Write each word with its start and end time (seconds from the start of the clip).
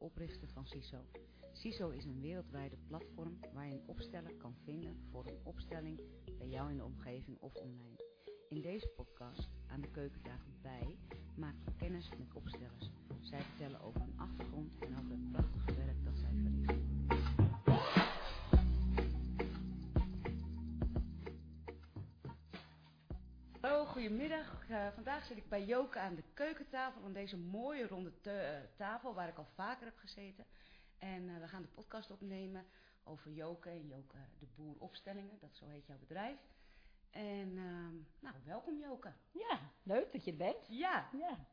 oprichter 0.00 0.48
van 0.48 0.66
CISO. 0.66 1.04
CISO 1.52 1.88
is 1.88 2.04
een 2.04 2.20
wereldwijde 2.20 2.76
platform 2.86 3.38
waar 3.52 3.66
je 3.66 3.74
een 3.74 3.88
opsteller 3.88 4.34
kan 4.34 4.54
vinden 4.64 4.96
voor 5.10 5.26
een 5.26 5.40
opstelling 5.42 6.00
bij 6.38 6.48
jou 6.48 6.70
in 6.70 6.76
de 6.76 6.84
omgeving 6.84 7.38
of 7.40 7.54
online. 7.54 8.08
In 8.48 8.60
deze 8.60 8.88
podcast, 8.96 9.48
aan 9.66 9.80
de 9.80 9.90
keukentafel 9.90 10.52
bij, 10.62 10.96
maken 11.36 11.64
we 11.64 11.72
kennis 11.76 12.08
met 12.18 12.34
opstellers. 12.34 12.90
Zij 13.20 13.40
vertellen 13.40 13.80
over 13.80 14.00
hun 14.00 14.18
achtergrond 14.18 14.78
en 14.78 14.98
over 14.98 15.10
het 15.10 15.32
prachtige 15.32 15.74
werk 15.74 16.04
dat 16.04 16.18
zij 16.18 16.30
verrichten. 16.32 16.79
Hallo, 23.70 23.84
goedemiddag. 23.84 24.68
Uh, 24.70 24.88
vandaag 24.94 25.24
zit 25.24 25.36
ik 25.36 25.48
bij 25.48 25.64
Joke 25.64 25.98
aan 25.98 26.14
de 26.14 26.22
keukentafel 26.34 27.04
aan 27.04 27.12
deze 27.12 27.36
mooie 27.36 27.86
ronde 27.86 28.12
uh, 28.26 28.32
tafel 28.76 29.14
waar 29.14 29.28
ik 29.28 29.38
al 29.38 29.46
vaker 29.54 29.84
heb 29.84 29.96
gezeten. 29.96 30.44
En 30.98 31.22
uh, 31.22 31.40
we 31.40 31.48
gaan 31.48 31.62
de 31.62 31.68
podcast 31.68 32.10
opnemen 32.10 32.66
over 33.04 33.30
Joke 33.30 33.70
en 33.70 33.86
Joke 33.86 34.16
de 34.38 34.46
Boer 34.54 34.74
Opstellingen, 34.78 35.38
dat 35.40 35.56
zo 35.56 35.68
heet 35.68 35.86
jouw 35.86 35.98
bedrijf. 35.98 36.38
En 37.10 37.56
ehm, 37.56 37.94
nou, 38.20 38.34
welkom 38.44 38.78
Joke. 38.78 39.12
Ja, 39.30 39.58
leuk 39.82 40.12
dat 40.12 40.24
je 40.24 40.30
er 40.30 40.36
bent. 40.36 40.66
Ja. 40.68 41.08
ja. 41.12 41.46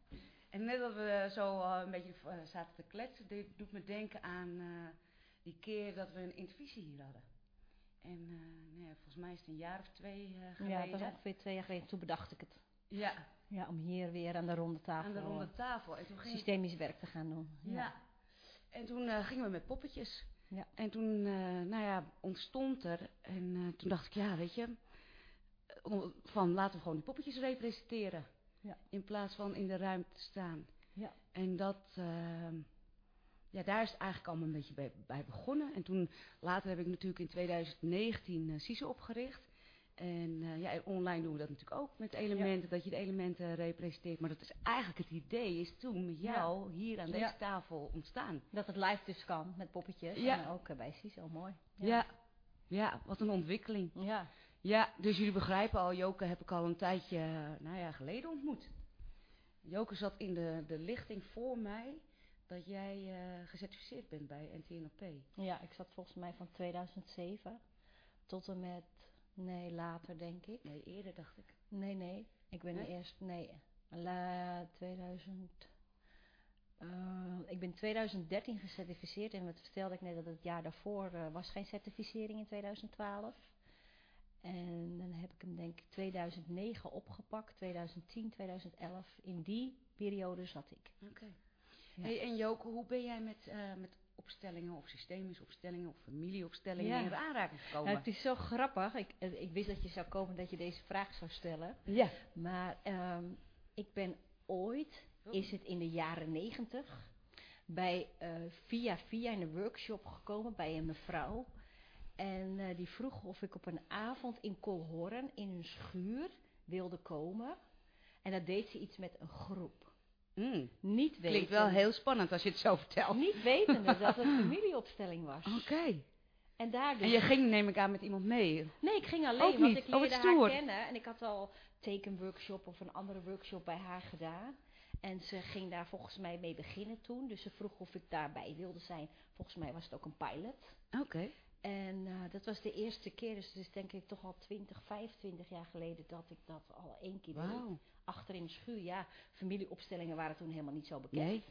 En 0.49 0.63
net 0.63 0.79
dat 0.79 0.93
we 0.93 1.27
zo 1.31 1.61
een 1.61 1.91
beetje 1.91 2.13
zaten 2.43 2.73
te 2.75 2.83
kletsen, 2.83 3.27
dit 3.27 3.57
doet 3.57 3.71
me 3.71 3.83
denken 3.83 4.23
aan 4.23 4.61
die 5.41 5.57
keer 5.59 5.95
dat 5.95 6.11
we 6.11 6.21
een 6.21 6.35
intervisie 6.35 6.83
hier 6.83 7.03
hadden. 7.03 7.21
En 8.01 8.27
uh, 8.31 8.37
nee, 8.79 8.93
volgens 8.93 9.15
mij 9.15 9.33
is 9.33 9.39
het 9.39 9.47
een 9.47 9.57
jaar 9.57 9.79
of 9.79 9.89
twee 9.89 10.27
uh, 10.27 10.55
geleden. 10.55 10.77
Ja, 10.77 10.81
het 10.81 10.91
was 10.91 11.01
ongeveer 11.01 11.37
twee 11.37 11.53
jaar 11.53 11.63
geleden. 11.63 11.87
Toen 11.87 11.99
bedacht 11.99 12.31
ik 12.31 12.39
het. 12.39 12.59
Ja. 12.87 13.13
Ja, 13.47 13.67
om 13.67 13.79
hier 13.79 14.11
weer 14.11 14.35
aan 14.35 14.45
de 14.45 14.55
ronde 14.55 14.81
tafel, 14.81 15.07
aan 15.09 15.13
de 15.15 15.21
ronde 15.21 15.51
tafel. 15.51 15.97
En 15.97 16.05
toen 16.05 16.17
ging 16.17 16.35
systemisch 16.35 16.75
werk 16.75 16.99
te 16.99 17.05
gaan 17.05 17.29
doen. 17.29 17.49
Ja. 17.61 17.73
ja. 17.73 17.93
En 18.69 18.85
toen 18.85 19.01
uh, 19.01 19.25
gingen 19.25 19.43
we 19.43 19.49
met 19.49 19.65
poppetjes. 19.65 20.25
Ja. 20.47 20.67
En 20.75 20.89
toen, 20.89 21.21
nou 21.69 21.83
ja, 21.83 22.11
ontstond 22.19 22.83
er. 22.83 23.09
En 23.21 23.73
toen 23.77 23.89
dacht 23.89 24.05
ik, 24.05 24.13
ja, 24.13 24.35
weet 24.35 24.55
je, 24.55 24.75
van 26.23 26.51
laten 26.51 26.75
we 26.75 26.81
gewoon 26.81 26.95
die 26.95 27.05
poppetjes 27.05 27.39
representeren. 27.39 28.25
Ja. 28.61 28.77
In 28.89 29.03
plaats 29.03 29.35
van 29.35 29.55
in 29.55 29.67
de 29.67 29.77
ruimte 29.77 30.19
staan. 30.19 30.67
Ja. 30.93 31.13
En 31.31 31.55
dat 31.55 31.97
ja, 33.57 33.63
daar 33.63 33.81
is 33.81 33.91
het 33.91 33.99
eigenlijk 33.99 34.29
allemaal 34.29 34.47
een 34.47 34.53
beetje 34.53 34.73
bij, 34.73 34.91
bij, 35.07 35.25
begonnen. 35.25 35.73
En 35.73 35.83
toen, 35.83 36.09
later 36.39 36.69
heb 36.69 36.79
ik 36.79 36.87
natuurlijk 36.87 37.19
in 37.19 37.27
2019 37.27 38.49
uh, 38.49 38.59
CISO 38.59 38.89
opgericht. 38.89 39.49
En 39.95 40.41
uh, 40.41 40.61
ja, 40.61 40.81
online 40.83 41.21
doen 41.21 41.31
we 41.31 41.37
dat 41.37 41.49
natuurlijk 41.49 41.81
ook 41.81 41.97
met 41.97 42.13
elementen, 42.13 42.61
ja. 42.61 42.75
dat 42.75 42.83
je 42.83 42.89
de 42.89 42.95
elementen 42.95 43.55
representeert. 43.55 44.19
Maar 44.19 44.29
dat 44.29 44.41
is 44.41 44.51
eigenlijk 44.63 44.97
het 44.97 45.09
idee, 45.09 45.59
is 45.59 45.77
toen 45.77 46.05
met 46.05 46.21
jou 46.21 46.69
ja. 46.69 46.75
hier 46.75 46.99
aan 46.99 47.11
deze 47.11 47.19
ja. 47.19 47.35
tafel 47.37 47.89
ontstaan. 47.93 48.41
Dat 48.51 48.67
het 48.67 48.75
live 48.75 49.01
dus 49.05 49.25
kan, 49.25 49.53
met 49.57 49.71
poppetjes. 49.71 50.17
Ja. 50.17 50.43
En 50.43 50.49
ook 50.49 50.69
uh, 50.69 50.77
bij 50.77 50.91
CISO, 50.91 51.27
mooi. 51.29 51.53
Ja. 51.75 52.05
ja, 52.67 53.01
wat 53.05 53.21
een 53.21 53.29
ontwikkeling. 53.29 53.91
Ja. 53.93 54.29
Ja, 54.61 54.93
dus 54.97 55.17
jullie 55.17 55.33
begrijpen 55.33 55.79
al, 55.79 55.93
Joke 55.93 56.25
heb 56.25 56.41
ik 56.41 56.51
al 56.51 56.65
een 56.65 56.75
tijdje, 56.75 57.19
nou 57.59 57.77
ja, 57.77 57.91
geleden 57.91 58.29
ontmoet. 58.29 58.69
Joke 59.61 59.95
zat 59.95 60.13
in 60.17 60.33
de, 60.33 60.63
de 60.67 60.79
lichting 60.79 61.23
voor 61.23 61.57
mij 61.57 61.93
dat 62.47 62.65
jij 62.65 62.97
uh, 62.97 63.47
gecertificeerd 63.47 64.09
bent 64.09 64.27
bij 64.27 64.63
NTNOP. 64.67 65.03
Ja, 65.33 65.61
ik 65.61 65.73
zat 65.73 65.91
volgens 65.93 66.15
mij 66.15 66.33
van 66.33 66.51
2007 66.51 67.59
tot 68.25 68.47
en 68.47 68.59
met, 68.59 68.83
nee, 69.33 69.71
later 69.71 70.17
denk 70.17 70.45
ik. 70.45 70.63
Nee, 70.63 70.83
eerder 70.83 71.13
dacht 71.13 71.37
ik. 71.37 71.53
Nee, 71.67 71.95
nee, 71.95 72.27
ik 72.49 72.61
ben 72.61 72.75
nee? 72.75 72.87
eerst, 72.87 73.15
nee, 73.19 73.49
la, 73.89 74.67
2000, 74.73 75.69
uh, 76.79 77.39
ik 77.45 77.59
ben 77.59 77.73
2013 77.73 78.59
gecertificeerd 78.59 79.33
en 79.33 79.45
wat 79.45 79.61
vertelde 79.61 79.93
ik 79.95 80.01
net 80.01 80.15
dat 80.15 80.25
het 80.25 80.43
jaar 80.43 80.63
daarvoor 80.63 81.11
uh, 81.13 81.31
was 81.31 81.49
geen 81.49 81.65
certificering 81.65 82.39
in 82.39 82.45
2012. 82.45 83.35
En 84.41 84.97
dan 84.97 85.13
heb 85.13 85.33
ik 85.33 85.41
hem 85.41 85.55
denk 85.55 85.79
ik 85.79 85.89
2009 85.89 86.91
opgepakt, 86.91 87.55
2010, 87.55 88.29
2011. 88.29 89.19
In 89.21 89.41
die 89.41 89.77
periode 89.95 90.45
zat 90.45 90.71
ik. 90.71 90.91
Oké. 91.01 91.09
Okay. 91.09 91.35
Hey, 92.01 92.21
en 92.21 92.35
Joke, 92.35 92.67
hoe 92.67 92.85
ben 92.85 93.03
jij 93.03 93.21
met, 93.21 93.47
uh, 93.47 93.73
met 93.77 93.97
opstellingen 94.15 94.73
of 94.73 94.87
systemische 94.87 95.43
opstellingen 95.43 95.89
of 95.89 95.95
familieopstellingen 96.03 96.97
ja. 96.97 97.05
in 97.05 97.15
aanraking 97.15 97.61
gekomen? 97.61 97.91
Ja, 97.91 97.97
het 97.97 98.07
is 98.07 98.21
zo 98.21 98.35
grappig. 98.35 98.93
Ik, 98.93 99.13
ik 99.19 99.51
wist 99.51 99.67
dat 99.67 99.83
je 99.83 99.89
zou 99.89 100.07
komen 100.07 100.35
dat 100.35 100.49
je 100.49 100.57
deze 100.57 100.83
vraag 100.83 101.13
zou 101.13 101.31
stellen. 101.31 101.77
Ja. 101.83 102.09
Maar 102.33 102.77
um, 102.83 103.37
ik 103.73 103.93
ben 103.93 104.15
ooit, 104.45 105.07
oh. 105.23 105.33
is 105.33 105.51
het 105.51 105.63
in 105.63 105.79
de 105.79 105.89
jaren 105.89 106.31
negentig, 106.31 107.05
bij 107.65 108.09
uh, 108.21 108.29
via 108.65 108.97
via 108.97 109.31
in 109.31 109.41
een 109.41 109.53
workshop 109.53 110.05
gekomen 110.05 110.55
bij 110.55 110.77
een 110.77 110.85
mevrouw. 110.85 111.45
En 112.15 112.57
uh, 112.59 112.75
die 112.75 112.89
vroeg 112.89 113.23
of 113.23 113.41
ik 113.41 113.55
op 113.55 113.65
een 113.65 113.79
avond 113.87 114.37
in 114.41 114.59
Kolhoorn 114.59 115.31
in 115.35 115.49
een 115.49 115.65
schuur 115.65 116.29
wilde 116.65 116.97
komen. 116.97 117.57
En 118.21 118.31
dat 118.31 118.45
deed 118.45 118.69
ze 118.69 118.79
iets 118.79 118.97
met 118.97 119.15
een 119.19 119.29
groep. 119.29 119.86
Mm. 120.37 120.69
Niet 120.79 121.15
weten. 121.15 121.29
Klinkt 121.29 121.49
wel 121.49 121.67
heel 121.67 121.91
spannend 121.91 122.31
als 122.31 122.43
je 122.43 122.49
het 122.49 122.57
zo 122.57 122.75
vertelt. 122.75 123.17
Niet 123.17 123.43
wetende 123.43 123.97
dat 123.97 124.15
het 124.15 124.17
een 124.17 124.39
familieopstelling 124.41 125.25
was. 125.25 125.45
Oké. 125.45 125.57
Okay. 125.57 126.03
En, 126.55 126.71
daar 126.71 126.93
dus 126.93 127.01
en 127.01 127.09
je 127.09 127.19
ging, 127.19 127.49
neem 127.49 127.67
ik 127.67 127.77
aan, 127.77 127.91
met 127.91 128.01
iemand 128.01 128.25
mee? 128.25 128.69
Nee, 128.79 128.95
ik 128.95 129.05
ging 129.05 129.27
alleen, 129.27 129.41
Ook 129.41 129.57
want 129.57 129.73
niet. 129.73 129.77
ik 129.77 129.87
leerde 129.87 130.15
oh, 130.15 130.39
haar 130.39 130.49
kennen. 130.49 130.87
En 130.87 130.95
ik 130.95 131.05
had 131.05 131.21
al 131.21 131.51
tekenworkshop 131.79 132.67
of 132.67 132.79
een 132.79 132.93
andere 132.93 133.21
workshop 133.21 133.65
bij 133.65 133.77
haar 133.77 134.01
gedaan. 134.01 134.55
En 135.01 135.21
ze 135.21 135.41
ging 135.41 135.71
daar 135.71 135.87
volgens 135.87 136.17
mij 136.17 136.37
mee 136.37 136.55
beginnen 136.55 137.01
toen. 137.01 137.27
Dus 137.27 137.41
ze 137.41 137.49
vroeg 137.49 137.79
of 137.79 137.95
ik 137.95 138.03
daarbij 138.09 138.53
wilde 138.57 138.79
zijn. 138.79 139.09
Volgens 139.35 139.57
mij 139.57 139.73
was 139.73 139.83
het 139.83 139.93
ook 139.93 140.05
een 140.05 140.17
pilot. 140.17 140.55
Oké. 140.91 141.01
Okay. 141.01 141.33
En 141.61 142.05
uh, 142.05 142.31
dat 142.31 142.45
was 142.45 142.61
de 142.61 142.71
eerste 142.71 143.09
keer, 143.09 143.35
dus 143.35 143.47
het 143.47 143.55
is 143.55 143.71
denk 143.71 143.91
ik 143.91 144.07
toch 144.07 144.23
al 144.23 144.35
20, 144.39 144.81
25 144.83 145.49
jaar 145.49 145.65
geleden 145.65 146.03
dat 146.07 146.25
ik 146.27 146.37
dat 146.45 146.63
al 146.73 146.97
één 147.01 147.19
keer 147.19 147.33
wow. 147.33 147.69
deed. 147.69 147.77
Achter 148.03 148.35
in 148.35 148.43
de 148.43 148.51
schuur, 148.51 148.81
ja. 148.81 149.07
Familieopstellingen 149.33 150.15
waren 150.15 150.35
toen 150.35 150.49
helemaal 150.49 150.73
niet 150.73 150.87
zo 150.87 150.99
bekend. 150.99 151.23
Nee. 151.23 151.43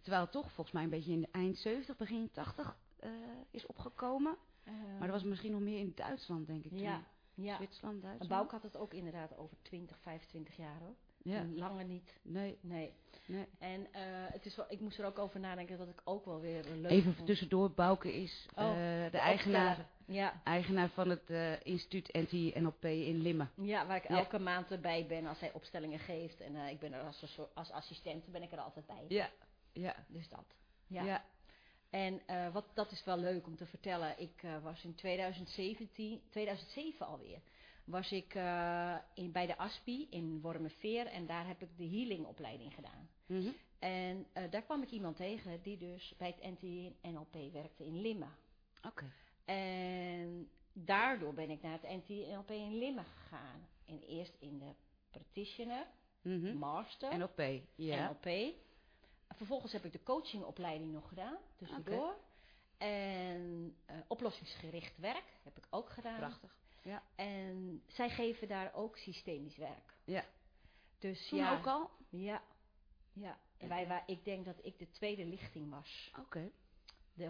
Terwijl 0.00 0.22
het 0.22 0.32
toch 0.32 0.52
volgens 0.52 0.74
mij 0.74 0.84
een 0.84 0.90
beetje 0.90 1.12
in 1.12 1.20
de 1.20 1.28
eind 1.30 1.58
70, 1.58 1.96
begin 1.96 2.30
80 2.30 2.76
uh, 3.04 3.10
is 3.50 3.66
opgekomen. 3.66 4.36
Uh, 4.64 4.72
maar 4.98 5.08
dat 5.08 5.20
was 5.20 5.22
misschien 5.22 5.52
nog 5.52 5.60
meer 5.60 5.78
in 5.78 5.92
Duitsland, 5.94 6.46
denk 6.46 6.64
ik. 6.64 6.72
Ja. 6.72 7.04
ja. 7.34 7.56
Zwitserland, 7.56 8.02
Duitsland. 8.02 8.30
Bouwk 8.30 8.50
had 8.50 8.62
het 8.62 8.76
ook 8.76 8.94
inderdaad 8.94 9.36
over 9.36 9.56
20, 9.62 9.98
25 9.98 10.56
jaar 10.56 10.78
hoor. 10.78 10.94
Ja. 11.22 11.46
Langer 11.54 11.84
niet. 11.84 12.18
Nee. 12.22 12.58
Nee. 12.60 12.92
nee. 13.26 13.46
En 13.58 13.80
uh, 13.80 13.86
het 14.32 14.46
is 14.46 14.56
wel, 14.56 14.66
ik 14.68 14.80
moest 14.80 14.98
er 14.98 15.06
ook 15.06 15.18
over 15.18 15.40
nadenken 15.40 15.78
dat 15.78 15.88
ik 15.88 16.00
ook 16.04 16.24
wel 16.24 16.40
weer 16.40 16.64
leuk 16.64 16.90
Even 16.90 17.14
vond. 17.14 17.26
tussendoor, 17.26 17.70
Bouke 17.70 18.12
is 18.12 18.46
uh, 18.58 18.64
oh, 18.64 18.74
de, 18.74 19.08
de 19.10 19.18
eigenaar, 19.18 19.86
ja. 20.06 20.40
eigenaar 20.44 20.88
van 20.88 21.08
het 21.08 21.30
uh, 21.30 21.52
instituut 21.62 22.12
NT-NLP 22.12 22.84
in 22.84 23.22
Limmen. 23.22 23.50
Ja, 23.54 23.86
waar 23.86 23.96
ik 23.96 24.08
ja. 24.08 24.16
elke 24.16 24.38
maand 24.38 24.70
erbij 24.70 25.06
ben 25.06 25.26
als 25.26 25.40
hij 25.40 25.52
opstellingen 25.52 25.98
geeft. 25.98 26.40
En 26.40 26.56
ik 26.56 26.78
ben 26.78 26.92
er 26.92 27.02
als, 27.02 27.38
als 27.54 27.70
assistent 27.70 28.26
ben 28.26 28.42
ik 28.42 28.52
er 28.52 28.60
altijd 28.60 28.86
bij. 28.86 29.04
Ja, 29.08 29.30
ja. 29.72 29.96
Dus 30.08 30.28
dat. 30.28 30.44
Ja. 30.86 31.04
ja. 31.04 31.24
En 31.90 32.20
wat, 32.52 32.64
dat 32.74 32.90
is 32.90 33.04
wel 33.04 33.16
leuk 33.16 33.46
om 33.46 33.56
te 33.56 33.66
vertellen. 33.66 34.14
Ik 34.18 34.42
was 34.62 34.84
in 34.84 34.94
2017, 34.94 36.22
2007 36.30 37.06
alweer, 37.06 37.40
was 37.84 38.12
ik 38.12 38.34
uh, 38.34 38.96
in, 39.14 39.32
bij 39.32 39.46
de 39.46 39.58
ASPI 39.58 40.06
in 40.10 40.40
Wormerveer 40.40 41.06
en 41.06 41.26
daar 41.26 41.46
heb 41.46 41.62
ik 41.62 41.76
de 41.76 41.84
healingopleiding 41.88 42.74
gedaan. 42.74 43.08
Mm 43.26 43.40
-hmm. 43.40 43.54
En 43.78 44.26
daar 44.50 44.62
kwam 44.62 44.82
ik 44.82 44.90
iemand 44.90 45.16
tegen 45.16 45.62
die 45.62 45.78
dus 45.78 46.14
bij 46.18 46.36
het 46.36 46.60
NT-NLP 46.60 47.52
werkte 47.52 47.84
in 47.84 48.00
Limmen. 48.00 48.34
Oké. 48.78 48.88
Okay. 48.88 49.10
En 49.44 50.50
daardoor 50.72 51.34
ben 51.34 51.50
ik 51.50 51.62
naar 51.62 51.78
het 51.80 52.06
NT-NLP 52.06 52.50
in 52.50 52.78
Limmen 52.78 53.04
gegaan. 53.04 53.68
En 53.86 54.00
eerst 54.00 54.36
in 54.38 54.58
de 54.58 54.72
practitioner, 55.10 55.86
mm 56.22 56.44
-hmm. 56.44 56.56
master, 56.56 57.18
NLP, 57.18 57.62
ja. 57.74 58.08
NLP. 58.08 58.54
Vervolgens 59.28 59.72
heb 59.72 59.84
ik 59.84 59.92
de 59.92 60.02
coachingopleiding 60.02 60.92
nog 60.92 61.08
gedaan, 61.08 61.36
tussendoor. 61.56 62.14
Okay. 62.14 62.88
En 62.88 63.76
uh, 63.90 63.96
oplossingsgericht 64.08 64.98
werk 64.98 65.24
heb 65.42 65.56
ik 65.56 65.66
ook 65.70 65.90
gedaan. 65.90 66.18
Prachtig. 66.18 66.61
Ja. 66.82 67.02
En 67.14 67.82
zij 67.86 68.10
geven 68.10 68.48
daar 68.48 68.74
ook 68.74 68.96
systemisch 68.96 69.56
werk. 69.56 69.96
Ja. 70.04 70.24
Dus 70.98 71.28
Toen 71.28 71.38
ja. 71.38 71.58
ook 71.58 71.66
al? 71.66 71.90
Ja. 72.08 72.42
Ja. 73.12 73.38
En 73.56 73.68
wij, 73.68 73.86
waar, 73.86 74.02
ik 74.06 74.24
denk 74.24 74.44
dat 74.44 74.58
ik 74.62 74.78
de 74.78 74.90
tweede 74.90 75.24
lichting 75.24 75.70
was. 75.70 76.10
Oké. 76.10 76.20
Okay. 76.20 76.52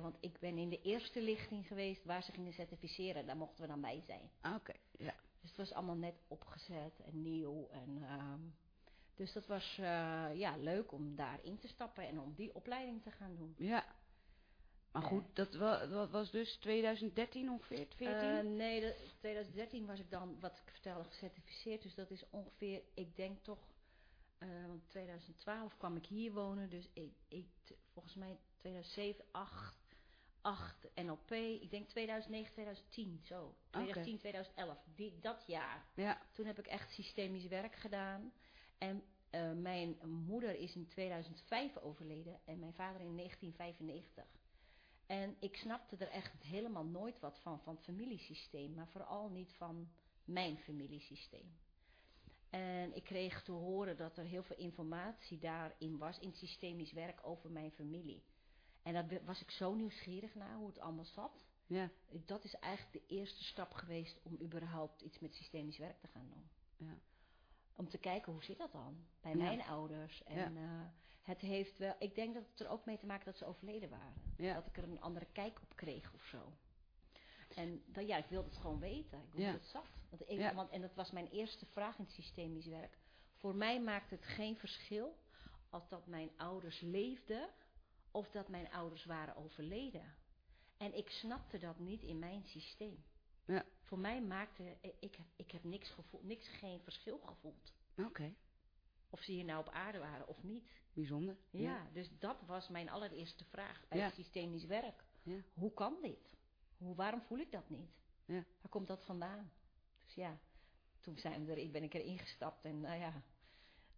Want 0.01 0.17
ik 0.21 0.39
ben 0.39 0.59
in 0.59 0.69
de 0.69 0.81
eerste 0.83 1.23
lichting 1.23 1.67
geweest 1.67 2.05
waar 2.05 2.23
ze 2.23 2.33
gingen 2.33 2.53
certificeren. 2.53 3.27
Daar 3.27 3.37
mochten 3.37 3.63
we 3.63 3.69
dan 3.69 3.81
bij 3.81 4.03
zijn. 4.07 4.31
Oké, 4.43 4.55
okay. 4.55 4.81
ja. 4.99 5.15
Dus 5.41 5.51
het 5.51 5.57
was 5.59 5.73
allemaal 5.73 5.97
net 5.97 6.23
opgezet 6.29 7.01
en 7.01 7.23
nieuw. 7.23 7.69
En, 7.71 8.03
um, 8.21 8.55
dus 9.15 9.33
dat 9.33 9.47
was 9.47 9.77
uh, 9.81 9.87
ja, 10.35 10.57
leuk 10.57 10.93
om 10.93 11.17
daarin 11.17 11.59
te 11.59 11.69
stappen 11.69 12.07
en 12.07 12.21
om 12.21 12.35
die 12.35 12.55
opleiding 12.55 13.03
te 13.03 13.11
gaan 13.11 13.37
doen. 13.37 13.55
Ja. 13.59 13.85
Maar 14.93 15.03
goed, 15.03 15.25
dat, 15.33 15.55
wa 15.55 15.87
dat 15.87 16.11
was 16.11 16.31
dus 16.31 16.57
2013 16.57 17.51
ongeveer, 17.51 17.87
14? 17.97 18.29
Uh, 18.29 18.41
nee, 18.57 18.81
de, 18.81 18.97
2013 19.19 19.87
was 19.87 19.99
ik 19.99 20.11
dan, 20.11 20.41
wat 20.41 20.63
ik 20.65 20.73
vertelde, 20.73 21.05
gecertificeerd. 21.05 21.83
Dus 21.83 21.95
dat 21.95 22.11
is 22.11 22.25
ongeveer, 22.31 22.83
ik 22.95 23.17
denk 23.17 23.43
toch, 23.43 23.69
uh, 24.39 24.67
want 24.67 24.89
2012 24.89 25.77
kwam 25.77 25.97
ik 25.97 26.07
hier 26.07 26.33
wonen. 26.33 26.71
Dus 26.71 26.89
ik, 26.93 27.13
ik, 27.29 27.47
volgens 27.93 28.15
mij 28.15 28.39
2007, 28.57 29.25
8, 29.31 29.77
8 30.41 30.89
NLP. 30.95 31.31
Ik 31.31 31.71
denk 31.71 31.89
2009, 31.89 32.53
2010, 32.53 33.21
zo. 33.25 33.55
2010, 33.71 34.19
2011, 34.19 34.79
die, 34.95 35.19
dat 35.21 35.45
jaar. 35.47 35.87
Ja. 35.95 36.21
Toen 36.33 36.47
heb 36.47 36.59
ik 36.59 36.67
echt 36.67 36.91
systemisch 36.91 37.47
werk 37.47 37.75
gedaan. 37.75 38.33
En 38.79 39.03
eh, 39.31 39.53
mijn 39.53 39.99
moeder 40.05 40.55
is 40.59 40.75
in 40.75 40.87
2005 40.87 41.77
overleden 41.77 42.41
en 42.45 42.59
mijn 42.59 42.75
vader 42.75 43.01
in 43.01 43.17
1995. 43.17 44.42
En 45.13 45.37
ik 45.41 45.57
snapte 45.57 45.97
er 45.97 46.09
echt 46.09 46.43
helemaal 46.43 46.85
nooit 46.85 47.21
wat 47.21 47.39
van, 47.39 47.61
van 47.61 47.75
het 47.75 47.85
familiesysteem, 47.85 48.75
maar 48.75 48.89
vooral 48.89 49.29
niet 49.31 49.53
van 49.55 49.89
mijn 50.25 50.59
familiesysteem. 50.59 51.57
En 52.51 52.95
ik 52.97 53.05
kreeg 53.05 53.43
te 53.43 53.53
horen 53.53 53.97
dat 53.97 54.19
er 54.19 54.25
heel 54.25 54.43
veel 54.43 54.57
informatie 54.57 55.39
daarin 55.39 55.99
was, 55.99 56.19
in 56.19 56.33
systemisch 56.33 56.93
werk 56.93 57.27
over 57.27 57.51
mijn 57.51 57.71
familie. 57.71 58.25
En 58.83 58.93
daar 58.93 59.25
was 59.25 59.41
ik 59.41 59.51
zo 59.51 59.75
nieuwsgierig 59.75 60.35
naar 60.35 60.57
hoe 60.57 60.67
het 60.67 60.79
allemaal 60.79 61.05
zat. 61.05 61.45
Ja. 61.67 61.91
Dat 62.27 62.45
is 62.45 62.55
eigenlijk 62.55 62.93
de 63.07 63.15
eerste 63.15 63.45
stap 63.45 63.73
geweest 63.73 64.21
om 64.23 64.39
überhaupt 64.41 65.01
iets 65.03 65.19
met 65.19 65.35
systemisch 65.35 65.79
werk 65.79 66.01
te 66.01 66.09
gaan 66.09 66.29
doen. 66.29 66.51
Ja. 66.77 66.99
Om 67.77 67.89
te 67.89 67.99
kijken 67.99 68.33
hoe 68.33 68.45
zit 68.45 68.59
dat 68.59 68.73
dan 68.73 69.07
bij 69.21 69.33
Ja. 69.33 69.37
mijn 69.39 69.63
ouders. 69.63 70.23
En 70.23 70.55
Ja. 70.55 70.83
eh, 70.83 70.89
het 71.23 71.41
heeft 71.41 71.79
wel, 71.79 71.95
ik 71.99 72.15
denk 72.15 72.35
dat 72.35 72.45
het 72.51 72.61
er 72.61 72.69
ook 72.69 72.85
mee 72.85 72.99
te 72.99 73.07
maken 73.07 73.25
dat 73.25 73.37
ze 73.37 73.45
overleden 73.47 73.91
waren. 73.91 74.35
Ja. 74.37 74.55
Dat 74.55 74.67
ik 74.67 74.77
er 74.77 74.85
een 74.85 75.01
andere 75.01 75.27
kijk 75.33 75.61
op 75.63 75.77
kreeg 75.77 76.13
of 76.15 76.25
zo. 76.25 76.53
En 77.55 77.83
dat, 77.87 78.07
ja, 78.07 78.17
ik 78.17 78.27
wilde 78.29 78.49
het 78.49 78.59
gewoon 78.59 78.79
weten. 78.81 79.19
Ik 79.19 79.33
wilde 79.33 79.47
Ja. 79.47 79.53
het 79.53 79.67
zat. 79.67 79.87
Want 80.09 80.23
ik, 80.31 80.39
Ja. 80.39 80.55
want, 80.55 80.71
en 80.71 80.81
dat 80.81 80.95
was 80.95 81.11
mijn 81.11 81.29
eerste 81.29 81.67
vraag 81.67 81.99
in 81.99 82.05
het 82.05 82.13
systemisch 82.13 82.67
werk. 82.67 82.99
Voor 83.35 83.55
mij 83.55 83.81
maakt 83.81 84.11
het 84.11 84.25
geen 84.25 84.57
verschil 84.57 85.19
als 85.71 85.89
dat 85.89 86.07
mijn 86.07 86.31
ouders 86.37 86.81
leefden 86.81 87.49
of 88.11 88.31
dat 88.31 88.49
mijn 88.49 88.71
ouders 88.73 89.05
waren 89.05 89.37
overleden. 89.37 90.15
En 90.77 90.97
ik 90.97 91.11
snapte 91.11 91.59
dat 91.59 91.79
niet 91.79 92.03
in 92.03 92.19
mijn 92.19 92.45
systeem. 92.47 93.05
Ja. 93.47 93.65
Voor 93.83 93.99
mij 93.99 94.23
maakte 94.23 94.77
ik, 95.01 95.19
ik 95.37 95.51
heb 95.51 95.65
niks 95.65 95.91
gevoeld, 95.91 96.23
niks 96.25 96.49
geen 96.49 96.81
verschil 96.81 97.19
gevoeld. 97.19 97.73
Oké. 97.97 98.35
Of 99.13 99.21
ze 99.23 99.33
hier 99.33 99.45
nou 99.45 99.61
op 99.61 99.69
aarde 99.69 99.99
waren 99.99 100.29
of 100.29 100.43
niet. 100.43 100.65
Bijzonder. 100.93 101.37
Ja, 101.51 101.87
dus 101.93 102.11
dat 102.19 102.37
was 102.47 102.69
mijn 102.69 102.91
allereerste 102.91 103.45
vraag 103.45 103.85
bij 103.89 103.99
Ja. 103.99 104.05
het 104.05 104.15
systemisch 104.15 104.65
werk. 104.65 105.05
Ja. 105.23 105.37
Hoe 105.55 105.73
kan 105.75 105.97
dit? 106.03 106.37
Hoe, 106.77 106.95
waarom 106.95 107.23
voel 107.23 107.39
ik 107.39 107.53
dat 107.53 107.69
niet? 107.71 107.91
Ja. 108.25 108.45
Waar 108.61 108.71
komt 108.71 108.87
dat 108.87 109.05
vandaan? 109.05 109.53
Dus 110.05 110.15
ja, 110.15 110.39
toen 111.01 111.19
zijn 111.19 111.45
we 111.45 111.55
er, 111.55 111.71
ben 111.71 111.83
ik 111.83 111.95
erin 111.95 112.19
gestapt 112.19 112.65
en 112.65 112.81
nou 112.81 112.99
ja. 113.01 113.23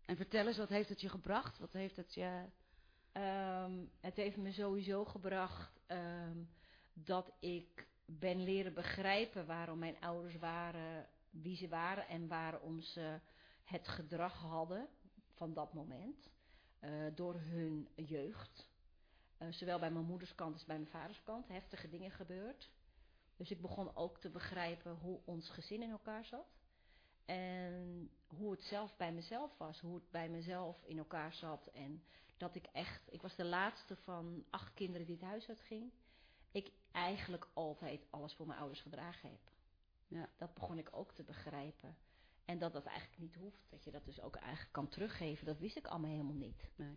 En 0.07 0.17
vertel 0.17 0.47
eens, 0.47 0.57
wat 0.59 0.69
heeft 0.69 0.89
het 0.89 1.01
je 1.01 1.09
gebracht? 1.09 1.59
Wat 1.59 1.73
heeft 1.73 1.97
het 1.97 2.15
je... 2.15 2.45
Ehm, 3.13 3.85
het 4.01 4.17
heeft 4.17 4.37
me 4.37 4.53
sowieso 4.53 5.05
gebracht 5.05 5.81
ehm, 5.87 6.45
dat 6.93 7.33
ik 7.41 7.87
ben 8.07 8.43
leren 8.43 8.75
begrijpen 8.75 9.47
waarom 9.47 9.79
mijn 9.79 10.01
ouders 10.01 10.37
waren 10.37 11.09
wie 11.31 11.57
ze 11.57 11.69
waren 11.69 12.09
en 12.09 12.29
waarom 12.29 12.81
ze 12.81 13.21
het 13.65 13.89
gedrag 13.89 14.35
hadden 14.41 14.89
van 15.35 15.55
dat 15.55 15.73
moment. 15.75 16.33
eh, 16.81 16.91
door 17.15 17.35
hun 17.35 17.89
jeugd. 17.95 18.69
Eh, 19.39 19.49
zowel 19.53 19.79
bij 19.79 19.91
mijn 19.91 20.05
moeders 20.05 20.35
kant 20.35 20.53
als 20.55 20.65
bij 20.65 20.79
mijn 20.79 20.91
vaders 20.91 21.23
kant. 21.23 21.49
Heftige 21.49 21.89
dingen 21.89 22.11
gebeurd. 22.11 22.71
Dus 23.37 23.51
ik 23.51 23.61
begon 23.61 23.97
ook 23.97 24.19
te 24.19 24.31
begrijpen 24.31 24.95
hoe 24.95 25.21
ons 25.25 25.51
gezin 25.51 25.83
in 25.83 25.91
elkaar 25.91 26.25
zat. 26.25 26.47
En 27.25 28.11
hoe 28.27 28.51
het 28.51 28.63
zelf 28.63 28.97
bij 28.97 29.13
mezelf 29.13 29.59
was. 29.59 29.81
Hoe 29.81 29.95
het 29.95 30.11
bij 30.11 30.29
mezelf 30.29 30.83
in 30.85 30.99
elkaar 30.99 31.33
zat. 31.35 31.67
En 31.67 32.03
dat 32.37 32.55
ik 32.55 32.67
echt, 32.73 33.13
ik 33.13 33.23
was 33.23 33.37
de 33.37 33.45
laatste 33.45 33.97
van 33.97 34.45
acht 34.51 34.75
kinderen 34.75 35.07
die 35.07 35.17
het 35.17 35.25
huis 35.25 35.49
uitging. 35.49 35.93
Ik 36.53 36.73
eigenlijk 36.93 37.49
altijd 37.53 38.07
alles 38.11 38.35
voor 38.35 38.47
mijn 38.47 38.59
ouders 38.59 38.81
gedragen 38.81 39.31
heb. 39.31 39.51
Ja. 40.09 40.29
Dat 40.37 40.55
begon 40.55 40.79
ik 40.79 40.89
ook 40.93 41.13
te 41.13 41.23
begrijpen. 41.23 41.97
En 42.45 42.59
dat 42.59 42.73
dat 42.73 42.85
eigenlijk 42.85 43.19
niet 43.21 43.35
hoeft. 43.35 43.67
Dat 43.71 43.85
je 43.85 43.91
dat 43.91 44.05
dus 44.05 44.21
ook 44.21 44.35
eigenlijk 44.37 44.73
kan 44.73 44.89
teruggeven. 44.89 45.47
Dat 45.47 45.59
wist 45.59 45.77
ik 45.77 45.87
allemaal 45.87 46.11
helemaal 46.11 46.35
niet. 46.35 46.71
Nee. 46.77 46.97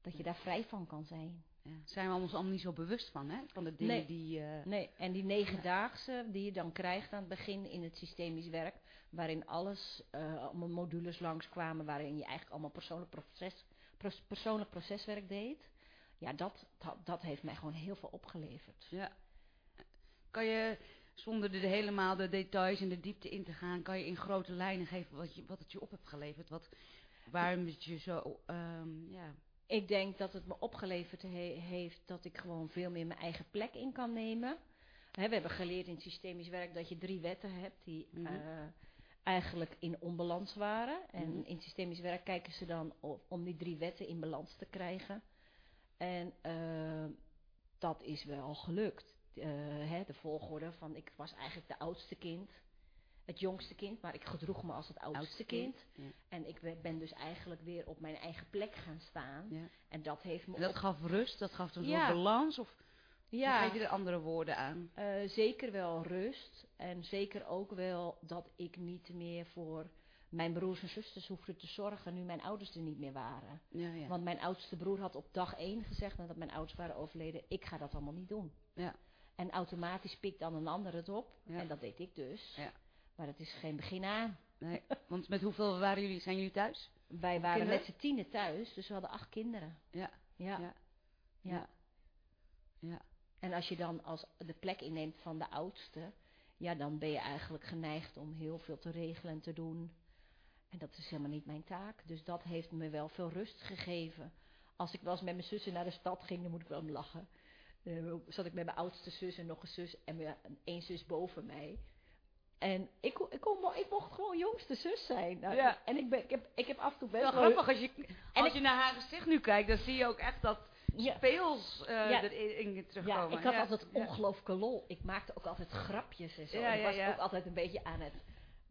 Dat 0.00 0.16
je 0.16 0.22
daar 0.22 0.36
vrij 0.36 0.64
van 0.64 0.86
kan 0.86 1.04
zijn. 1.04 1.44
Ja. 1.62 1.70
Zijn 1.84 2.08
we 2.08 2.14
ons 2.14 2.32
allemaal 2.34 2.52
niet 2.52 2.60
zo 2.60 2.72
bewust 2.72 3.10
van, 3.10 3.30
hè? 3.30 3.42
Van 3.46 3.64
de 3.64 3.74
dingen 3.74 3.94
Nee. 3.96 4.06
die... 4.06 4.40
eh, 4.40 4.64
Nee, 4.64 4.90
en 4.96 5.12
die 5.12 5.24
negendaagse 5.24 6.26
die 6.32 6.44
je 6.44 6.52
dan 6.52 6.72
krijgt 6.72 7.12
aan 7.12 7.18
het 7.18 7.28
begin 7.28 7.66
in 7.70 7.82
het 7.82 7.96
systemisch 7.96 8.48
werk, 8.48 8.74
waarin 9.10 9.46
alles, 9.46 10.02
eh, 10.10 10.42
allemaal 10.42 10.68
modules 10.68 11.18
langskwamen, 11.18 11.84
waarin 11.86 12.16
je 12.16 12.22
eigenlijk 12.22 12.50
allemaal 12.50 12.70
persoonlijk, 12.70 13.10
proces, 13.10 13.64
persoonlijk 14.26 14.70
proceswerk 14.70 15.28
deed. 15.28 15.70
Ja, 16.18 16.32
dat, 16.32 16.66
dat, 16.78 16.96
dat 17.06 17.22
heeft 17.22 17.42
mij 17.42 17.54
gewoon 17.54 17.72
heel 17.72 17.96
veel 17.96 18.08
opgeleverd. 18.12 18.86
Ja. 18.90 19.12
Kan 20.30 20.44
je, 20.44 20.78
zonder 21.14 21.54
er 21.54 21.60
helemaal 21.68 22.16
de 22.16 22.28
details 22.28 22.80
en 22.80 22.88
de 22.88 23.00
diepte 23.00 23.28
in 23.28 23.44
te 23.44 23.52
gaan, 23.52 23.82
kan 23.82 23.98
je 23.98 24.06
in 24.06 24.16
grote 24.16 24.52
lijnen 24.52 24.86
geven 24.86 25.16
wat, 25.16 25.34
je, 25.34 25.44
wat 25.46 25.58
het 25.58 25.72
je 25.72 25.80
op 25.80 25.90
hebt 25.90 26.08
geleverd? 26.08 26.48
Wat, 26.48 26.68
waarom 27.30 27.66
het 27.66 27.84
je 27.84 27.98
zo, 27.98 28.40
ehm, 28.46 29.10
ja, 29.12 29.34
Ik 29.66 29.88
denk 29.88 30.18
dat 30.18 30.32
het 30.32 30.46
me 30.46 30.58
opgeleverd 30.60 31.22
he- 31.22 31.58
heeft 31.60 32.02
dat 32.06 32.24
ik 32.24 32.38
gewoon 32.38 32.68
veel 32.68 32.90
meer 32.90 33.06
mijn 33.06 33.18
eigen 33.20 33.44
plek 33.50 33.74
in 33.74 33.92
kan 33.92 34.12
nemen. 34.12 34.56
We 35.12 35.20
hebben 35.20 35.50
geleerd 35.50 35.86
in 35.86 36.00
systemisch 36.00 36.48
werk 36.48 36.74
dat 36.74 36.88
je 36.88 36.98
drie 36.98 37.20
wetten 37.20 37.54
hebt 37.54 37.84
die 37.84 38.08
Mhm. 38.10 38.26
eh, 38.26 38.66
eigenlijk 39.22 39.76
in 39.78 40.00
onbalans 40.00 40.54
waren. 40.54 41.08
En 41.10 41.28
Mhm. 41.38 41.44
in 41.46 41.60
systemisch 41.60 42.00
werk 42.00 42.24
kijken 42.24 42.52
ze 42.52 42.66
dan 42.66 42.94
o- 43.00 43.24
om 43.28 43.44
die 43.44 43.56
drie 43.56 43.76
wetten 43.76 44.06
in 44.08 44.20
balans 44.20 44.56
te 44.56 44.64
krijgen. 44.66 45.22
En 45.96 46.32
eh, 46.42 47.04
dat 47.78 48.02
is 48.02 48.24
wel 48.24 48.54
gelukt. 48.54 49.13
Eh, 49.36 49.46
hè, 49.90 50.02
de 50.06 50.14
volgorde 50.14 50.72
van 50.72 50.96
ik 50.96 51.12
was 51.16 51.34
eigenlijk 51.34 51.68
de 51.68 51.78
oudste 51.78 52.14
kind. 52.14 52.50
Het 53.24 53.40
jongste 53.40 53.74
kind, 53.74 54.00
maar 54.02 54.14
ik 54.14 54.24
gedroeg 54.24 54.62
me 54.62 54.72
als 54.72 54.88
het 54.88 54.98
oudste, 54.98 55.18
Oudste 55.18 55.44
kind. 55.44 55.74
kind, 55.92 56.06
ja. 56.06 56.12
En 56.28 56.48
ik 56.48 56.82
ben 56.82 56.98
dus 56.98 57.12
eigenlijk 57.12 57.60
weer 57.62 57.86
op 57.86 58.00
mijn 58.00 58.16
eigen 58.16 58.46
plek 58.50 58.74
gaan 58.74 59.00
staan. 59.00 59.46
ja. 59.50 59.68
En 59.88 60.02
dat 60.02 60.22
heeft 60.22 60.46
me 60.46 60.58
dat 60.58 60.70
op- 60.70 60.76
gaf 60.76 61.02
rust, 61.02 61.38
dat 61.38 61.52
gaf 61.52 61.76
een 61.76 61.84
Ja. 61.86 62.08
balans? 62.08 62.58
Of 62.58 62.82
ja, 63.28 63.62
geef 63.62 63.72
je 63.74 63.80
er 63.84 63.88
andere 63.88 64.20
woorden 64.20 64.56
aan? 64.56 64.90
eh, 64.94 65.28
zeker 65.28 65.72
wel 65.72 66.02
rust. 66.06 66.66
En 66.76 67.04
zeker 67.04 67.46
ook 67.46 67.72
wel 67.72 68.18
dat 68.20 68.50
ik 68.56 68.76
niet 68.76 69.12
meer 69.14 69.46
voor 69.46 69.90
mijn 70.28 70.52
broers 70.52 70.82
en 70.82 70.88
zusters 70.88 71.28
hoefde 71.28 71.54
te 71.56 71.66
zorgen 71.66 72.14
nu 72.14 72.22
mijn 72.22 72.42
ouders 72.42 72.74
er 72.74 72.80
niet 72.82 72.98
meer 72.98 73.12
waren. 73.12 73.60
Ja, 73.68 73.92
ja. 73.92 74.06
Want 74.06 74.24
mijn 74.24 74.40
oudste 74.40 74.76
broer 74.76 75.00
had 75.00 75.16
op 75.16 75.28
dag 75.32 75.54
één 75.56 75.84
gezegd 75.84 76.16
nadat 76.18 76.36
mijn 76.36 76.50
ouders 76.52 76.74
waren 76.74 76.96
overleden, 76.96 77.42
ik 77.48 77.64
ga 77.64 77.78
dat 77.78 77.92
allemaal 77.94 78.12
niet 78.12 78.28
doen. 78.28 78.52
Ja. 78.74 78.94
En 79.34 79.50
automatisch 79.50 80.16
pikt 80.16 80.38
dan 80.38 80.54
een 80.54 80.66
ander 80.66 80.94
het 80.94 81.08
op. 81.08 81.32
Ja. 81.44 81.58
En 81.58 81.68
dat 81.68 81.80
deed 81.80 81.98
ik 81.98 82.14
dus. 82.14 82.54
Ja. 82.56 82.72
Maar 83.16 83.26
het 83.26 83.40
is 83.40 83.52
geen 83.52 83.76
begin 83.76 84.04
aan. 84.04 84.38
Nee. 84.58 84.82
Want 85.06 85.28
met 85.28 85.42
hoeveel 85.42 85.78
waren 85.78 86.02
jullie, 86.02 86.20
zijn 86.20 86.36
jullie 86.36 86.50
thuis? 86.50 86.90
Wij 87.06 87.40
waren 87.40 87.58
Kinderen? 87.58 87.84
met 87.84 87.94
z'n 87.94 88.00
tienen 88.00 88.30
thuis, 88.30 88.74
dus 88.74 88.86
we 88.86 88.92
hadden 88.92 89.10
acht 89.10 89.28
kinderen. 89.28 89.78
Ja. 89.90 90.10
Ja. 90.36 90.58
Ja. 90.58 90.58
ja. 90.58 90.74
Ja. 91.40 91.68
Ja. 92.78 93.00
En 93.38 93.52
als 93.52 93.68
je 93.68 93.76
dan 93.76 94.04
als 94.04 94.24
de 94.38 94.52
plek 94.52 94.80
inneemt 94.80 95.16
van 95.20 95.38
de 95.38 95.50
oudste, 95.50 96.12
ja, 96.56 96.74
dan 96.74 96.98
ben 96.98 97.08
je 97.08 97.18
eigenlijk 97.18 97.64
geneigd 97.64 98.16
om 98.16 98.32
heel 98.32 98.58
veel 98.58 98.78
te 98.78 98.90
regelen 98.90 99.32
en 99.32 99.40
te 99.40 99.52
doen. 99.52 99.92
En 100.68 100.78
dat 100.78 100.96
is 100.96 101.08
helemaal 101.08 101.30
niet 101.30 101.46
mijn 101.46 101.64
taak. 101.64 102.02
Dus 102.06 102.24
dat 102.24 102.42
heeft 102.42 102.70
me 102.70 102.90
wel 102.90 103.08
veel 103.08 103.30
rust 103.30 103.60
gegeven. 103.60 104.32
Als 104.76 104.94
ik 104.94 105.00
wel 105.00 105.12
eens 105.12 105.22
met 105.22 105.34
mijn 105.34 105.46
zussen 105.46 105.72
naar 105.72 105.84
de 105.84 105.90
stad 105.90 106.22
ging, 106.22 106.42
dan 106.42 106.50
moet 106.50 106.60
ik 106.60 106.68
wel 106.68 106.80
om 106.80 106.90
lachen. 106.90 107.28
Eh, 107.84 108.12
zat 108.28 108.46
ik 108.46 108.52
met 108.52 108.64
mijn 108.64 108.76
oudste 108.76 109.10
zus 109.10 109.38
en 109.38 109.46
nog 109.46 109.62
een 109.62 109.68
zus 109.68 109.96
en 110.04 110.16
mijn- 110.16 110.36
één 110.64 110.82
zus 110.82 111.06
boven 111.06 111.46
mij. 111.46 111.78
En 112.58 112.88
ik, 113.00 113.18
ik, 113.30 113.40
kon, 113.40 113.56
ik 113.74 113.86
mocht 113.90 114.12
gewoon 114.12 114.38
jongste 114.38 114.74
zus 114.74 115.06
zijn. 115.06 115.38
Nou, 115.38 115.54
Ja. 115.54 115.78
En 115.84 115.96
ik, 115.96 116.08
ben, 116.08 116.18
ik, 116.22 116.30
heb, 116.30 116.48
ik 116.54 116.66
heb 116.66 116.78
af 116.78 116.92
en 116.92 116.98
toe 116.98 117.08
best 117.08 117.22
Wel 117.22 117.32
grappig, 117.32 117.68
als 117.68 117.78
je, 117.78 117.90
als 118.32 118.46
ik- 118.46 118.52
je 118.52 118.60
naar 118.60 118.82
haar 118.82 118.92
gezicht 118.94 119.26
nu 119.26 119.40
kijkt, 119.40 119.68
dan 119.68 119.76
zie 119.76 119.94
je 119.94 120.06
ook 120.06 120.18
echt 120.18 120.42
dat 120.42 120.58
Ja. 120.96 121.14
speels 121.16 121.84
eh 121.86 122.10
Ja. 122.10 122.22
erin 122.22 122.74
Ja, 122.74 122.82
terugkomen. 122.88 123.38
ik 123.38 123.44
had 123.44 123.52
Ja. 123.52 123.60
altijd 123.60 123.86
Ja. 123.92 124.00
ongelooflijke 124.00 124.52
lol. 124.52 124.84
Ik 124.88 125.02
maakte 125.02 125.36
ook 125.36 125.46
altijd 125.46 125.70
grapjes 125.70 126.38
en 126.38 126.48
zo. 126.48 126.58
Ja, 126.58 126.72
ik 126.72 126.80
ja, 126.80 126.86
was 126.86 126.94
ja. 126.96 127.12
ook 127.12 127.18
altijd 127.18 127.46
een 127.46 127.54
beetje 127.54 127.84
aan 127.84 128.00
het, 128.00 128.12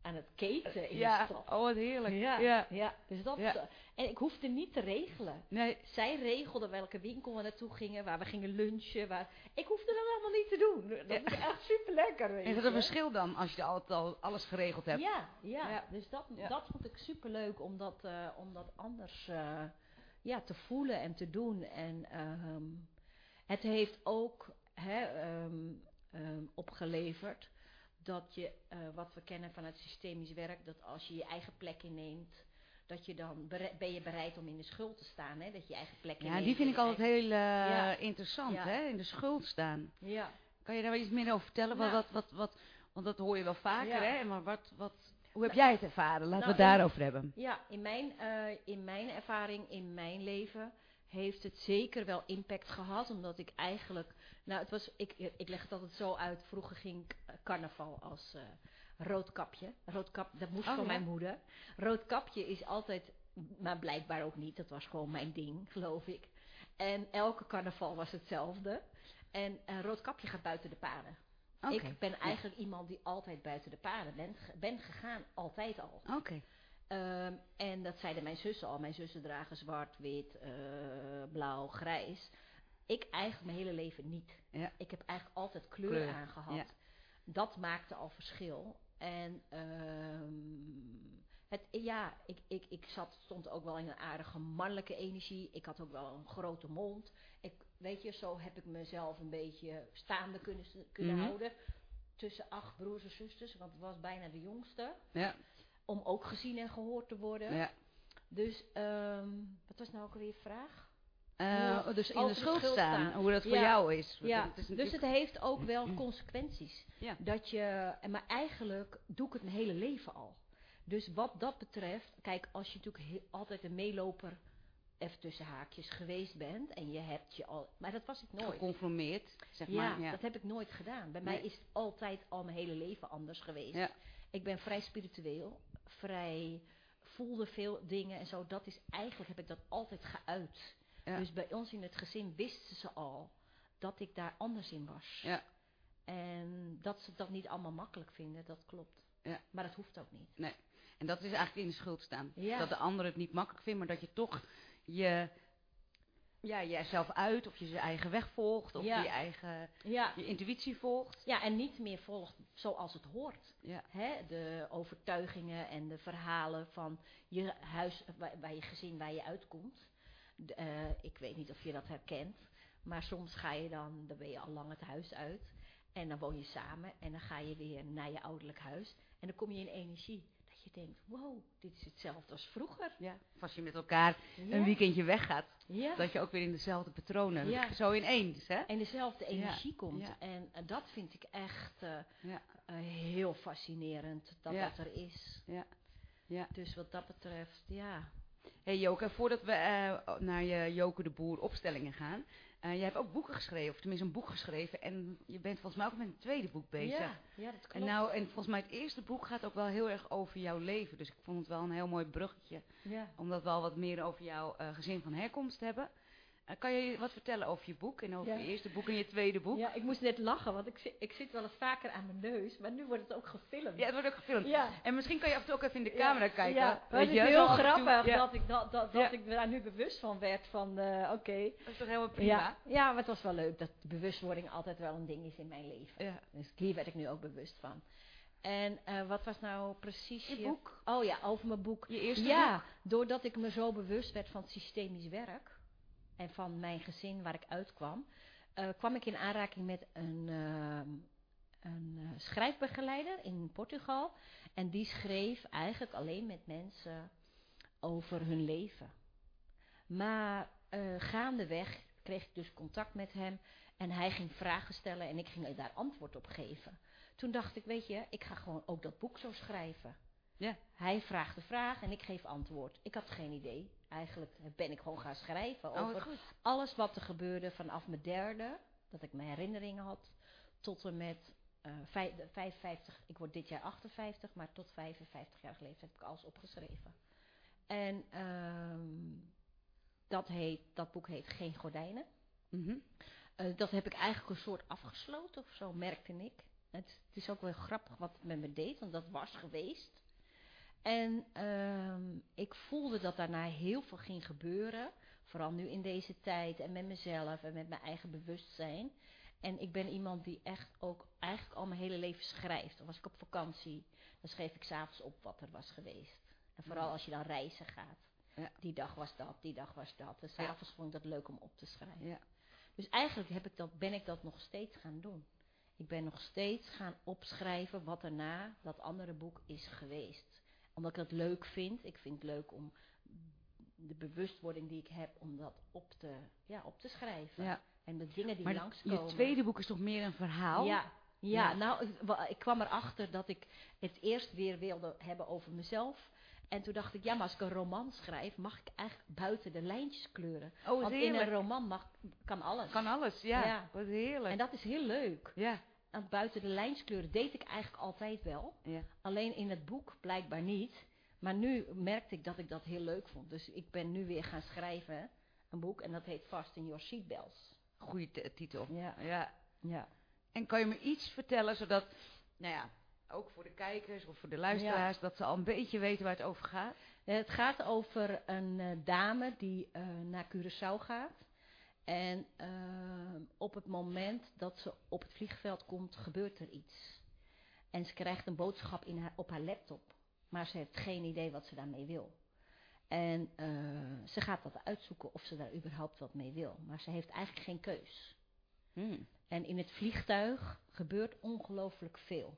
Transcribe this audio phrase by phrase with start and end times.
[0.04, 1.50] aan het keten in Ja, de stad.
[1.50, 2.14] oh wat heerlijk.
[2.14, 2.68] Ja, Ja.
[2.70, 2.96] ja.
[3.08, 3.68] dus dat, Ja.
[3.96, 5.44] En ik hoefde niet te regelen.
[5.48, 9.08] Nee, Zij regelde welke winkel we naartoe gingen, waar we gingen lunchen.
[9.08, 9.30] Waar...
[9.54, 10.90] Ik hoefde dat allemaal niet te doen.
[11.08, 12.38] Dat is echt super lekker.
[12.40, 15.02] is dat een verschil dan als je altijd al alles geregeld hebt?
[15.02, 15.70] Ja, ja.
[15.70, 15.84] Ja.
[15.90, 19.64] dus dat, dat vond ik super leuk om dat, eh, om dat anders eh,
[20.22, 21.64] ja, te voelen en te doen.
[21.64, 22.64] En ehm,
[23.46, 25.72] het heeft ook hè, ehm,
[26.12, 27.50] ehm, opgeleverd
[28.04, 31.84] dat je, eh, wat we kennen vanuit systemisch werk, dat als je je eigen plek
[31.84, 32.44] inneemt,
[32.88, 35.52] dat je dan ben je bereid om in de schuld te staan, hè?
[35.52, 37.96] Dat je je eigen plek Ja, inneemt die vind ik altijd heel eh, Ja.
[37.96, 38.64] interessant, Ja.
[38.64, 38.84] hè?
[38.86, 39.92] In de schuld staan.
[40.00, 40.32] Ja.
[40.64, 41.78] Kan je daar wel iets meer over vertellen?
[41.78, 41.92] Nou.
[41.92, 42.56] Wat, wat, wat,
[42.94, 44.02] want dat hoor je wel vaker, Ja.
[44.02, 44.24] hè?
[44.24, 44.94] Maar wat, wat,
[45.32, 46.28] hoe heb jij het ervaren?
[46.28, 47.32] Laten Nou, we het in- daarover hebben.
[47.36, 50.72] Ja, in mijn, eh, in mijn ervaring, in mijn leven,
[51.14, 53.10] heeft het zeker wel impact gehad.
[53.10, 57.04] Omdat ik eigenlijk, nou het was, ik, ik leg het altijd zo uit, vroeger ging
[57.04, 58.42] ik eh, carnaval als eh
[58.98, 59.74] roodkapje.
[59.86, 60.90] Roodkap, dat moest Oh, van ja.
[60.92, 61.40] mijn moeder.
[61.78, 63.12] Roodkapje is altijd,
[63.60, 66.28] maar blijkbaar ook niet, dat was gewoon mijn ding, geloof ik.
[66.76, 68.82] En elke carnaval was hetzelfde.
[69.32, 71.18] En eh, roodkapje gaat buiten de paden.
[71.70, 76.02] Ik ben eigenlijk iemand die altijd buiten de paden ben, ben gegaan, altijd al.
[76.18, 76.42] Oké.
[76.88, 78.80] Ehm, en dat zeiden mijn zussen al.
[78.80, 80.52] Mijn zussen dragen zwart, wit, eh,
[81.32, 82.30] blauw, grijs.
[82.86, 84.32] Ik eigenlijk mijn hele leven niet.
[84.52, 84.72] Ja.
[84.78, 86.56] Ik heb eigenlijk altijd kleur, Kleur, aangehad.
[86.56, 86.66] ja.
[87.26, 88.80] Dat maakte al verschil.
[88.98, 90.32] En ehm,
[91.48, 95.50] het, ja, ik, ik, ik zat, stond ook wel in een aardige mannelijke energie.
[95.52, 97.12] Ik had ook wel een grote mond.
[97.42, 101.24] Ik, weet je, zo heb ik mezelf een beetje staande kunnen, kunnen Mhm.
[101.26, 101.52] houden.
[102.16, 105.36] Tussen acht broers en zusters, want ik was bijna de jongste Ja.
[105.86, 107.56] Om ook gezien en gehoord te worden.
[107.56, 107.72] ja.
[108.28, 109.30] Dus, ehm,
[109.68, 110.92] wat was nou ook alweer je vraag?
[111.36, 111.94] Eh, Ja.
[111.94, 113.14] dus in de schuld staan, staan.
[113.14, 113.62] hoe dat voor Ja.
[113.62, 114.18] jou is.
[114.22, 116.86] Ja, het is dus het heeft ook wel consequenties.
[117.00, 117.16] Ja.
[117.20, 120.36] Dat je, maar eigenlijk doe ik het mijn hele leven al.
[120.86, 124.38] Dus wat dat betreft, kijk, als je natuurlijk altijd een meeloper,
[124.98, 128.52] even tussen haakjes, geweest bent en je hebt je al, maar dat was ik nooit.
[128.52, 130.02] geconformeerd, zeg Ja, maar.
[130.02, 130.12] Ja.
[130.12, 131.12] dat heb ik nooit gedaan.
[131.12, 133.76] Bij mij is het altijd al mijn hele leven anders geweest.
[133.76, 133.90] Ja.
[134.32, 135.60] Ik ben vrij spiritueel,
[135.98, 136.62] vrij
[137.02, 138.46] voelde veel dingen en zo.
[138.48, 140.76] Dat is eigenlijk heb ik dat altijd geuit.
[141.04, 141.18] Ja.
[141.18, 143.32] Dus bij ons in het gezin wisten ze al
[143.78, 145.22] dat ik daar anders in was.
[145.22, 145.44] Ja.
[146.06, 149.02] En dat ze dat niet allemaal makkelijk vinden, dat klopt.
[149.22, 149.42] Ja.
[149.52, 150.38] Maar dat hoeft ook niet.
[150.38, 150.56] Nee.
[150.98, 152.32] En dat is eigenlijk in de schuld staan.
[152.36, 152.58] Ja.
[152.58, 154.44] Dat de ander het niet makkelijk vindt, maar dat je toch
[154.86, 155.30] je,
[156.44, 159.02] ja, jezelf uit, of je je eigen weg volgt, of Ja.
[159.02, 160.14] je eigen Ja.
[160.16, 161.22] je intuïtie volgt.
[161.26, 163.54] ja, en niet meer volgt zoals het hoort.
[163.62, 163.84] Ja.
[163.90, 164.12] Hè?
[164.28, 169.86] De overtuigingen en de verhalen van je huis, waar, waar je gezin, waar je uitkomt.
[170.36, 172.38] De, eh, ik weet niet of je dat herkent,
[172.84, 175.42] maar soms ga je dan, dan ben je al lang het huis uit.
[175.94, 178.96] En dan woon je samen en dan ga je weer naar je ouderlijk huis.
[179.20, 180.32] En dan kom je in energie.
[180.50, 182.96] Dat je denkt, wow, dit is hetzelfde als vroeger.
[182.98, 183.18] Ja.
[183.36, 184.56] Of als je met elkaar Ja.
[184.56, 185.96] een weekendje weggaat, Ja.
[185.96, 187.74] dat je ook weer in dezelfde patronen, Ja.
[187.74, 188.56] zo ineens, hè?
[188.56, 190.02] En dezelfde Ja, energie komt.
[190.02, 190.16] ja.
[190.20, 191.98] En eh, dat vind ik echt eh,
[192.66, 195.42] eh, heel fascinerend dat dat er is.
[195.46, 195.66] Ja.
[196.26, 196.48] Ja.
[196.54, 198.10] Dus wat dat betreft, ja.
[198.64, 199.52] Hey Joke, voordat we
[200.20, 202.26] naar je Joke de Boer opstellingen gaan.
[202.64, 204.82] Eh je hebt ook boeken geschreven, of tenminste een boek geschreven.
[204.82, 207.00] En je bent volgens mij ook met een tweede boek bezig.
[207.00, 207.74] Ja, ja, dat klopt.
[207.74, 210.58] En, nou, en volgens mij het eerste boek gaat ook wel heel erg over jouw
[210.58, 210.98] leven.
[210.98, 212.62] Dus ik vond het wel een heel mooi bruggetje.
[212.82, 213.12] ja.
[213.16, 215.90] Om dat wel wat meer over jouw eh, gezin van herkomst hebben.
[216.46, 218.02] Eh, kan je wat vertellen over je boek?
[218.02, 218.38] En over Ja.
[218.40, 219.58] je eerste boek en je tweede boek?
[219.58, 222.34] ja, ik moest net lachen, want ik zit, ik zit wel eens vaker aan mijn
[222.34, 223.78] neus, maar nu wordt het ook gefilmd.
[223.80, 224.48] Ja, het wordt ook gefilmd.
[224.48, 224.70] Ja.
[224.84, 226.62] En misschien kan je af en toe ook even in de camera kijken.
[226.62, 227.56] Ja, Weet het is heel toe.
[227.56, 231.52] grappig dat, ik, dat, dat, dat ik daar nu bewust van werd van, eh, oké.
[231.58, 232.32] Dat is toch helemaal prima?
[232.32, 235.48] Ja, ja, maar het was wel leuk dat bewustwording altijd wel een ding is in
[235.48, 236.06] mijn leven.
[236.06, 236.20] Ja.
[236.32, 237.82] Dus hier werd ik nu ook bewust van.
[238.42, 240.82] En eh, wat was nou precies Je boek.
[240.86, 241.86] Oh ja, over mijn boek.
[241.88, 242.64] Je eerste ja, boek.
[242.82, 245.53] doordat ik me zo bewust werd van systemisch werk
[246.16, 248.06] en van mijn gezin waar ik uitkwam,
[248.54, 250.90] eh, kwam ik in aanraking met een, ehm,
[251.74, 254.14] een eh, schrijfbegeleider in Portugal.
[254.54, 257.12] En die schreef eigenlijk alleen met mensen
[257.80, 258.92] over hun leven.
[259.88, 263.40] Maar eh, gaandeweg kreeg ik dus contact met hem
[263.78, 266.80] en hij ging vragen stellen en ik ging daar antwoord op geven.
[267.16, 269.96] Toen dacht ik, weet je, ik ga gewoon ook dat boek zo schrijven.
[270.38, 270.58] Ja.
[270.74, 272.80] Hij vraagt de vraag en ik geef antwoord.
[272.84, 273.72] Ik had geen idee.
[273.94, 276.08] Eigenlijk ben ik gewoon gaan schrijven Oh, over
[276.42, 278.58] alles wat er gebeurde vanaf mijn derde,
[278.90, 280.12] dat ik mijn herinneringen had,
[280.60, 281.32] tot en met
[281.62, 286.02] eh, vij- de 55, ik word dit jaar 58, maar tot 55 jaar leeftijd heb
[286.02, 286.94] ik alles opgeschreven.
[287.68, 289.20] En ehm,
[290.08, 292.06] dat, heet, dat boek heet Geen Gordijnen.
[292.50, 292.76] Mhm.
[293.36, 296.44] Eh, dat heb ik eigenlijk een soort afgesloten of zo, merkte ik.
[296.70, 299.92] Het, het is ook wel grappig wat het met me deed, want dat was geweest.
[300.84, 304.92] En ehm, ik voelde dat daarna heel veel ging gebeuren.
[305.24, 308.92] Vooral nu in deze tijd en met mezelf en met mijn eigen bewustzijn.
[309.42, 312.78] En ik ben iemand die echt ook eigenlijk al mijn hele leven schrijft.
[312.78, 313.86] Dan was ik op vakantie,
[314.20, 316.18] dan schreef ik s'avonds op wat er was geweest.
[316.56, 317.98] En vooral als je dan reizen gaat.
[318.36, 318.52] Ja.
[318.60, 320.22] Die dag was dat, die dag was dat.
[320.22, 322.06] En s'avonds vond ik dat leuk om op te schrijven.
[322.06, 322.20] Ja.
[322.76, 325.26] Dus eigenlijk heb ik dat, ben ik dat nog steeds gaan doen.
[325.76, 330.43] Ik ben nog steeds gaan opschrijven wat er na dat andere boek is geweest.
[330.74, 331.86] Omdat ik het leuk vind.
[331.86, 332.72] Ik vind het leuk om
[333.76, 336.14] de bewustwording die ik heb, om dat op te,
[336.46, 337.44] ja, op te schrijven.
[337.44, 337.62] Ja.
[337.84, 339.06] En de dingen die Maar langskomen.
[339.08, 340.66] je tweede boek is toch meer een verhaal?
[340.66, 341.54] Ja, ja, Ja.
[341.54, 343.48] nou, ik, wa- ik kwam erachter dat ik
[343.80, 346.12] het eerst weer wilde hebben over mezelf.
[346.50, 349.52] En toen dacht ik, ja, maar als ik een roman schrijf, mag ik eigenlijk buiten
[349.52, 350.54] de lijntjes kleuren.
[350.68, 351.24] Oh, Want in heerlijk.
[351.28, 351.88] een roman mag,
[352.26, 352.72] kan alles.
[352.72, 353.46] Kan alles, ja.
[353.46, 353.70] Ja.
[353.72, 354.32] Wat heerlijk.
[354.32, 355.32] En dat is heel leuk.
[355.36, 355.60] Ja.
[355.94, 358.54] Want buiten de lijntjes kleuren deed ik eigenlijk altijd wel.
[358.64, 358.82] ja.
[359.02, 360.86] Alleen in het boek blijkbaar niet.
[361.20, 363.30] Maar nu merkte ik dat ik dat heel leuk vond.
[363.30, 365.10] Dus ik ben nu weer gaan schrijven,
[365.50, 365.82] een boek.
[365.82, 367.54] En dat heet Fast in Your Seatbelts.
[367.78, 368.68] Goeie t- titel.
[368.70, 368.96] Ja.
[369.00, 369.32] ja.
[369.60, 369.88] Ja.
[370.32, 371.86] En kan je me iets vertellen, zodat,
[372.38, 372.70] nou ja,
[373.10, 376.16] ook voor de kijkers of voor de luisteraars, dat ze al een beetje weten waar
[376.16, 376.76] het over gaat?
[377.04, 381.12] Eh, Het gaat over een eh, dame die eh, naar Curaçao gaat.
[381.84, 382.48] En eh,
[383.38, 387.02] op het moment dat ze op het vliegveld komt, gebeurt er iets.
[387.70, 389.94] En ze krijgt een boodschap in haar, op haar laptop.
[390.30, 392.14] Maar ze heeft geen idee wat ze daarmee wil.
[392.88, 393.48] En eh,
[394.06, 396.60] ze gaat dat uitzoeken of ze daar überhaupt wat mee wil.
[396.68, 398.18] Maar ze heeft eigenlijk geen keus.
[398.74, 399.08] Hmm.
[399.28, 402.38] En in het vliegtuig gebeurt ongelooflijk veel.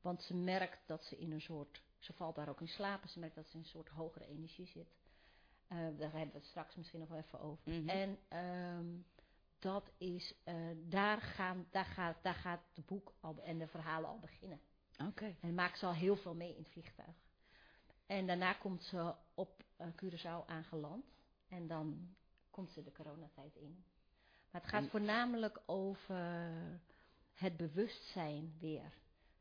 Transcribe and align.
Want 0.00 0.22
ze 0.22 0.34
merkt 0.34 0.86
dat 0.86 1.04
ze 1.04 1.18
in 1.18 1.32
een 1.32 1.40
soort, 1.40 1.82
ze 1.98 2.12
valt 2.12 2.34
daar 2.34 2.48
ook 2.48 2.60
in 2.60 2.68
slaap, 2.68 3.06
ze 3.06 3.18
merkt 3.18 3.34
dat 3.34 3.48
ze 3.48 3.54
in 3.54 3.58
een 3.58 3.68
soort 3.68 3.88
hogere 3.88 4.26
energie 4.26 4.66
zit. 4.66 4.94
Eh, 5.74 5.98
daar 5.98 6.12
hebben 6.12 6.32
we 6.32 6.38
het 6.38 6.44
straks 6.44 6.74
misschien 6.74 7.00
nog 7.00 7.08
wel 7.08 7.18
even 7.18 7.40
over. 7.40 7.72
Mhm. 7.72 7.88
En 7.88 8.18
ehm, 8.28 8.86
dat 9.58 9.90
is, 9.98 10.34
eh, 10.44 10.54
daar, 10.76 11.20
gaan, 11.20 11.66
daar, 11.70 11.84
gaat, 11.84 12.16
daar 12.22 12.34
gaat 12.34 12.60
het 12.74 12.86
boek 12.86 13.14
al, 13.20 13.42
en 13.42 13.58
de 13.58 13.66
verhalen 13.66 14.08
al 14.08 14.18
beginnen. 14.18 14.60
Oké. 15.06 15.36
En 15.40 15.54
maakt 15.54 15.78
ze 15.78 15.86
al 15.86 15.94
heel 15.94 16.16
veel 16.16 16.34
mee 16.34 16.50
in 16.56 16.62
het 16.62 16.72
vliegtuig. 16.72 17.16
En 18.06 18.26
daarna 18.26 18.52
komt 18.52 18.82
ze 18.82 19.14
op 19.34 19.64
eh, 19.76 19.86
Curaçao 19.96 20.46
aangeland. 20.46 21.04
En 21.48 21.66
dan 21.66 22.16
komt 22.50 22.70
ze 22.70 22.82
de 22.82 22.92
coronatijd 22.92 23.56
in. 23.56 23.84
Maar 24.50 24.60
het 24.60 24.70
gaat 24.70 24.82
En- 24.82 24.90
voornamelijk 24.90 25.62
over 25.66 26.80
het 27.32 27.56
bewustzijn 27.56 28.56
weer. 28.58 28.92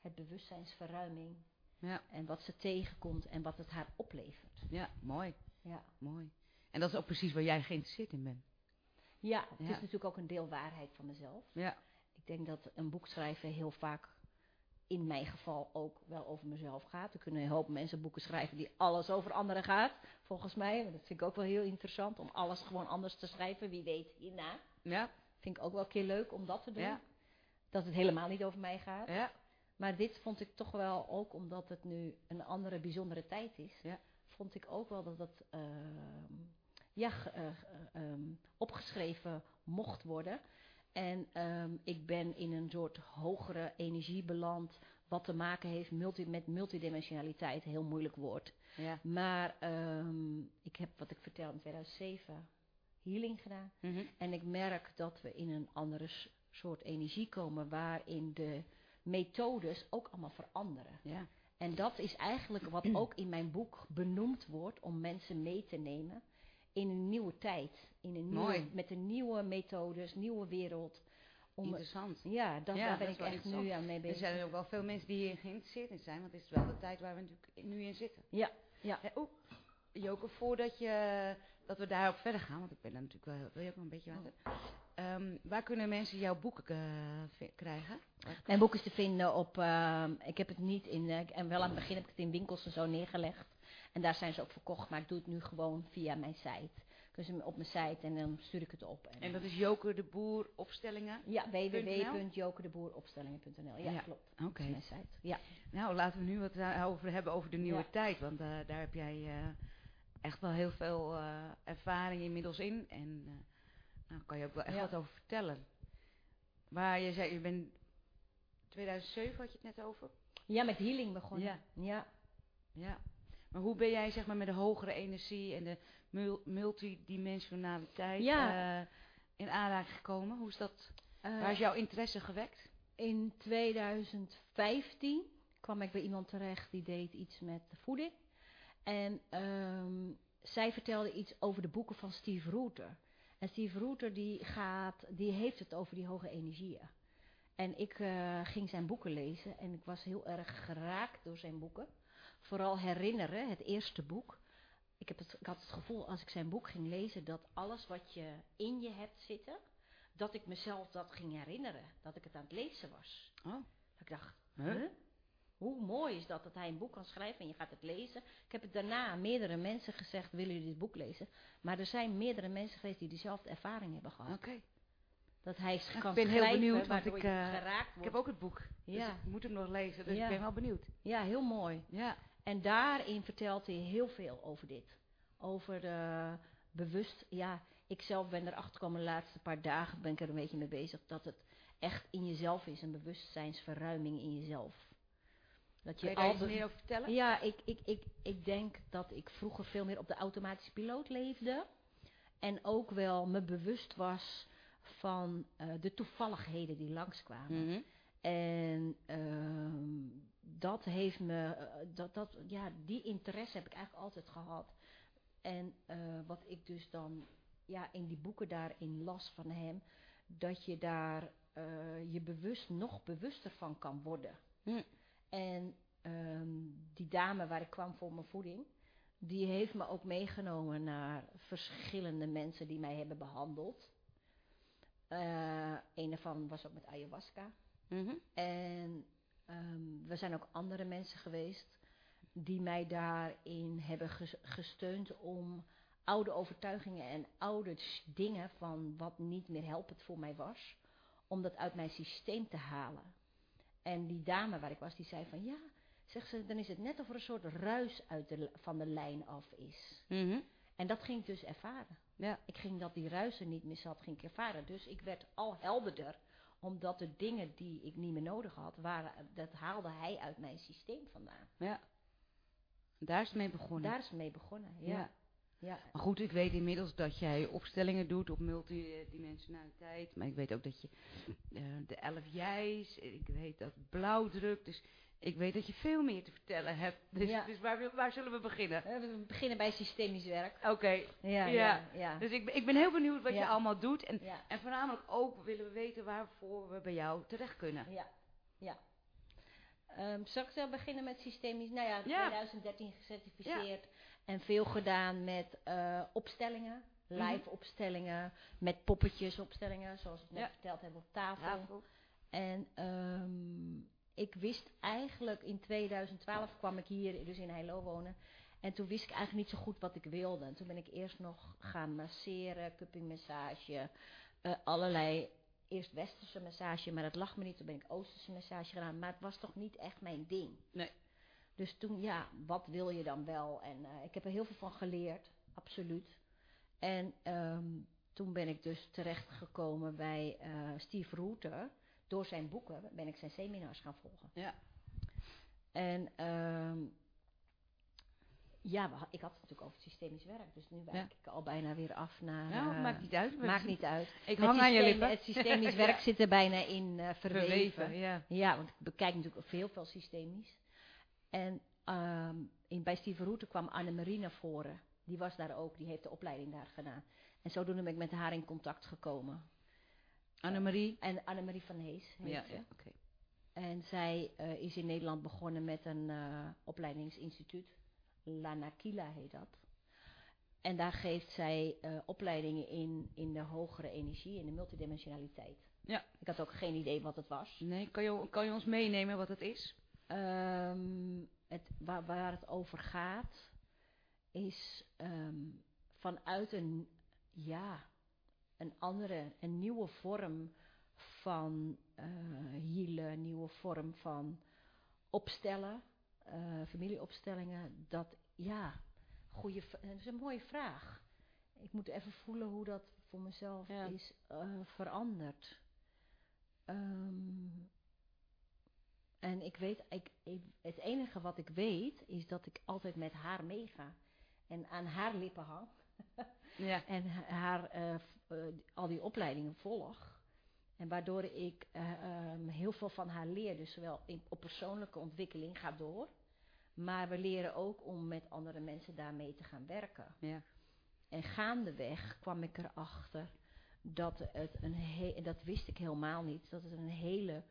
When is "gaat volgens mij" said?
19.63-20.83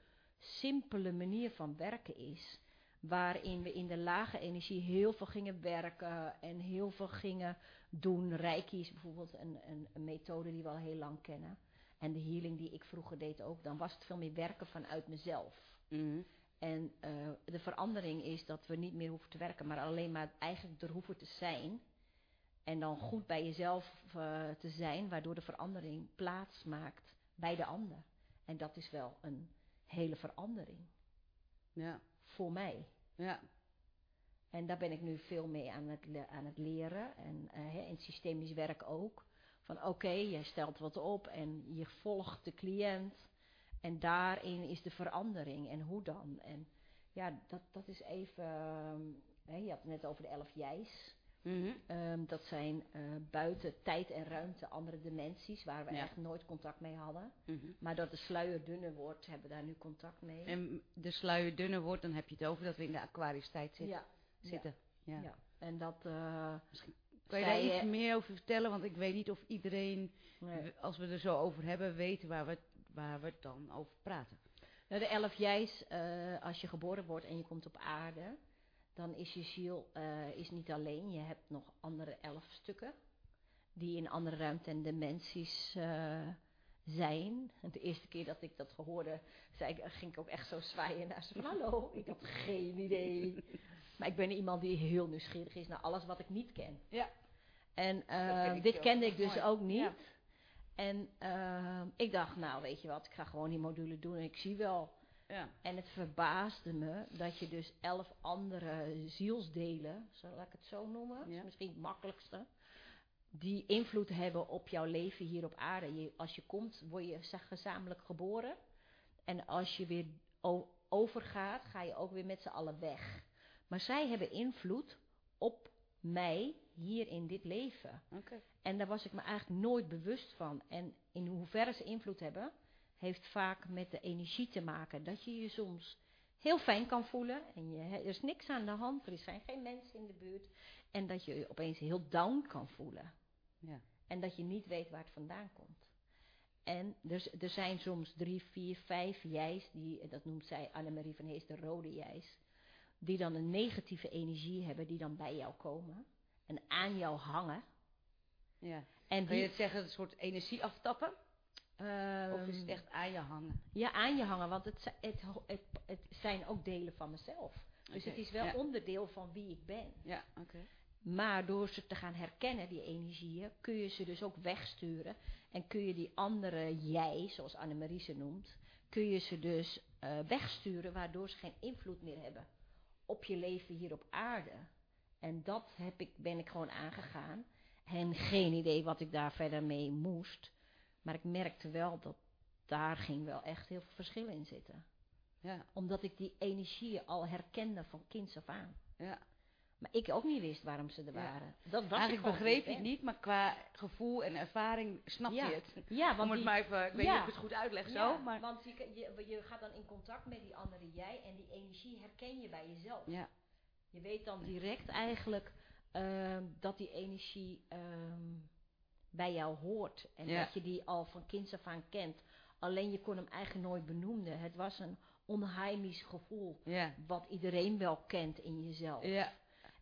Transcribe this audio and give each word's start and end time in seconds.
simpele 0.42 1.12
manier 1.12 1.50
van 1.50 1.76
werken 1.76 2.16
is. 2.16 2.60
Waarin 3.00 3.62
we 3.62 3.72
in 3.72 3.86
de 3.86 3.96
lage 3.96 4.38
energie 4.38 4.80
heel 4.80 5.12
veel 5.12 5.26
gingen 5.26 5.60
werken 5.60 6.40
en 6.40 6.58
heel 6.58 6.90
veel 6.90 7.08
gingen 7.08 7.56
doen. 7.90 8.36
Reiki 8.36 8.80
is 8.80 8.92
bijvoorbeeld 8.92 9.34
een, 9.34 9.58
een, 9.66 9.88
een 9.92 10.04
methode 10.04 10.50
die 10.50 10.62
we 10.62 10.68
al 10.68 10.76
heel 10.76 10.96
lang 10.96 11.20
kennen. 11.20 11.58
En 11.98 12.12
de 12.12 12.20
healing 12.20 12.58
die 12.58 12.70
ik 12.70 12.84
vroeger 12.84 13.18
deed 13.18 13.42
ook, 13.42 13.62
dan 13.62 13.76
was 13.76 13.94
het 13.94 14.04
veel 14.04 14.16
meer 14.16 14.34
werken 14.34 14.66
vanuit 14.66 15.08
mezelf. 15.08 15.54
Mhm. 15.88 16.20
En 16.58 16.92
eh, 17.00 17.10
de 17.44 17.58
verandering 17.58 18.24
is 18.24 18.44
dat 18.44 18.66
we 18.66 18.76
niet 18.76 18.94
meer 18.94 19.10
hoeven 19.10 19.30
te 19.30 19.38
werken, 19.38 19.66
maar 19.66 19.80
alleen 19.80 20.12
maar 20.12 20.32
eigenlijk 20.38 20.82
er 20.82 20.90
hoeven 20.90 21.16
te 21.16 21.26
zijn. 21.26 21.80
En 22.64 22.80
dan 22.80 22.98
goed 22.98 23.26
bij 23.26 23.44
jezelf 23.44 24.02
eh, 24.14 24.50
te 24.58 24.68
zijn, 24.68 25.08
waardoor 25.08 25.34
de 25.34 25.40
verandering 25.40 26.08
plaats 26.14 26.64
maakt 26.64 27.14
bij 27.34 27.56
de 27.56 27.64
ander. 27.64 28.02
En 28.44 28.56
dat 28.56 28.76
is 28.76 28.90
wel 28.90 29.16
een 29.20 29.48
hele 29.92 30.16
verandering 30.16 30.78
Ja. 31.72 32.00
voor 32.24 32.52
mij. 32.52 32.88
Ja. 33.14 33.40
En 34.50 34.66
daar 34.66 34.78
ben 34.78 34.92
ik 34.92 35.00
nu 35.00 35.18
veel 35.18 35.46
mee 35.46 35.72
aan 35.72 35.86
het, 35.88 36.06
aan 36.28 36.44
het 36.44 36.58
leren. 36.58 37.16
En 37.16 37.48
eh, 37.52 37.88
in 37.88 37.98
systemisch 37.98 38.52
werk 38.52 38.82
ook. 38.88 39.24
Van 39.62 39.84
oké, 39.84 40.08
jij 40.10 40.42
stelt 40.42 40.78
wat 40.78 40.96
op 40.96 41.26
en 41.26 41.74
je 41.74 41.86
volgt 41.86 42.44
de 42.44 42.52
cliënt. 42.54 43.14
En 43.80 43.98
daarin 43.98 44.62
is 44.62 44.82
de 44.82 44.90
verandering. 44.90 45.68
En 45.68 45.80
hoe 45.82 46.02
dan? 46.02 46.40
En 46.40 46.68
Ja, 47.12 47.40
dat, 47.48 47.60
dat 47.72 47.88
is 47.88 48.02
even. 48.02 48.44
hè, 49.46 49.56
je 49.56 49.68
had 49.70 49.78
het 49.82 49.90
net 49.90 50.06
over 50.06 50.22
de 50.22 50.28
elf 50.28 50.50
jij's. 50.54 51.16
Mhm. 51.42 51.68
Ehm, 51.86 52.24
dat 52.26 52.44
zijn 52.44 52.84
eh, 52.92 53.00
buiten 53.30 53.74
tijd 53.82 54.10
en 54.10 54.24
ruimte 54.24 54.68
andere 54.68 55.00
dimensies 55.00 55.64
waar 55.64 55.84
we 55.84 55.90
Ja. 55.90 55.96
eigenlijk 55.98 56.28
nooit 56.28 56.44
contact 56.44 56.80
mee 56.80 56.94
hadden. 56.94 57.32
Mhm. 57.44 57.66
Maar 57.78 57.94
doordat 57.94 58.18
de 58.18 58.24
sluier 58.24 58.64
dunner 58.64 58.94
wordt, 58.94 59.26
hebben 59.26 59.48
we 59.48 59.54
daar 59.54 59.64
nu 59.64 59.74
contact 59.78 60.22
mee. 60.22 60.44
En 60.44 60.82
de 60.92 61.10
sluier 61.10 61.56
dunner 61.56 61.80
wordt, 61.80 62.02
dan 62.02 62.12
heb 62.12 62.28
je 62.28 62.34
het 62.38 62.46
over 62.48 62.64
dat 62.64 62.76
we 62.76 62.84
in 62.84 62.92
de 62.92 63.00
Aquarius 63.00 63.48
tijd 63.50 63.74
zitten. 63.74 63.96
ja, 63.96 64.06
zitten. 64.40 64.74
Ja. 65.04 65.20
ja. 65.20 65.34
En 65.58 65.78
dat. 65.78 66.04
eh, 66.04 66.54
Kan 67.26 67.38
je 67.40 67.44
daar 67.46 67.62
iets 67.62 67.74
eh, 67.74 67.82
meer 67.82 68.14
over 68.16 68.34
vertellen? 68.34 68.70
Want 68.70 68.84
ik 68.84 68.96
weet 68.96 69.14
niet 69.14 69.30
of 69.30 69.38
iedereen, 69.46 70.12
nee. 70.40 70.72
als 70.80 70.96
we 70.98 71.06
er 71.06 71.18
zo 71.18 71.38
over 71.38 71.64
hebben, 71.64 71.94
weet 71.94 72.22
waar 72.22 72.46
we, 72.46 72.58
waar 72.94 73.20
we 73.20 73.26
het 73.26 73.42
dan 73.42 73.70
over 73.72 73.92
praten. 74.02 74.38
Nou, 74.88 75.00
de 75.00 75.08
elf 75.08 75.34
jij's, 75.34 75.84
eh, 75.88 76.42
als 76.42 76.60
je 76.60 76.66
geboren 76.68 77.04
wordt 77.04 77.26
en 77.26 77.36
je 77.36 77.42
komt 77.42 77.66
op 77.66 77.76
aarde, 77.76 78.36
dan 78.94 79.14
is 79.14 79.32
je 79.32 79.42
ziel 79.42 79.90
eh, 79.92 80.36
is 80.36 80.50
niet 80.50 80.72
alleen. 80.72 81.12
Je 81.12 81.20
hebt 81.20 81.50
nog 81.50 81.72
andere 81.80 82.16
elf 82.20 82.44
stukken 82.50 82.94
die 83.72 83.96
in 83.96 84.10
andere 84.10 84.36
ruimte 84.36 84.70
en 84.70 84.82
dimensies 84.82 85.74
eh, 85.76 86.28
zijn. 86.84 87.50
En 87.60 87.70
de 87.70 87.80
eerste 87.80 88.08
keer 88.08 88.24
dat 88.24 88.42
ik 88.42 88.56
dat 88.56 88.72
hoorde, 88.72 89.20
zei 89.56 89.74
ik, 89.74 89.82
ging 89.84 90.12
ik 90.12 90.18
ook 90.18 90.28
echt 90.28 90.48
zo 90.48 90.60
zwaaien 90.60 91.08
naar 91.08 91.22
ze 91.22 91.32
van 91.34 91.44
hallo, 91.44 91.90
ik 91.94 92.06
had 92.06 92.18
geen 92.20 92.78
idee. 92.78 93.44
Maar 93.96 94.08
ik 94.08 94.16
ben 94.16 94.30
iemand 94.30 94.60
die 94.60 94.76
heel 94.76 95.06
nieuwsgierig 95.06 95.54
is 95.54 95.68
naar 95.68 95.80
alles 95.80 96.04
wat 96.04 96.18
ik 96.18 96.28
niet 96.28 96.52
ken. 96.52 96.80
Ja. 96.88 97.10
En 97.74 98.06
eh, 98.06 98.62
dit 98.62 98.78
kende 98.78 99.06
ik 99.06 99.16
dus 99.16 99.34
Mooi. 99.34 99.42
ook 99.42 99.60
niet. 99.60 99.80
Ja. 99.80 99.94
En 100.74 101.08
eh, 101.18 101.82
ik 101.96 102.12
dacht, 102.12 102.36
nou 102.36 102.62
weet 102.62 102.80
je 102.80 102.88
wat, 102.88 103.06
ik 103.06 103.12
ga 103.12 103.24
gewoon 103.24 103.50
die 103.50 103.58
module 103.58 103.98
doen 103.98 104.16
en 104.16 104.22
ik 104.22 104.36
zie 104.36 104.56
wel. 104.56 104.92
Ja. 105.32 105.48
En 105.62 105.76
het 105.76 105.88
verbaasde 105.88 106.72
me 106.72 107.06
dat 107.10 107.38
je 107.38 107.48
dus 107.48 107.72
elf 107.80 108.12
andere 108.20 109.04
zielsdelen, 109.06 110.08
zal 110.10 110.40
ik 110.40 110.52
het 110.52 110.64
zo 110.64 110.86
noemen, 110.86 111.28
is 111.28 111.42
misschien 111.42 111.68
het 111.68 111.78
makkelijkste, 111.78 112.46
die 113.30 113.66
invloed 113.66 114.08
hebben 114.08 114.48
op 114.48 114.68
jouw 114.68 114.84
leven 114.84 115.26
hier 115.26 115.44
op 115.44 115.54
aarde. 115.54 115.94
Je, 115.94 116.12
als 116.16 116.34
je 116.34 116.42
komt, 116.46 116.82
word 116.88 117.04
je 117.06 117.18
zeg, 117.20 117.48
gezamenlijk 117.48 118.00
geboren. 118.00 118.56
En 119.24 119.46
als 119.46 119.76
je 119.76 119.86
weer 119.86 120.06
overgaat, 120.88 121.64
ga 121.64 121.82
je 121.82 121.94
ook 121.94 122.10
weer 122.10 122.26
met 122.26 122.42
z'n 122.42 122.48
allen 122.48 122.78
weg. 122.78 123.22
Maar 123.66 123.80
zij 123.80 124.08
hebben 124.08 124.30
invloed 124.30 124.98
op 125.38 125.70
mij 126.00 126.56
hier 126.74 127.08
in 127.08 127.26
dit 127.26 127.44
leven. 127.44 128.02
Oké. 128.10 128.40
En 128.62 128.78
daar 128.78 128.86
was 128.86 129.04
ik 129.04 129.12
me 129.12 129.20
eigenlijk 129.20 129.60
nooit 129.60 129.88
bewust 129.88 130.34
van. 130.34 130.62
En 130.68 130.94
in 131.12 131.26
hoeverre 131.26 131.72
ze 131.72 131.84
invloed 131.84 132.20
hebben, 132.20 132.52
heeft 133.02 133.26
vaak 133.26 133.68
met 133.68 133.90
de 133.90 134.00
energie 134.00 134.48
te 134.48 134.60
maken. 134.60 135.02
Dat 135.04 135.24
je 135.24 135.36
je 135.40 135.48
soms 135.48 135.98
heel 136.38 136.58
fijn 136.58 136.86
kan 136.86 137.04
voelen 137.06 137.42
en 137.54 137.70
je, 137.70 137.78
er 137.78 138.04
is 138.04 138.20
niks 138.20 138.48
aan 138.48 138.64
de 138.64 138.70
hand, 138.70 139.06
er 139.06 139.18
zijn 139.18 139.40
geen 139.46 139.62
mensen 139.62 139.98
in 139.98 140.06
de 140.06 140.12
buurt. 140.12 140.46
En 140.90 141.06
dat 141.06 141.24
je 141.24 141.34
je 141.34 141.50
opeens 141.50 141.78
heel 141.78 142.08
down 142.08 142.44
kan 142.48 142.68
voelen. 142.68 143.12
Ja. 143.58 143.80
En 144.06 144.20
dat 144.20 144.36
je 144.36 144.42
niet 144.42 144.66
weet 144.66 144.90
waar 144.90 145.00
het 145.02 145.12
vandaan 145.12 145.50
komt. 145.52 145.86
En 146.64 146.96
er, 147.08 147.20
z- 147.20 147.32
er 147.38 147.48
zijn 147.48 147.78
soms 147.78 148.12
drie, 148.16 148.42
vier, 148.42 148.76
vijf 148.76 149.22
jij's, 149.22 149.70
die, 149.72 150.08
dat 150.08 150.24
noemt 150.24 150.44
zij 150.44 150.68
Annemarie 150.72 151.14
van 151.14 151.26
Hees 151.26 151.46
de 151.46 151.56
rode 151.56 151.92
jij's, 151.94 152.38
die 152.98 153.16
dan 153.16 153.34
een 153.34 153.50
negatieve 153.50 154.08
energie 154.08 154.64
hebben, 154.64 154.86
die 154.86 154.98
dan 154.98 155.16
bij 155.16 155.36
jou 155.36 155.54
komen 155.54 156.04
en 156.46 156.60
aan 156.68 156.98
jou 156.98 157.16
hangen. 157.18 157.62
ja. 158.58 158.84
En 159.08 159.26
Kun 159.26 159.36
je 159.36 159.42
het 159.42 159.54
zeggen, 159.54 159.82
een 159.82 159.88
soort 159.88 160.16
energie 160.16 160.64
aftappen? 160.64 161.12
Of 162.32 162.46
is 162.46 162.56
het 162.56 162.68
Ehm, 162.68 162.68
echt 162.68 162.90
aan 162.90 163.12
je 163.12 163.18
hangen? 163.18 163.60
Ja, 163.72 163.92
aan 163.92 164.16
je 164.16 164.24
hangen, 164.24 164.48
want 164.48 164.64
het, 164.64 164.92
het, 165.00 165.22
het, 165.46 165.60
het 165.86 166.00
zijn 166.10 166.46
ook 166.46 166.64
delen 166.64 166.92
van 166.92 167.10
mezelf. 167.10 167.52
Dus 167.82 168.04
het 168.04 168.16
is 168.16 168.30
wel 168.30 168.44
ja. 168.44 168.54
onderdeel 168.54 169.08
van 169.08 169.32
wie 169.32 169.50
ik 169.50 169.66
ben. 169.66 169.92
Ja, 170.02 170.24
oké. 170.40 170.66
Maar 171.02 171.46
door 171.46 171.68
ze 171.68 171.86
te 171.86 171.94
gaan 171.94 172.14
herkennen, 172.14 172.68
die 172.68 172.82
energieën, 172.82 173.50
kun 173.60 173.74
je 173.74 173.88
ze 173.88 174.04
dus 174.04 174.22
ook 174.22 174.36
wegsturen. 174.36 175.16
En 175.50 175.66
kun 175.66 175.86
je 175.86 175.94
die 175.94 176.12
andere 176.14 176.90
jij, 176.90 177.28
zoals 177.28 177.54
Annemarie 177.54 178.00
ze 178.00 178.16
noemt, 178.16 178.56
kun 178.88 179.08
je 179.08 179.18
ze 179.18 179.38
dus 179.38 179.80
eh, 179.98 180.18
wegsturen, 180.26 180.92
waardoor 180.92 181.30
ze 181.30 181.36
geen 181.36 181.54
invloed 181.60 182.02
meer 182.02 182.22
hebben 182.22 182.46
op 183.12 183.24
je 183.24 183.36
leven 183.36 183.74
hier 183.74 183.92
op 183.92 184.06
aarde. 184.10 184.50
En 185.20 185.42
dat 185.42 185.72
heb 185.74 186.00
ik, 186.00 186.10
ben 186.16 186.38
ik 186.38 186.48
gewoon 186.48 186.70
aangegaan. 186.70 187.44
En 187.84 188.14
geen 188.14 188.52
idee 188.52 188.84
wat 188.84 189.00
ik 189.00 189.12
daar 189.12 189.32
verder 189.32 189.62
mee 189.62 189.90
moest. 189.90 190.50
Maar 191.02 191.14
ik 191.14 191.24
merkte 191.24 191.70
wel 191.70 191.98
dat 191.98 192.16
daar 192.66 192.96
ging 192.96 193.24
wel 193.24 193.42
echt 193.42 193.68
heel 193.68 193.80
veel 193.80 193.94
verschil 193.94 194.26
in 194.26 194.44
zitten. 194.44 194.84
Ja, 195.40 195.66
Omdat 195.72 196.02
ik 196.02 196.16
die 196.16 196.34
energieën 196.38 197.06
al 197.06 197.26
herkende 197.26 197.84
van 197.84 198.04
kinds 198.08 198.36
af 198.36 198.48
aan. 198.48 198.76
ja. 198.96 199.18
Maar 199.78 199.90
ik 199.94 200.12
ook 200.12 200.24
niet 200.24 200.40
wist 200.40 200.62
waarom 200.62 200.90
ze 200.90 201.00
er 201.02 201.06
Ja. 201.14 201.22
waren. 201.22 201.54
Dat 201.62 201.72
was 201.72 201.84
ik 201.84 201.90
Eigenlijk 201.92 202.20
gewoon 202.22 202.32
begreep 202.38 202.66
het 202.66 202.78
niet, 202.84 203.02
maar 203.02 203.14
qua 203.20 203.56
gevoel 203.72 204.24
en 204.24 204.34
ervaring 204.36 205.00
snap 205.04 205.32
Ja, 205.32 205.48
je 205.48 205.54
het. 205.54 205.84
Ja, 205.88 206.06
want 206.16 206.20
Om 206.20 206.28
het 206.28 206.36
die- 206.36 206.44
maar 206.44 206.58
even, 206.58 206.86
ik 206.86 206.92
weet 206.92 207.06
niet 207.06 207.14
of 207.14 207.20
ik 207.20 207.26
het 207.26 207.36
goed 207.36 207.52
uitleg 207.52 207.88
zo, 207.88 208.18
maar... 208.18 208.40
want 208.40 208.64
je, 208.64 208.74
je, 208.94 209.24
je 209.26 209.42
gaat 209.42 209.60
dan 209.60 209.72
in 209.72 209.84
contact 209.84 210.26
met 210.26 210.42
die 210.42 210.56
andere 210.56 210.90
jij 210.92 211.20
en 211.24 211.36
die 211.36 211.50
energie 211.50 211.98
herken 212.00 212.40
je 212.40 212.48
bij 212.48 212.68
jezelf. 212.68 213.06
Ja, 213.06 213.28
Je 213.90 214.00
weet 214.00 214.24
dan 214.24 214.42
direct 214.44 214.88
eigenlijk 214.88 215.52
ehm, 215.92 216.44
dat 216.60 216.78
die 216.78 216.90
energie 216.92 217.64
ehm, 217.68 218.34
bij 219.12 219.32
jou 219.32 219.56
hoort. 219.56 220.06
En 220.16 220.26
Ja. 220.28 220.44
dat 220.44 220.54
je 220.54 220.60
die 220.62 220.82
al 220.84 221.04
van 221.04 221.26
kinds 221.26 221.52
af 221.54 221.66
aan 221.66 221.84
kent. 221.88 222.16
Alleen 222.58 222.90
je 222.90 223.00
kon 223.00 223.16
hem 223.16 223.26
eigenlijk 223.28 223.66
nooit 223.66 223.86
benoemen. 223.86 224.38
Het 224.38 224.54
was 224.56 224.78
een 224.78 224.98
onheimisch 225.26 226.02
gevoel. 226.02 226.60
ja, 226.64 226.94
Wat 227.06 227.26
iedereen 227.30 227.78
wel 227.78 227.96
kent 227.96 228.38
in 228.38 228.62
jezelf. 228.64 229.04
ja, 229.04 229.32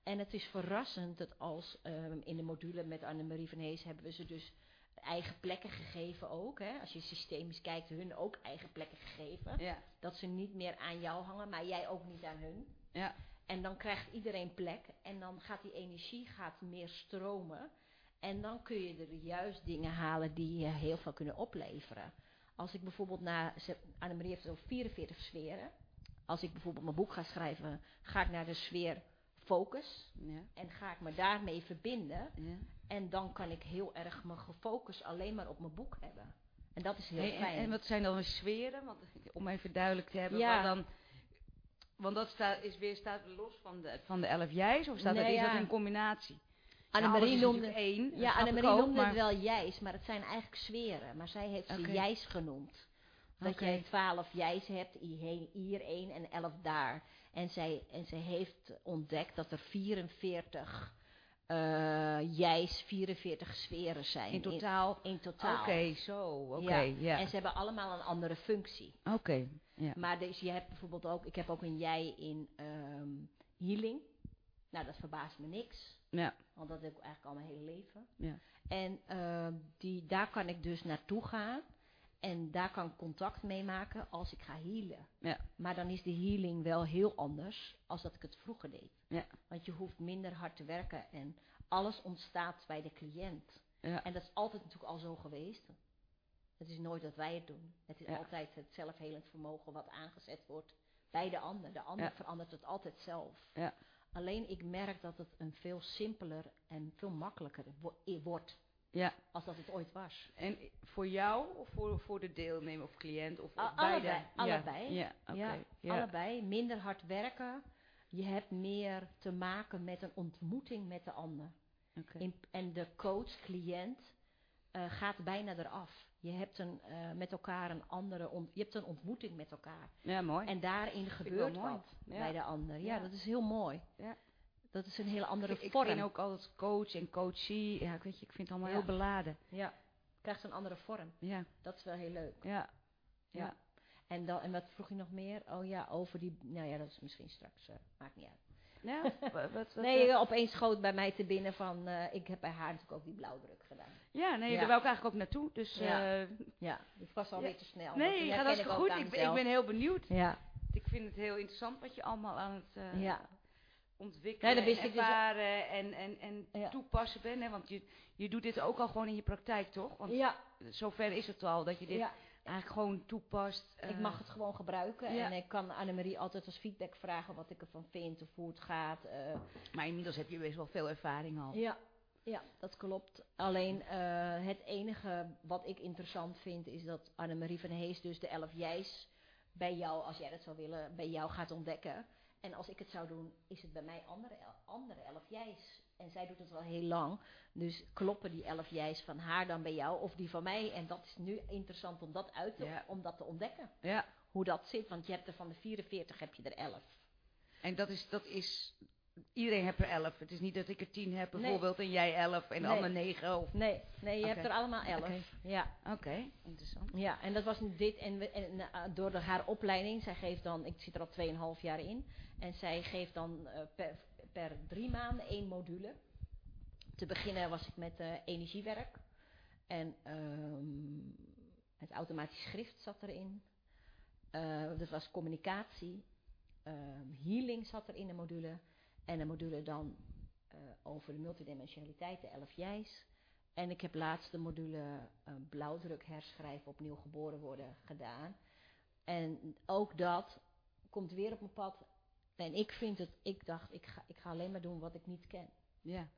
En 0.03 0.19
het 0.19 0.35
is 0.35 0.45
verrassend 0.45 1.19
dat 1.19 1.39
als 1.39 1.79
ehm, 1.83 2.19
in 2.25 2.37
de 2.37 2.43
module 2.43 2.85
met 2.85 3.03
Annemarie 3.03 3.49
van 3.49 3.59
Hees 3.59 3.83
hebben 3.85 4.05
we 4.05 4.13
ze 4.13 4.25
dus 4.25 4.53
eigen 4.95 5.41
plekken 5.41 5.71
gegeven 5.71 6.31
ook. 6.31 6.59
Hè? 6.59 6.81
Als 6.81 6.93
je 6.93 7.01
systemisch 7.01 7.61
kijkt, 7.61 7.89
hun 7.89 8.15
ook 8.17 8.39
eigen 8.43 8.73
plekken 8.73 8.99
gegeven. 8.99 9.59
ja, 9.59 9.83
Dat 10.01 10.17
ze 10.17 10.27
niet 10.27 10.55
meer 10.55 10.77
aan 10.77 11.01
jou 11.01 11.25
hangen, 11.25 11.49
maar 11.49 11.67
jij 11.67 11.89
ook 11.89 12.05
niet 12.05 12.25
aan 12.25 12.37
hun. 12.37 12.67
ja, 12.93 13.15
En 13.47 13.63
dan 13.63 13.77
krijgt 13.77 14.13
iedereen 14.13 14.55
plek 14.55 14.81
en 15.03 15.21
dan 15.21 15.41
gaat 15.41 15.63
die 15.63 15.73
energie 15.73 16.27
gaat 16.27 16.61
meer 16.61 16.89
stromen. 16.89 17.71
En 18.21 18.41
dan 18.43 18.63
kun 18.63 18.81
je 18.83 18.97
er 18.97 19.15
juist 19.23 19.65
dingen 19.65 19.91
halen 19.93 20.35
die 20.35 20.59
je 20.59 20.67
heel 20.67 20.97
veel 20.97 21.13
kunnen 21.13 21.37
opleveren. 21.37 22.13
Als 22.55 22.75
ik 22.75 22.83
bijvoorbeeld 22.83 23.21
naar, 23.21 23.55
ze- 23.61 23.77
Annemarie 23.99 24.31
heeft 24.31 24.43
het 24.43 24.53
over 24.53 24.65
44 24.67 25.21
sferen. 25.21 25.71
Als 26.27 26.43
ik 26.43 26.53
bijvoorbeeld 26.53 26.85
mijn 26.85 26.97
boek 26.97 27.13
ga 27.13 27.23
schrijven, 27.23 27.81
ga 28.03 28.23
ik 28.23 28.31
naar 28.31 28.45
de 28.47 28.55
sfeer 28.55 29.03
focus. 29.45 30.11
ja, 30.15 30.41
En 30.55 30.71
ga 30.71 30.93
ik 30.93 31.01
me 31.01 31.15
daarmee 31.15 31.63
verbinden. 31.63 32.31
ja. 32.35 32.57
En 32.87 33.11
dan 33.11 33.33
kan 33.33 33.51
ik 33.51 33.63
heel 33.63 33.95
erg 33.95 34.25
me 34.25 34.37
gefocust 34.37 35.03
alleen 35.05 35.35
maar 35.35 35.49
op 35.49 35.59
mijn 35.59 35.75
boek 35.75 35.97
hebben. 36.01 36.35
En 36.75 36.83
dat 36.83 36.99
is 36.99 37.09
heel 37.09 37.31
fijn. 37.39 37.59
en 37.59 37.71
wat 37.71 37.85
zijn 37.85 38.03
dan 38.03 38.17
de 38.17 38.23
sferen? 38.23 38.85
Want, 38.85 38.99
om 39.33 39.49
even 39.49 39.73
duidelijk 39.73 40.11
te 40.11 40.19
hebben, 40.19 40.39
Ja. 40.39 40.63
dan... 40.63 40.85
Want 41.97 42.15
dat 42.15 42.29
staat, 42.29 42.63
is 42.63 42.79
weer, 42.79 42.97
staat 42.97 43.21
los 43.27 43.53
van 43.63 43.81
de, 43.83 44.01
van 44.05 44.21
de 44.21 44.27
elf 44.27 44.51
jij's, 44.51 44.89
of 44.89 44.99
staat 44.99 45.15
dat, 45.17 45.27
is 45.27 45.41
dat 45.41 45.55
in 45.55 45.67
combinatie? 45.67 46.41
Annemarie 46.91 47.23
alles 47.27 47.35
is 47.35 47.41
noemde, 47.41 47.67
één, 47.67 48.13
ja, 48.17 48.33
Annemarie 48.33 48.69
ook, 48.69 48.79
noemde 48.79 48.95
maar- 48.97 49.07
het 49.07 49.15
wel 49.15 49.35
jijs, 49.35 49.81
maar 49.81 49.93
het 49.93 50.05
zijn 50.05 50.23
eigenlijk 50.23 50.55
sferen. 50.57 51.17
Maar 51.17 51.29
zij 51.29 51.49
heeft 51.49 51.67
ze 51.69 51.79
Oké. 51.79 51.91
jijs 51.91 52.27
genoemd. 52.27 52.89
Dat 53.39 53.53
Oké. 53.53 53.65
jij 53.65 53.83
twaalf 53.83 54.29
jijs 54.33 54.67
hebt, 54.67 54.97
hier 55.53 55.81
één 55.81 56.11
en 56.11 56.31
elf 56.31 56.53
daar. 56.63 57.03
En 57.33 57.49
zij, 57.49 57.83
en 57.93 58.07
zij 58.07 58.19
heeft 58.19 58.73
ontdekt 58.83 59.37
dat 59.37 59.53
er 59.53 59.59
44 59.59 60.93
eh 61.47 62.37
jijs, 62.39 62.83
44 62.87 63.55
sferen 63.55 64.05
zijn. 64.05 64.33
In 64.33 64.41
totaal? 64.41 64.99
In, 65.03 65.21
totaal. 65.21 65.61
Oké, 65.61 65.95
zo, 65.95 66.29
oké, 66.29 66.75
Ja. 66.75 66.95
ja. 66.99 67.19
En 67.19 67.27
ze 67.29 67.35
hebben 67.35 67.55
allemaal 67.55 67.99
een 67.99 68.05
andere 68.05 68.37
functie. 68.37 68.95
Oké, 69.05 69.49
ja. 69.75 69.93
Maar 69.97 70.19
dus 70.19 70.39
je 70.39 70.51
hebt 70.51 70.69
bijvoorbeeld 70.69 71.07
ook, 71.07 71.27
ik 71.27 71.35
heb 71.35 71.51
ook 71.51 71.63
een 71.63 71.79
jij 71.79 72.15
in 72.19 72.49
ehm, 72.57 73.09
healing. 73.59 74.01
Nou, 74.71 74.87
dat 74.87 74.97
verbaast 74.97 75.39
me 75.39 75.47
niks. 75.47 75.99
Ja, 76.11 76.35
Want 76.53 76.69
dat 76.69 76.81
heb 76.81 76.97
ik 76.97 77.03
eigenlijk 77.03 77.27
al 77.27 77.43
mijn 77.43 77.47
hele 77.57 77.65
leven. 77.75 78.07
ja. 78.17 78.39
En 78.69 79.01
ehm, 79.07 79.55
die, 79.77 80.07
daar 80.07 80.31
kan 80.31 80.49
ik 80.49 80.63
dus 80.63 80.83
naartoe 80.83 81.25
gaan. 81.27 81.61
En 82.21 82.51
daar 82.51 82.71
kan 82.71 82.87
ik 82.87 82.97
contact 82.97 83.43
mee 83.43 83.65
maken 83.65 84.11
als 84.11 84.33
ik 84.33 84.43
ga 84.43 84.53
healen. 84.53 85.07
Ja. 85.19 85.37
Maar 85.57 85.75
dan 85.75 85.89
is 85.91 86.03
de 86.03 86.15
healing 86.15 86.63
wel 86.63 86.85
heel 86.85 87.15
anders 87.17 87.77
als 87.87 88.03
dat 88.03 88.15
ik 88.15 88.23
het 88.23 88.37
vroeger 88.37 88.71
deed. 88.71 88.93
Ja. 89.09 89.27
Want 89.49 89.65
je 89.65 89.73
hoeft 89.73 89.99
minder 89.99 90.33
hard 90.35 90.57
te 90.57 90.65
werken 90.65 91.11
en 91.13 91.37
alles 91.69 92.03
ontstaat 92.03 92.65
bij 92.67 92.83
de 92.83 92.93
cliënt. 92.93 93.61
Ja. 93.81 94.03
En 94.05 94.13
dat 94.13 94.23
is 94.23 94.31
altijd 94.35 94.63
natuurlijk 94.63 94.91
al 94.93 94.99
zo 94.99 95.17
geweest. 95.17 95.69
Het 96.57 96.69
is 96.69 96.79
nooit 96.79 97.03
dat 97.03 97.15
wij 97.17 97.35
het 97.35 97.47
doen. 97.47 97.75
Het 97.87 98.01
is 98.01 98.07
Ja. 98.07 98.17
altijd 98.17 98.55
het 98.55 98.73
zelfhelend 98.73 99.27
vermogen 99.31 99.73
wat 99.73 99.89
aangezet 99.89 100.47
wordt 100.47 100.75
bij 101.11 101.31
de 101.31 101.39
ander. 101.39 101.73
De 101.73 101.83
ander 101.83 102.13
verandert 102.13 102.51
het 102.51 102.65
altijd 102.65 103.01
zelf. 103.01 103.33
Ja. 103.55 103.75
Alleen 104.13 104.49
ik 104.49 104.65
merk 104.65 105.03
dat 105.03 105.17
het 105.19 105.35
een 105.39 105.53
veel 105.55 105.81
simpeler 105.81 106.45
en 106.69 106.93
veel 106.97 107.11
makkelijker 107.11 107.65
wo- 107.81 107.97
wordt. 108.23 108.59
Ja. 108.91 109.15
Als 109.33 109.45
dat 109.45 109.57
het 109.57 109.71
ooit 109.71 109.93
was. 109.93 110.31
En 110.35 110.59
voor 110.83 111.07
jou 111.07 111.57
of 111.57 111.69
voor, 111.69 112.01
voor 112.01 112.21
de 112.21 112.33
deelnemer 112.33 112.85
of 112.87 112.95
cliënt? 112.97 113.41
Of, 113.41 113.55
beide? 113.55 113.77
allebei, 113.77 114.03
Ja. 114.13 114.31
allebei. 114.37 114.93
Ja. 114.93 115.13
Ja. 115.81 115.95
Allebei. 115.95 116.43
Minder 116.43 116.79
hard 116.79 117.07
werken. 117.07 117.63
Je 118.09 118.25
hebt 118.25 118.51
meer 118.51 119.09
te 119.19 119.33
maken 119.33 119.85
met 119.85 120.03
een 120.03 120.13
ontmoeting 120.15 120.89
met 120.89 121.05
de 121.05 121.13
ander. 121.13 121.51
In- 122.19 122.35
en 122.51 122.73
de 122.73 122.87
coach, 122.97 123.41
cliënt, 123.41 124.13
eh, 124.71 124.85
gaat 124.91 125.17
bijna 125.17 125.57
eraf. 125.57 126.07
Je 126.21 126.31
hebt 126.33 126.59
een, 126.59 126.81
eh, 126.83 127.13
met 127.13 127.33
elkaar 127.33 127.71
een 127.71 127.87
andere 127.89 128.29
ont- 128.31 128.51
je 128.55 128.61
hebt 128.61 128.75
een 128.75 128.85
ontmoeting 128.85 129.37
met 129.37 129.51
elkaar. 129.51 129.89
Ja, 130.03 130.21
mooi. 130.21 130.47
En 130.47 130.61
daarin 130.61 131.07
gebeurt 131.11 131.57
wat 131.57 131.95
Ja. 132.05 132.19
bij 132.19 132.33
de 132.33 132.43
ander. 132.43 132.77
Ja, 132.77 132.95
Ja. 132.95 133.01
dat 133.01 133.13
is 133.13 133.25
heel 133.25 133.41
mooi. 133.41 133.81
Ja. 133.97 134.17
Dat 134.71 134.87
is 134.87 134.99
een 134.99 135.07
hele 135.09 135.27
andere 135.27 135.53
ik, 135.53 135.61
ik 135.63 135.73
vorm. 135.73 135.87
vind 135.87 136.03
ook 136.03 136.19
altijd 136.19 136.51
coach 136.57 136.95
en 136.95 137.11
coachie, 137.11 137.83
ja, 137.83 137.95
ik 137.95 138.03
weet 138.03 138.19
je, 138.19 138.27
ik 138.27 138.33
vind 138.33 138.49
het 138.49 138.57
allemaal 138.57 138.75
heel 138.77 138.85
beladen. 138.87 139.37
Ja, 139.49 139.75
krijgt 140.21 140.45
een 140.45 140.53
andere 140.53 140.77
vorm. 140.77 141.13
Ja, 141.19 141.45
Dat 141.63 141.77
is 141.77 141.85
wel 141.85 141.95
heel 141.95 142.11
leuk. 142.11 142.35
ja, 142.43 142.51
ja. 142.51 143.45
Ja. 143.45 143.55
En, 144.07 144.27
dan, 144.27 144.41
en 144.41 144.53
wat 144.53 144.65
vroeg 144.71 144.89
je 144.89 144.95
nog 144.95 145.11
meer? 145.11 145.43
Oh 145.49 145.67
ja, 145.67 145.87
over 145.91 146.19
die. 146.19 146.39
Nou 146.43 146.67
ja, 146.67 146.79
dat 146.79 146.89
is 146.89 147.01
misschien 147.01 147.29
straks. 147.29 147.69
eh, 147.69 147.75
maakt 147.99 148.17
niet 148.17 148.27
uit. 148.27 148.49
Ja, 148.91 149.03
wat, 149.21 149.33
wat, 149.33 149.51
wat, 149.53 149.75
nee, 149.75 150.09
eh, 150.09 150.21
opeens 150.21 150.51
schoot 150.51 150.81
bij 150.81 150.93
mij 150.93 151.11
te 151.13 151.25
binnen 151.25 151.53
van. 151.53 151.89
eh, 151.89 152.15
ik 152.15 152.27
heb 152.27 152.41
bij 152.41 152.51
haar 152.51 152.67
natuurlijk 152.73 152.93
ook 152.93 153.05
die 153.05 153.15
blauwdruk 153.15 153.63
gedaan. 153.67 153.87
ja, 154.11 154.37
nee, 154.37 154.51
Ja. 154.53 154.59
daar 154.59 154.67
wou 154.67 154.79
ik 154.79 154.87
eigenlijk 154.87 155.15
ook 155.15 155.21
naartoe. 155.21 155.51
Dus 155.53 155.75
Ja. 155.79 156.21
eh, 156.21 156.27
Ja, 156.59 156.81
ik 156.99 157.09
was 157.15 157.33
alweer 157.33 157.51
Ja. 157.51 157.57
te 157.57 157.65
snel. 157.65 157.97
nee, 157.97 158.11
dat 158.11 158.19
herken 158.19 158.45
hartstikke 158.45 158.73
ook 158.73 158.79
goed. 158.91 158.99
Ik, 159.05 159.11
ben- 159.11 159.29
ik 159.29 159.35
ben 159.35 159.47
heel 159.47 159.65
benieuwd. 159.65 160.09
Ja, 160.09 160.39
Ik 160.73 160.83
vind 160.89 161.05
het 161.05 161.15
heel 161.17 161.37
interessant 161.37 161.81
wat 161.81 161.95
je 161.95 162.03
allemaal 162.03 162.39
aan 162.39 162.53
het 162.75 162.85
ja, 163.01 163.21
ontwikkelen, 163.97 164.55
Ja, 164.55 164.61
dat 164.61 164.75
en 164.77 164.83
dus- 164.83 164.91
ervaren 164.97 165.69
en, 165.69 165.93
en, 165.93 166.17
en 166.21 166.47
Ja. 166.53 166.69
toepassen 166.69 167.21
bent. 167.21 167.43
Hè? 167.43 167.49
Want 167.51 167.69
je, 167.69 167.83
je 168.17 168.29
doet 168.29 168.43
dit 168.43 168.61
ook 168.61 168.79
al 168.79 168.89
gewoon 168.89 169.09
in 169.09 169.15
je 169.15 169.23
praktijk, 169.23 169.73
toch? 169.73 169.97
Want 169.97 170.13
ja, 170.13 170.35
zover 170.69 171.13
is 171.13 171.27
het 171.27 171.43
al, 171.43 171.65
dat 171.65 171.79
je 171.79 171.87
dit 171.87 171.97
ja. 171.99 172.13
Eigenlijk 172.51 172.81
gewoon 172.81 173.07
toepast. 173.07 173.77
Ik 173.81 173.91
eh, 173.91 173.99
mag 173.99 174.19
het 174.19 174.29
gewoon 174.29 174.55
gebruiken. 174.55 175.15
ja. 175.15 175.25
En 175.27 175.33
ik 175.33 175.49
kan 175.49 175.71
Annemarie 175.71 176.19
altijd 176.19 176.47
als 176.47 176.59
feedback 176.59 176.95
vragen 176.97 177.35
wat 177.35 177.51
ik 177.51 177.61
ervan 177.61 177.85
vind 177.91 178.23
of 178.23 178.29
hoe 178.35 178.49
het 178.49 178.61
gaat. 178.61 179.05
eh. 179.05 179.35
Maar 179.73 179.87
inmiddels 179.87 180.17
heb 180.17 180.31
je 180.31 180.39
best 180.39 180.57
wel 180.57 180.67
veel 180.67 180.89
ervaring 180.89 181.41
al. 181.41 181.55
Ja, 181.55 181.77
ja, 182.23 182.43
dat 182.59 182.77
klopt. 182.77 183.23
Alleen 183.37 183.83
eh, 183.83 184.47
het 184.47 184.63
enige 184.65 185.27
wat 185.43 185.67
ik 185.67 185.79
interessant 185.79 186.39
vind 186.39 186.67
is 186.67 186.85
dat 186.85 187.13
Annemarie 187.17 187.61
van 187.61 187.71
Hees 187.71 188.01
dus 188.01 188.19
de 188.19 188.29
elf 188.29 188.51
jij's 188.55 189.09
bij 189.53 189.75
jou, 189.77 190.05
als 190.05 190.17
jij 190.19 190.31
dat 190.31 190.43
zou 190.43 190.57
willen, 190.57 190.97
bij 190.97 191.09
jou 191.09 191.31
gaat 191.31 191.51
ontdekken. 191.51 192.07
En 192.41 192.55
als 192.55 192.69
ik 192.69 192.79
het 192.79 192.91
zou 192.91 193.09
doen, 193.09 193.33
is 193.47 193.63
het 193.63 193.73
bij 193.73 193.83
mij 193.83 194.03
andere, 194.07 194.37
andere 194.65 195.01
elf 195.01 195.23
jij's. 195.29 195.80
En 196.01 196.11
zij 196.11 196.27
doet 196.27 196.39
het 196.39 196.53
al 196.55 196.63
heel 196.63 196.83
lang. 196.83 197.19
Dus 197.53 197.85
kloppen 197.93 198.31
die 198.31 198.45
elf 198.45 198.69
jij's 198.69 199.01
van 199.03 199.19
haar 199.19 199.47
dan 199.47 199.63
bij 199.63 199.75
jou 199.75 200.01
of 200.03 200.15
die 200.15 200.31
van 200.31 200.43
mij? 200.43 200.73
En 200.73 200.87
dat 200.87 201.01
is 201.05 201.15
nu 201.17 201.41
interessant 201.49 202.03
om 202.03 202.13
dat 202.13 202.33
uit 202.33 202.57
te, 202.57 202.65
Ja. 202.65 202.85
om 202.87 203.03
dat 203.03 203.17
te 203.17 203.25
ontdekken. 203.25 203.71
Ja. 203.81 204.05
Hoe 204.31 204.45
dat 204.45 204.69
zit, 204.69 204.89
want 204.89 205.07
je 205.07 205.13
hebt 205.13 205.27
er 205.27 205.35
van 205.35 205.49
de 205.49 205.55
44 205.55 206.19
heb 206.19 206.35
je 206.35 206.43
er 206.43 206.53
11. 206.57 206.79
En 207.63 207.75
dat 207.75 207.89
is, 207.89 208.09
dat 208.09 208.25
is, 208.27 208.75
iedereen 209.33 209.65
heeft 209.65 209.79
er 209.79 209.89
elf. 209.89 210.19
Het 210.19 210.31
is 210.31 210.41
niet 210.41 210.55
dat 210.55 210.69
ik 210.69 210.81
er 210.81 210.91
tien 210.91 211.17
heb 211.17 211.33
Nee. 211.33 211.41
bijvoorbeeld 211.43 211.79
en 211.79 211.91
jij 211.91 212.15
elf 212.15 212.51
en 212.51 212.63
de 212.63 212.69
Nee. 212.69 212.77
ander 212.77 212.91
negen. 212.91 213.39
Of... 213.39 213.53
Nee, 213.53 213.81
nee 214.01 214.19
je 214.19 214.27
hebt 214.27 214.45
er 214.45 214.51
allemaal 214.51 214.83
11. 214.83 215.01
Oké. 215.01 215.13
Ja. 215.43 215.77
Oké, 215.93 216.31
interessant. 216.45 216.91
Ja, 216.95 217.21
en 217.23 217.33
dat 217.33 217.45
was 217.45 217.59
dit. 217.77 217.97
En, 217.97 218.19
we- 218.19 218.31
en 218.31 218.61
eh, 218.61 218.83
door 218.95 219.11
de, 219.11 219.19
haar 219.19 219.47
opleiding, 219.47 220.03
zij 220.03 220.15
geeft 220.15 220.43
dan, 220.43 220.65
ik 220.67 220.81
zit 220.81 220.95
er 220.95 221.01
al 221.01 221.09
2,5 221.57 221.61
jaar 221.61 221.81
in. 221.81 222.07
En 222.39 222.55
zij 222.55 222.83
geeft 222.83 223.15
dan 223.15 223.47
eh, 223.47 223.61
per, 223.75 223.99
per 224.33 224.57
drie 224.69 224.91
maanden 224.91 225.27
één 225.27 225.49
module. 225.49 225.95
Te 226.97 227.07
beginnen 227.07 227.51
was 227.51 227.67
ik 227.67 227.77
met 227.77 228.01
eh, 228.01 228.15
energiewerk. 228.25 228.99
En 229.67 229.97
ehm, 230.03 230.99
het 231.77 231.91
automatisch 231.91 232.43
schrift 232.43 232.83
zat 232.83 233.03
erin. 233.03 233.43
Eh, 234.31 234.79
dat 234.79 234.89
was 234.89 235.11
communicatie. 235.11 236.05
Ehm, 236.63 237.07
healing 237.23 237.67
zat 237.67 237.89
er 237.89 237.95
in 237.95 238.07
de 238.07 238.13
module. 238.13 238.59
En 239.05 239.21
een 239.21 239.27
module 239.27 239.63
dan 239.63 239.97
eh, 240.49 240.59
over 240.83 241.13
de 241.13 241.19
multidimensionaliteit, 241.19 242.21
de 242.21 242.29
elf 242.29 242.53
jij's. 242.53 243.05
En 243.55 243.71
ik 243.71 243.81
heb 243.81 243.95
laatst 243.95 244.31
de 244.31 244.39
module 244.39 245.09
blauwdruk 245.49 246.07
herschrijven, 246.07 246.71
opnieuw 246.71 246.97
geboren 246.97 247.39
worden 247.39 247.77
gedaan. 247.85 248.37
En 249.05 249.57
ook 249.67 249.99
dat 249.99 250.41
komt 250.91 251.13
weer 251.13 251.33
op 251.33 251.41
mijn 251.41 251.53
pad. 251.53 251.85
En 252.41 252.55
ik 252.55 252.73
vind 252.73 252.99
het, 252.99 253.11
ik 253.23 253.47
dacht, 253.47 253.73
ik 253.73 253.87
ga, 253.87 254.05
ik 254.07 254.19
ga 254.21 254.31
alleen 254.31 254.51
maar 254.51 254.61
doen 254.61 254.79
wat 254.79 254.95
ik 254.95 255.07
niet 255.07 255.27
ken. 255.27 255.51
Ja. 255.83 256.09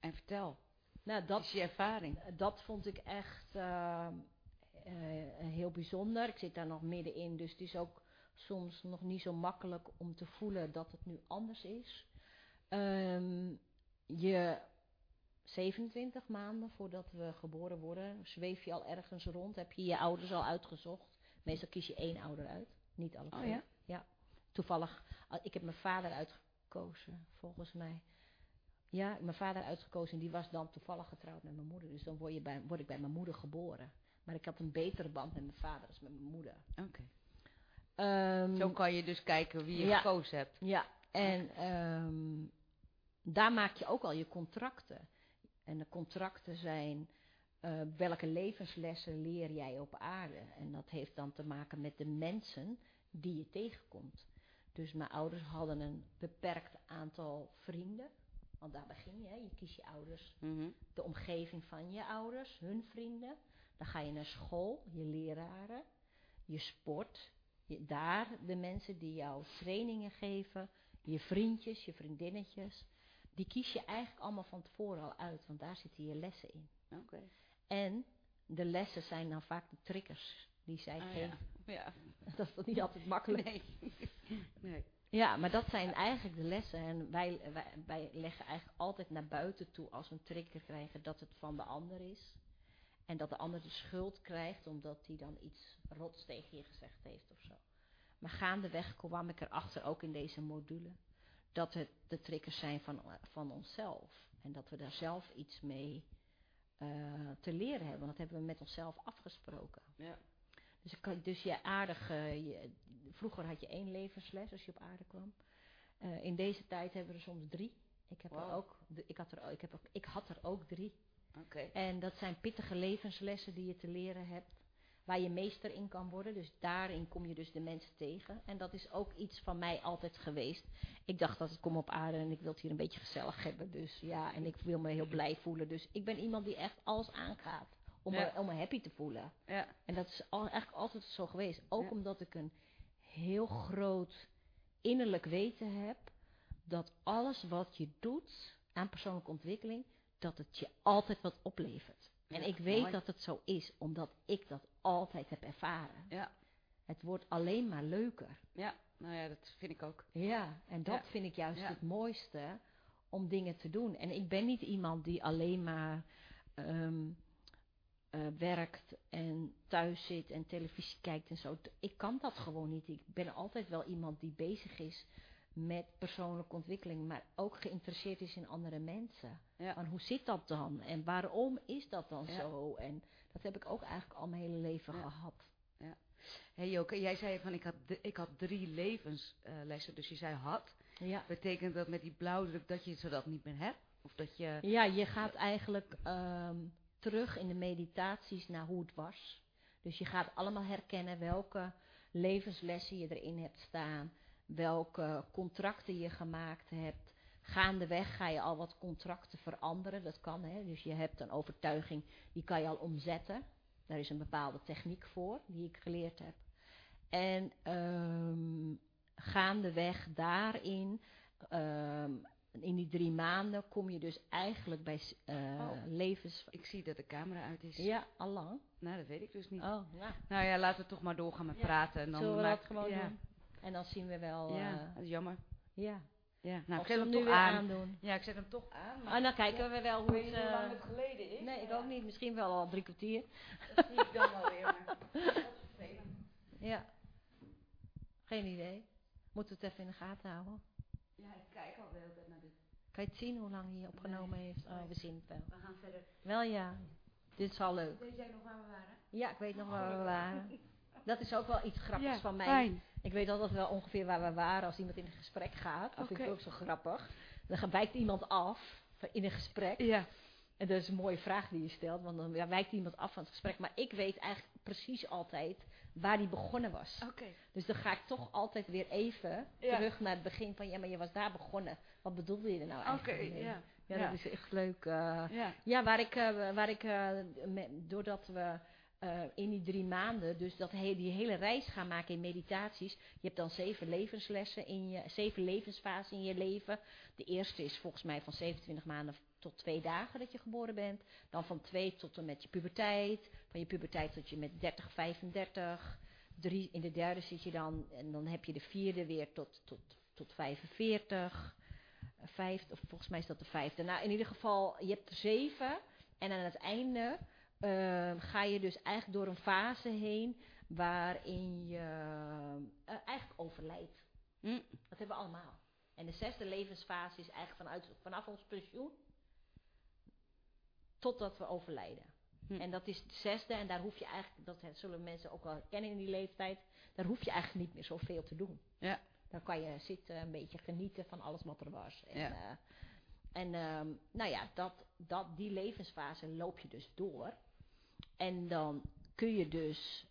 En 0.00 0.14
vertel, 0.14 0.58
Nou, 1.02 1.24
dat 1.26 1.40
is 1.40 1.50
je 1.50 1.60
ervaring. 1.60 2.22
dat 2.36 2.62
vond 2.62 2.86
ik 2.86 2.96
echt 2.96 3.54
eh, 3.54 4.06
eh, 4.06 4.12
heel 5.38 5.70
bijzonder. 5.70 6.28
Ik 6.28 6.38
zit 6.38 6.54
daar 6.54 6.66
nog 6.66 6.82
middenin, 6.82 7.36
dus 7.36 7.50
het 7.50 7.60
is 7.60 7.76
ook 7.76 8.02
soms 8.34 8.82
nog 8.82 9.00
niet 9.02 9.20
zo 9.20 9.32
makkelijk 9.32 9.88
om 9.96 10.14
te 10.14 10.26
voelen 10.26 10.72
dat 10.72 10.90
het 10.92 11.06
nu 11.06 11.20
anders 11.26 11.64
is. 11.64 12.06
Ehm, 12.68 13.54
je 14.06 14.58
27 15.44 16.28
maanden 16.28 16.70
voordat 16.70 17.10
we 17.12 17.32
geboren 17.32 17.78
worden, 17.78 18.20
zweef 18.26 18.62
je 18.64 18.72
al 18.72 18.86
ergens 18.86 19.24
rond. 19.24 19.56
Heb 19.56 19.72
je 19.72 19.84
je 19.84 19.98
ouders 19.98 20.32
al 20.32 20.44
uitgezocht? 20.44 21.08
Meestal 21.42 21.68
kies 21.68 21.86
je 21.86 21.94
één 21.94 22.16
ouder 22.16 22.46
uit, 22.46 22.68
niet 22.94 23.16
alle 23.16 23.30
Oh 23.30 23.38
twee. 23.38 23.60
ja? 23.84 24.06
Toevallig, 24.58 25.02
ah, 25.28 25.38
ik 25.42 25.54
heb 25.54 25.62
mijn 25.62 25.76
vader 25.76 26.10
uitgekozen, 26.12 27.26
volgens 27.38 27.72
mij. 27.72 28.00
Ja, 28.88 29.18
mijn 29.20 29.36
vader 29.36 29.62
uitgekozen 29.62 30.12
en 30.12 30.18
die 30.18 30.30
was 30.30 30.50
dan 30.50 30.70
toevallig 30.70 31.08
getrouwd 31.08 31.42
met 31.42 31.54
mijn 31.54 31.66
moeder. 31.66 31.88
Dus 31.90 32.02
dan 32.02 32.16
word, 32.16 32.32
je 32.32 32.40
bij, 32.40 32.62
word 32.66 32.80
ik 32.80 32.86
bij 32.86 32.98
mijn 32.98 33.12
moeder 33.12 33.34
geboren. 33.34 33.92
Maar 34.24 34.34
ik 34.34 34.44
had 34.44 34.58
een 34.58 34.72
betere 34.72 35.08
band 35.08 35.34
met 35.34 35.42
mijn 35.42 35.56
vader 35.58 35.88
dan 35.88 35.96
met 36.00 36.12
mijn 36.20 36.30
moeder. 36.30 36.54
Oké. 36.76 37.02
Ehm, 37.94 38.56
Zo 38.56 38.70
kan 38.70 38.94
je 38.94 39.04
dus 39.04 39.22
kijken 39.22 39.64
wie 39.64 39.78
je 39.78 39.86
Ja. 39.86 39.96
gekozen 39.98 40.38
hebt. 40.38 40.56
ja, 40.60 40.86
en 41.10 41.50
ehm, 41.54 42.46
daar 43.22 43.52
maak 43.52 43.74
je 43.76 43.86
ook 43.86 44.02
al 44.02 44.12
je 44.12 44.28
contracten. 44.28 45.08
En 45.64 45.78
de 45.78 45.86
contracten 45.88 46.56
zijn 46.56 47.08
eh, 47.60 47.80
welke 47.96 48.26
levenslessen 48.26 49.22
leer 49.22 49.52
jij 49.52 49.78
op 49.80 49.94
aarde. 49.94 50.38
En 50.58 50.72
dat 50.72 50.88
heeft 50.88 51.16
dan 51.16 51.32
te 51.32 51.42
maken 51.44 51.80
met 51.80 51.96
de 51.98 52.06
mensen 52.06 52.78
die 53.10 53.36
je 53.36 53.48
tegenkomt. 53.50 54.26
Dus 54.78 54.92
mijn 54.92 55.10
ouders 55.10 55.42
hadden 55.42 55.80
een 55.80 56.04
beperkt 56.18 56.76
aantal 56.86 57.50
vrienden. 57.56 58.08
Want 58.58 58.72
daar 58.72 58.86
begin 58.86 59.20
je, 59.20 59.26
hè. 59.28 59.34
je 59.34 59.50
kiest 59.54 59.76
je 59.76 59.84
ouders 59.86 60.32
Mhm. 60.40 60.68
de 60.94 61.02
omgeving 61.02 61.64
van 61.64 61.92
je 61.92 62.04
ouders, 62.06 62.58
hun 62.58 62.84
vrienden. 62.88 63.36
Dan 63.76 63.86
ga 63.86 64.00
je 64.00 64.12
naar 64.12 64.24
school, 64.24 64.82
je 64.90 65.04
leraren, 65.04 65.82
je 66.44 66.58
sport. 66.58 67.30
Je, 67.66 67.84
daar 67.84 68.28
de 68.46 68.56
mensen 68.56 68.98
die 68.98 69.14
jou 69.14 69.44
trainingen 69.58 70.10
geven, 70.10 70.68
je 71.02 71.18
vriendjes, 71.20 71.84
je 71.84 71.92
vriendinnetjes. 71.92 72.84
Die 73.34 73.46
kies 73.46 73.72
je 73.72 73.84
eigenlijk 73.84 74.20
allemaal 74.24 74.44
van 74.44 74.62
tevoren 74.62 75.02
al 75.02 75.16
uit, 75.18 75.46
want 75.46 75.60
daar 75.60 75.76
zitten 75.76 76.04
je 76.04 76.14
lessen 76.14 76.52
in. 76.52 76.68
Oké. 76.90 77.22
En 77.66 78.04
de 78.46 78.64
lessen 78.64 79.02
zijn 79.02 79.30
dan 79.30 79.42
vaak 79.42 79.70
de 79.70 79.76
triggers 79.82 80.48
die 80.64 80.78
zij 80.78 81.00
Ah, 81.00 81.10
geven. 81.10 81.38
ja. 81.66 81.72
ja. 81.72 81.92
Dat 82.36 82.46
is 82.48 82.54
toch 82.54 82.66
niet 82.66 82.80
altijd 82.80 83.06
makkelijk. 83.06 83.44
Nee. 83.44 83.62
nee. 84.60 84.84
Ja, 85.10 85.36
maar 85.36 85.50
dat 85.50 85.68
zijn 85.68 85.92
eigenlijk 85.92 86.36
de 86.36 86.42
lessen. 86.42 86.78
En 86.78 87.10
wij, 87.10 87.40
wij, 87.52 87.72
wij 87.86 88.10
leggen 88.12 88.46
eigenlijk 88.46 88.78
altijd 88.78 89.10
naar 89.10 89.26
buiten 89.26 89.70
toe 89.70 89.90
als 89.90 90.08
we 90.08 90.14
een 90.14 90.22
trigger 90.22 90.60
krijgen 90.60 91.02
dat 91.02 91.20
het 91.20 91.34
van 91.38 91.56
de 91.56 91.62
ander 91.62 92.00
is. 92.00 92.34
En 93.06 93.16
dat 93.16 93.28
de 93.28 93.36
ander 93.36 93.62
de 93.62 93.70
schuld 93.70 94.20
krijgt 94.20 94.66
omdat 94.66 95.06
hij 95.06 95.16
dan 95.16 95.36
iets 95.40 95.76
rots 95.88 96.24
tegen 96.24 96.56
je 96.56 96.64
gezegd 96.64 97.02
heeft 97.02 97.30
of 97.30 97.40
zo. 97.40 97.54
Maar 98.18 98.30
gaandeweg 98.30 98.96
kwam 98.96 99.28
ik 99.28 99.40
erachter, 99.40 99.82
ook 99.82 100.02
in 100.02 100.12
deze 100.12 100.40
module, 100.40 100.90
dat 101.52 101.74
het 101.74 101.88
de 102.08 102.20
triggers 102.20 102.58
zijn 102.58 102.80
van, 102.80 103.02
van 103.32 103.52
onszelf. 103.52 104.10
En 104.42 104.52
dat 104.52 104.68
we 104.68 104.76
daar 104.76 104.92
zelf 104.92 105.30
iets 105.34 105.60
mee 105.60 106.04
eh, 106.78 106.88
te 107.40 107.52
leren 107.52 107.86
hebben. 107.86 108.06
Want 108.06 108.10
dat 108.10 108.18
hebben 108.18 108.38
we 108.38 108.44
met 108.44 108.60
onszelf 108.60 108.96
afgesproken. 109.04 109.82
Ja. 109.96 110.18
Dus, 110.82 111.00
kan, 111.00 111.20
dus 111.22 111.42
je 111.42 111.62
aardige, 111.62 112.14
je, 112.14 112.70
vroeger 113.12 113.46
had 113.46 113.60
je 113.60 113.66
één 113.66 113.90
levensles 113.90 114.52
als 114.52 114.64
je 114.64 114.70
op 114.70 114.80
aarde 114.82 115.04
kwam. 115.04 115.32
Eh, 115.98 116.24
in 116.24 116.36
deze 116.36 116.66
tijd 116.66 116.92
hebben 116.92 117.12
we 117.12 117.18
er 117.18 117.24
soms 117.24 117.44
drie. 117.50 117.72
Ik, 118.08 118.22
heb 118.22 118.32
er 118.32 118.52
ook, 118.52 118.78
ik, 119.06 119.16
had 119.16 119.32
er, 119.32 119.50
ik, 119.52 119.60
heb 119.60 119.74
ook, 119.74 119.86
ik 119.92 120.04
had 120.04 120.28
er 120.28 120.38
ook 120.42 120.62
drie. 120.64 120.92
Oké. 121.36 121.58
En 121.58 122.00
dat 122.00 122.16
zijn 122.16 122.40
pittige 122.40 122.74
levenslessen 122.74 123.54
die 123.54 123.66
je 123.66 123.76
te 123.76 123.88
leren 123.88 124.26
hebt. 124.26 124.56
Waar 125.04 125.20
je 125.20 125.30
meester 125.30 125.72
in 125.72 125.88
kan 125.88 126.08
worden. 126.08 126.34
Dus 126.34 126.52
daarin 126.60 127.08
kom 127.08 127.26
je 127.26 127.34
dus 127.34 127.52
de 127.52 127.60
mensen 127.60 127.96
tegen. 127.96 128.42
En 128.44 128.58
dat 128.58 128.72
is 128.72 128.90
ook 128.90 129.12
iets 129.12 129.40
van 129.40 129.58
mij 129.58 129.80
altijd 129.82 130.16
geweest. 130.16 130.64
Ik 131.04 131.18
dacht 131.18 131.38
dat 131.38 131.50
ik 131.50 131.60
kom 131.60 131.76
op 131.76 131.90
aarde 131.90 132.18
en 132.18 132.30
ik 132.30 132.40
wil 132.40 132.52
het 132.52 132.60
hier 132.60 132.70
een 132.70 132.76
beetje 132.76 133.00
gezellig 133.00 133.42
hebben. 133.42 133.70
Dus 133.70 133.98
ja, 134.00 134.34
en 134.34 134.46
ik 134.46 134.56
wil 134.64 134.78
me 134.78 134.90
heel 134.90 135.06
blij 135.06 135.36
voelen. 135.36 135.68
Dus 135.68 135.88
ik 135.92 136.04
ben 136.04 136.18
iemand 136.18 136.44
die 136.44 136.56
echt 136.56 136.80
alles 136.84 137.12
aangaat. 137.12 137.76
Om, 138.02 138.12
Ja. 138.12 138.32
me, 138.34 138.40
om 138.40 138.46
me 138.46 138.54
happy 138.54 138.80
te 138.80 138.90
voelen. 138.90 139.32
Ja. 139.46 139.68
En 139.84 139.94
dat 139.94 140.06
is 140.08 140.22
al, 140.28 140.40
eigenlijk 140.48 140.72
altijd 140.72 141.04
zo 141.04 141.26
geweest. 141.26 141.60
Ook 141.68 141.82
Ja. 141.82 141.90
omdat 141.90 142.20
ik 142.20 142.34
een 142.34 142.52
heel 143.08 143.46
groot 143.46 144.28
innerlijk 144.80 145.24
weten 145.24 145.72
heb 145.86 145.96
dat 146.64 146.92
alles 147.02 147.42
wat 147.48 147.76
je 147.76 147.88
doet 148.00 148.56
aan 148.72 148.88
persoonlijke 148.88 149.30
ontwikkeling 149.30 149.84
dat 150.18 150.38
het 150.38 150.58
je 150.58 150.68
altijd 150.82 151.20
wat 151.20 151.34
oplevert. 151.42 152.10
En 152.28 152.40
Ja, 152.40 152.46
ik 152.46 152.56
weet 152.56 152.80
mooi. 152.80 152.92
dat 152.92 153.06
het 153.06 153.22
zo 153.22 153.40
is, 153.44 153.72
omdat 153.78 154.10
ik 154.24 154.48
dat 154.48 154.66
altijd 154.80 155.30
heb 155.30 155.42
ervaren. 155.42 156.04
Ja, 156.08 156.30
Het 156.84 157.02
wordt 157.02 157.24
alleen 157.28 157.68
maar 157.68 157.82
leuker. 157.84 158.38
ja, 158.52 158.74
nou 158.96 159.14
ja, 159.14 159.28
dat 159.28 159.54
vind 159.58 159.72
ik 159.72 159.82
ook. 159.82 160.04
Ja, 160.12 160.60
en 160.68 160.82
dat 160.82 160.94
Ja. 160.94 161.04
vind 161.04 161.24
ik 161.24 161.34
juist 161.34 161.60
Ja. 161.60 161.68
het 161.68 161.82
mooiste 161.82 162.58
om 163.08 163.28
dingen 163.28 163.56
te 163.56 163.70
doen. 163.70 163.96
En 163.96 164.10
ik 164.10 164.28
ben 164.28 164.44
niet 164.46 164.60
iemand 164.62 165.04
die 165.04 165.24
alleen 165.24 165.62
maar 165.62 166.04
ehm, 166.54 167.10
eh, 168.10 168.20
werkt 168.38 168.96
en 169.10 169.54
thuis 169.66 170.06
zit 170.06 170.30
en 170.30 170.46
televisie 170.46 170.98
kijkt 171.00 171.30
en 171.30 171.36
zo. 171.36 171.58
Ik 171.80 171.96
kan 171.96 172.18
dat 172.20 172.38
gewoon 172.38 172.68
niet. 172.68 172.88
Ik 172.88 173.00
ben 173.06 173.34
altijd 173.34 173.68
wel 173.68 173.84
iemand 173.84 174.20
die 174.20 174.32
bezig 174.36 174.78
is 174.78 175.06
met 175.52 175.84
persoonlijke 175.98 176.54
ontwikkeling, 176.56 177.06
maar 177.08 177.22
ook 177.34 177.60
geïnteresseerd 177.60 178.20
is 178.20 178.36
in 178.36 178.48
andere 178.48 178.78
mensen. 178.78 179.40
Ja. 179.56 179.74
Van 179.74 179.86
hoe 179.86 180.00
zit 180.00 180.26
dat 180.26 180.48
dan 180.48 180.80
en 180.80 181.04
waarom 181.04 181.58
is 181.66 181.88
dat 181.88 182.08
dan 182.08 182.26
Ja. 182.26 182.40
zo? 182.40 182.74
En 182.74 183.02
dat 183.32 183.42
heb 183.42 183.56
ik 183.56 183.70
ook 183.70 183.82
eigenlijk 183.82 184.20
al 184.20 184.26
mijn 184.26 184.42
hele 184.42 184.56
leven 184.56 184.94
Ja. 184.94 185.00
gehad. 185.10 185.34
Hey 186.54 186.70
Joke, 186.70 187.00
jij 187.00 187.16
zei 187.16 187.38
van 187.38 187.52
ik 187.52 187.62
had, 187.62 187.74
ik 188.02 188.16
had 188.16 188.28
drie 188.38 188.68
levenslessen, 188.68 189.94
dus 189.94 190.08
je 190.08 190.14
zei 190.16 190.34
had. 190.34 190.74
Ja. 190.98 191.24
Betekent 191.28 191.74
dat 191.74 191.88
met 191.88 192.02
die 192.02 192.12
blauwdruk 192.18 192.68
dat 192.68 192.84
je 192.84 192.94
ze 192.94 193.08
dat 193.08 193.26
niet 193.26 193.44
meer 193.44 193.58
hebt? 193.58 193.78
Of 194.02 194.10
dat 194.14 194.36
je... 194.36 194.58
Ja, 194.62 194.84
je 194.84 195.06
gaat 195.06 195.34
eigenlijk 195.34 195.96
ehm, 196.02 196.56
terug 196.98 197.36
in 197.38 197.48
de 197.48 197.54
meditaties 197.54 198.48
naar 198.48 198.66
hoe 198.66 198.80
het 198.80 198.94
was. 198.94 199.42
Dus 199.82 199.98
je 199.98 200.04
gaat 200.04 200.34
allemaal 200.34 200.64
herkennen 200.64 201.18
welke 201.18 201.72
levenslessen 202.10 202.98
je 202.98 203.16
erin 203.16 203.38
hebt 203.38 203.58
staan, 203.60 204.12
welke 204.46 205.24
contracten 205.32 205.98
je 205.98 206.10
gemaakt 206.10 206.70
hebt. 206.70 207.10
Gaandeweg 207.40 208.16
ga 208.16 208.28
je 208.28 208.40
al 208.40 208.56
wat 208.56 208.78
contracten 208.78 209.38
veranderen, 209.38 210.02
dat 210.02 210.20
kan 210.20 210.44
hè. 210.44 210.64
Dus 210.64 210.82
je 210.82 210.94
hebt 210.94 211.20
een 211.20 211.30
overtuiging, 211.30 212.04
die 212.32 212.44
kan 212.44 212.60
je 212.60 212.68
al 212.68 212.76
omzetten. 212.76 213.44
Daar 213.86 213.98
is 213.98 214.10
een 214.10 214.18
bepaalde 214.18 214.60
techniek 214.64 215.06
voor, 215.06 215.40
die 215.46 215.66
ik 215.66 215.76
geleerd 215.76 216.18
heb. 216.18 216.34
En 217.08 217.52
ehm 217.62 218.86
gaandeweg 219.18 220.08
daarin, 220.14 221.00
ehm, 221.48 222.12
in 222.52 222.76
die 222.76 222.88
drie 222.88 223.10
maanden, 223.10 223.68
kom 223.68 223.90
je 223.90 223.98
dus 223.98 224.18
eigenlijk 224.28 224.84
bij 224.84 225.00
Oh. 225.26 225.70
levens... 225.86 226.44
Ik 226.50 226.66
zie 226.66 226.82
dat 226.82 226.96
de 226.96 227.06
camera 227.06 227.42
uit 227.44 227.62
is. 227.62 227.76
Ja, 227.76 228.06
allang. 228.16 228.60
Nou, 228.78 228.96
dat 228.96 229.06
weet 229.06 229.22
ik 229.22 229.32
dus 229.32 229.50
niet. 229.50 229.62
Oh, 229.62 229.82
ja. 229.98 230.14
Nou 230.28 230.44
ja, 230.44 230.58
laten 230.58 230.82
we 230.82 230.88
toch 230.88 231.02
maar 231.02 231.16
doorgaan 231.16 231.46
met 231.46 231.58
Ja. 231.58 231.64
praten. 231.64 232.00
En 232.00 232.10
dan 232.12 232.20
Zullen 232.20 232.36
we 232.36 232.42
dat 232.42 232.60
gewoon 232.64 232.88
ja. 232.90 233.00
doen? 233.08 233.18
En 233.60 233.72
dan 233.72 233.84
zien 233.84 234.06
we 234.06 234.18
wel... 234.18 234.54
Ja, 234.56 234.72
eh, 234.72 234.94
dat 234.94 235.02
is 235.02 235.08
jammer. 235.08 235.36
ja. 235.74 236.00
Ja. 236.40 236.62
Nou, 236.66 236.80
Of 236.80 236.86
ik 236.86 236.92
zet 236.92 237.00
hem 237.02 237.10
toch 237.10 237.26
aan. 237.34 237.54
aandoen. 237.56 237.98
Ja, 238.00 238.14
ik 238.14 238.22
zet 238.22 238.34
hem 238.34 238.48
toch 238.48 238.68
aan. 238.70 239.06
Ah, 239.06 239.22
dan 239.22 239.34
kijken 239.34 239.70
we 239.70 239.80
wel 239.80 240.00
hoe 240.06 240.16
het... 240.16 240.24
hoe 240.24 240.50
lang 240.50 240.64
eh, 240.64 240.70
het 240.70 240.82
geleden 240.82 241.30
is. 241.30 241.40
nee, 241.40 241.60
ik 241.62 241.68
maar 241.68 241.78
ook 241.78 241.86
niet. 241.88 242.04
Misschien 242.04 242.34
wel 242.34 242.52
al 242.52 242.68
drie 242.68 242.82
kwartier. 242.82 243.22
Dat 243.74 243.86
zie 243.86 244.00
ik 244.00 244.12
dan 244.12 244.30
wel 244.30 244.50
weer. 244.50 244.62
Maar 244.62 244.84
dat 245.12 245.24
is 245.34 245.44
vervelend. 245.76 246.16
Ja. 246.60 246.84
Geen 248.24 248.46
idee. 248.46 248.86
Moeten 249.32 249.56
we 249.56 249.64
het 249.66 249.72
even 249.72 249.84
in 249.84 249.90
de 249.90 249.96
gaten 249.96 250.30
houden? 250.30 250.62
Ja, 251.14 251.34
ik 251.34 251.42
kijk 251.52 251.76
al 251.78 251.88
de 251.92 251.98
hele 251.98 252.12
tijd 252.14 252.28
naar. 252.28 252.37
Kan 252.98 253.06
je 253.06 253.12
het 253.12 253.22
zien 253.22 253.38
hoe 253.40 253.50
lang 253.50 253.64
hij 253.78 253.88
opgenomen 253.88 254.38
heeft? 254.38 254.66
Oh, 254.66 254.88
we 254.88 254.94
zien 254.94 255.14
het 255.14 255.26
wel. 255.26 255.42
We 255.48 255.64
gaan 255.64 255.74
verder. 255.80 256.00
Wel 256.22 256.42
ja. 256.42 256.76
Dit 257.36 257.52
is 257.52 257.60
al 257.60 257.74
leuk. 257.74 258.00
Weet 258.00 258.16
jij 258.16 258.28
nog 258.32 258.42
waar 258.42 258.56
we 258.56 258.66
waren? 258.70 258.96
Ja, 259.10 259.30
ik 259.30 259.38
weet 259.38 259.56
nog 259.56 259.68
waar 259.68 259.98
we 259.98 260.04
waren. 260.04 260.60
Dat 261.04 261.20
is 261.20 261.34
ook 261.34 261.46
wel 261.46 261.64
iets 261.64 261.78
grappigs 261.78 262.20
van 262.20 262.36
mij. 262.36 262.46
Fijn. 262.46 262.82
Ik 263.02 263.12
weet 263.12 263.28
altijd 263.28 263.50
wel 263.50 263.68
ongeveer 263.68 264.06
waar 264.06 264.22
we 264.22 264.32
waren 264.32 264.66
als 264.66 264.78
iemand 264.78 264.96
in 264.96 265.06
een 265.06 265.12
gesprek 265.12 265.54
gaat. 265.54 265.96
Dat 265.96 266.06
vind 266.06 266.18
ik 266.20 266.28
ook 266.28 266.40
zo 266.40 266.50
grappig. 266.50 267.10
Dan 267.46 267.70
wijkt 267.70 267.94
iemand 267.94 268.28
af 268.28 268.82
in 269.12 269.24
een 269.24 269.30
gesprek. 269.30 269.80
Ja. 269.80 270.04
En 270.56 270.66
dat 270.66 270.76
is 270.80 270.88
een 270.88 270.94
mooie 270.94 271.18
vraag 271.18 271.48
die 271.48 271.62
je 271.62 271.68
stelt, 271.68 272.02
want 272.02 272.16
dan 272.16 272.32
ja, 272.32 272.48
wijkt 272.48 272.72
iemand 272.72 272.96
af 272.96 273.12
van 273.12 273.22
het 273.22 273.32
gesprek. 273.32 273.58
Maar 273.58 273.72
ik 273.74 273.92
weet 273.92 274.16
eigenlijk 274.16 274.54
precies 274.62 275.08
altijd 275.08 275.56
waar 275.92 276.18
die 276.18 276.28
begonnen 276.28 276.70
was. 276.70 277.00
Oké. 277.08 277.26
Dus 277.52 277.66
dan 277.66 277.76
ga 277.76 277.92
ik 277.92 278.02
toch 278.06 278.32
altijd 278.32 278.66
weer 278.66 278.88
even 278.88 279.46
Ja. 279.58 279.76
terug 279.76 280.00
naar 280.00 280.14
het 280.14 280.22
begin 280.22 280.54
van, 280.54 280.68
ja, 280.68 280.78
maar 280.78 280.88
je 280.88 280.96
was 280.96 281.12
daar 281.12 281.32
begonnen. 281.32 281.78
Wat 282.08 282.16
bedoelde 282.16 282.52
je 282.52 282.60
er 282.60 282.66
nou 282.66 282.80
Oké, 282.80 282.88
eigenlijk 283.10 283.32
mee? 283.32 283.42
ja. 283.42 283.62
Ja, 283.86 283.96
Ja. 283.96 284.10
dat 284.10 284.18
is 284.24 284.30
echt 284.30 284.52
leuk. 284.52 284.84
eh. 284.84 285.24
Ja. 285.30 285.54
Ja, 285.62 285.84
waar 285.84 286.00
ik, 286.00 286.14
eh, 286.14 286.54
waar 286.54 286.68
ik 286.70 286.82
eh, 286.84 287.10
me- 287.46 287.68
doordat 287.88 288.26
we 288.26 288.58
in 289.34 289.50
die 289.50 289.62
drie 289.62 289.84
maanden, 289.84 290.38
dus 290.38 290.56
dat 290.56 290.70
he, 290.72 290.94
die 290.96 291.12
hele 291.12 291.34
reis 291.34 291.66
gaan 291.66 291.88
maken 291.88 292.14
in 292.14 292.20
meditaties. 292.20 292.92
Je 292.92 293.26
hebt 293.26 293.36
dan 293.36 293.50
zeven 293.50 293.88
levenslessen 293.88 294.66
in 294.66 294.90
je, 294.90 295.02
zeven 295.06 295.44
levensfasen 295.44 296.16
in 296.16 296.22
je 296.24 296.34
leven. 296.34 296.78
De 297.16 297.24
eerste 297.24 297.64
is 297.64 297.78
volgens 297.78 298.02
mij 298.02 298.20
van 298.20 298.32
27 298.32 298.84
maanden 298.84 299.16
tot 299.38 299.58
twee 299.58 299.80
dagen 299.80 300.18
dat 300.20 300.32
je 300.32 300.38
geboren 300.38 300.74
bent. 300.74 301.02
Dan 301.30 301.44
van 301.44 301.60
twee 301.60 301.96
tot 301.96 302.16
en 302.16 302.24
met 302.24 302.42
je 302.42 302.48
puberteit. 302.48 303.30
Van 303.50 303.60
je 303.60 303.66
puberteit 303.66 304.12
tot 304.12 304.28
je 304.30 304.36
met 304.36 304.60
30, 304.60 304.92
35. 304.92 305.98
Drie, 306.40 306.68
in 306.72 306.80
de 306.80 306.90
derde 306.90 307.20
zit 307.20 307.42
je 307.42 307.50
dan, 307.50 307.86
en 307.96 308.12
dan 308.12 308.26
heb 308.26 308.44
je 308.44 308.52
de 308.52 308.60
vierde 308.60 309.06
weer 309.06 309.32
tot, 309.32 309.60
tot, 309.64 309.80
tot 310.14 310.32
45. 310.32 311.56
Vijfde, 312.22 312.72
of 312.72 312.80
volgens 312.88 313.10
mij 313.10 313.18
is 313.18 313.26
dat 313.26 313.38
de 313.38 313.44
vijfde. 313.44 313.82
Nou, 313.82 314.04
in 314.04 314.10
ieder 314.10 314.26
geval, 314.26 314.84
je 314.84 314.90
hebt 314.90 315.10
er 315.10 315.16
zeven. 315.16 315.78
En 316.18 316.32
aan 316.32 316.44
het 316.44 316.56
einde 316.56 317.18
eh, 317.58 318.12
ga 318.18 318.42
je 318.42 318.60
dus 318.60 318.82
eigenlijk 318.82 319.18
door 319.18 319.26
een 319.26 319.42
fase 319.42 319.88
heen 319.88 320.42
waarin 320.68 321.66
je 321.66 321.78
eh, 322.84 322.94
eigenlijk 323.04 323.40
overlijdt. 323.40 324.02
Hm. 324.40 324.60
Dat 324.88 324.98
hebben 324.98 325.16
we 325.16 325.22
allemaal. 325.22 325.58
En 325.94 326.06
de 326.06 326.12
zesde 326.12 326.46
levensfase 326.46 327.20
is 327.20 327.30
eigenlijk 327.30 327.56
vanuit, 327.56 327.88
vanaf 328.00 328.26
ons 328.26 328.44
pensioen 328.48 328.90
totdat 330.98 331.38
we 331.38 331.46
overlijden. 331.46 332.04
Hm. 332.46 332.60
En 332.60 332.70
dat 332.70 332.86
is 332.86 333.02
de 333.02 333.14
zesde 333.14 333.54
en 333.54 333.66
daar 333.66 333.80
hoef 333.80 333.96
je 333.96 334.04
eigenlijk, 334.04 334.44
dat 334.44 334.76
zullen 334.76 335.02
mensen 335.02 335.30
ook 335.30 335.44
wel 335.44 335.62
kennen 335.68 335.90
in 335.90 335.96
die 335.96 336.10
leeftijd, 336.10 336.58
daar 336.94 337.06
hoef 337.06 337.24
je 337.24 337.30
eigenlijk 337.30 337.64
niet 337.64 337.74
meer 337.74 337.84
zoveel 337.84 338.22
te 338.22 338.34
doen. 338.34 338.60
Ja. 338.78 339.00
Dan 339.30 339.42
kan 339.42 339.60
je 339.62 339.78
zitten, 339.78 340.16
een 340.16 340.30
beetje 340.30 340.58
genieten 340.58 341.04
van 341.04 341.20
alles 341.20 341.42
wat 341.42 341.60
er 341.60 341.70
was. 341.70 342.04
En, 342.06 342.18
Ja. 342.20 342.30
eh, 342.32 342.56
en 343.32 343.54
ehm, 343.54 343.88
nou 344.10 344.30
ja, 344.30 344.50
dat, 344.54 344.72
dat, 344.96 345.36
die 345.36 345.50
levensfase 345.50 346.28
loop 346.28 346.58
je 346.58 346.68
dus 346.68 346.90
door. 346.94 347.32
En 348.16 348.48
dan 348.48 348.82
kun 349.14 349.34
je 349.34 349.48
dus 349.48 350.06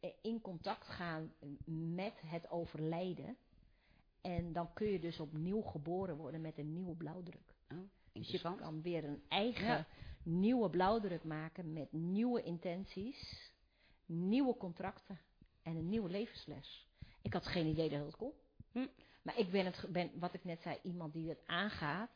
eh, 0.00 0.10
in 0.22 0.40
contact 0.40 0.86
gaan 0.88 1.32
met 1.94 2.20
het 2.26 2.50
overlijden. 2.50 3.36
En 4.20 4.52
dan 4.52 4.72
kun 4.72 4.86
je 4.86 4.98
dus 5.00 5.20
opnieuw 5.20 5.60
geboren 5.62 6.16
worden 6.16 6.40
met 6.40 6.58
een 6.58 6.72
nieuwe 6.72 6.94
blauwdruk. 6.94 7.54
Oh, 7.72 7.78
Dus 8.12 8.28
je 8.28 8.40
kan 8.40 8.82
weer 8.82 9.04
een 9.04 9.22
eigen 9.28 9.66
Ja. 9.66 9.86
nieuwe 10.22 10.70
blauwdruk 10.70 11.24
maken 11.24 11.72
met 11.72 11.92
nieuwe 11.92 12.42
intenties, 12.42 13.50
nieuwe 14.06 14.56
contracten 14.56 15.20
en 15.62 15.76
een 15.76 15.88
nieuwe 15.88 16.08
levensles. 16.10 16.86
Ik 17.22 17.32
had 17.32 17.46
geen 17.46 17.66
idee 17.66 17.88
dat 17.88 18.04
het 18.06 18.16
kon. 18.16 18.32
Hm. 18.72 18.86
Maar 19.22 19.38
ik 19.38 19.50
ben, 19.50 19.64
het, 19.64 19.86
ben, 19.88 20.10
wat 20.18 20.34
ik 20.34 20.44
net 20.44 20.62
zei, 20.62 20.78
iemand 20.82 21.12
die 21.12 21.28
het 21.28 21.42
aangaat. 21.46 22.10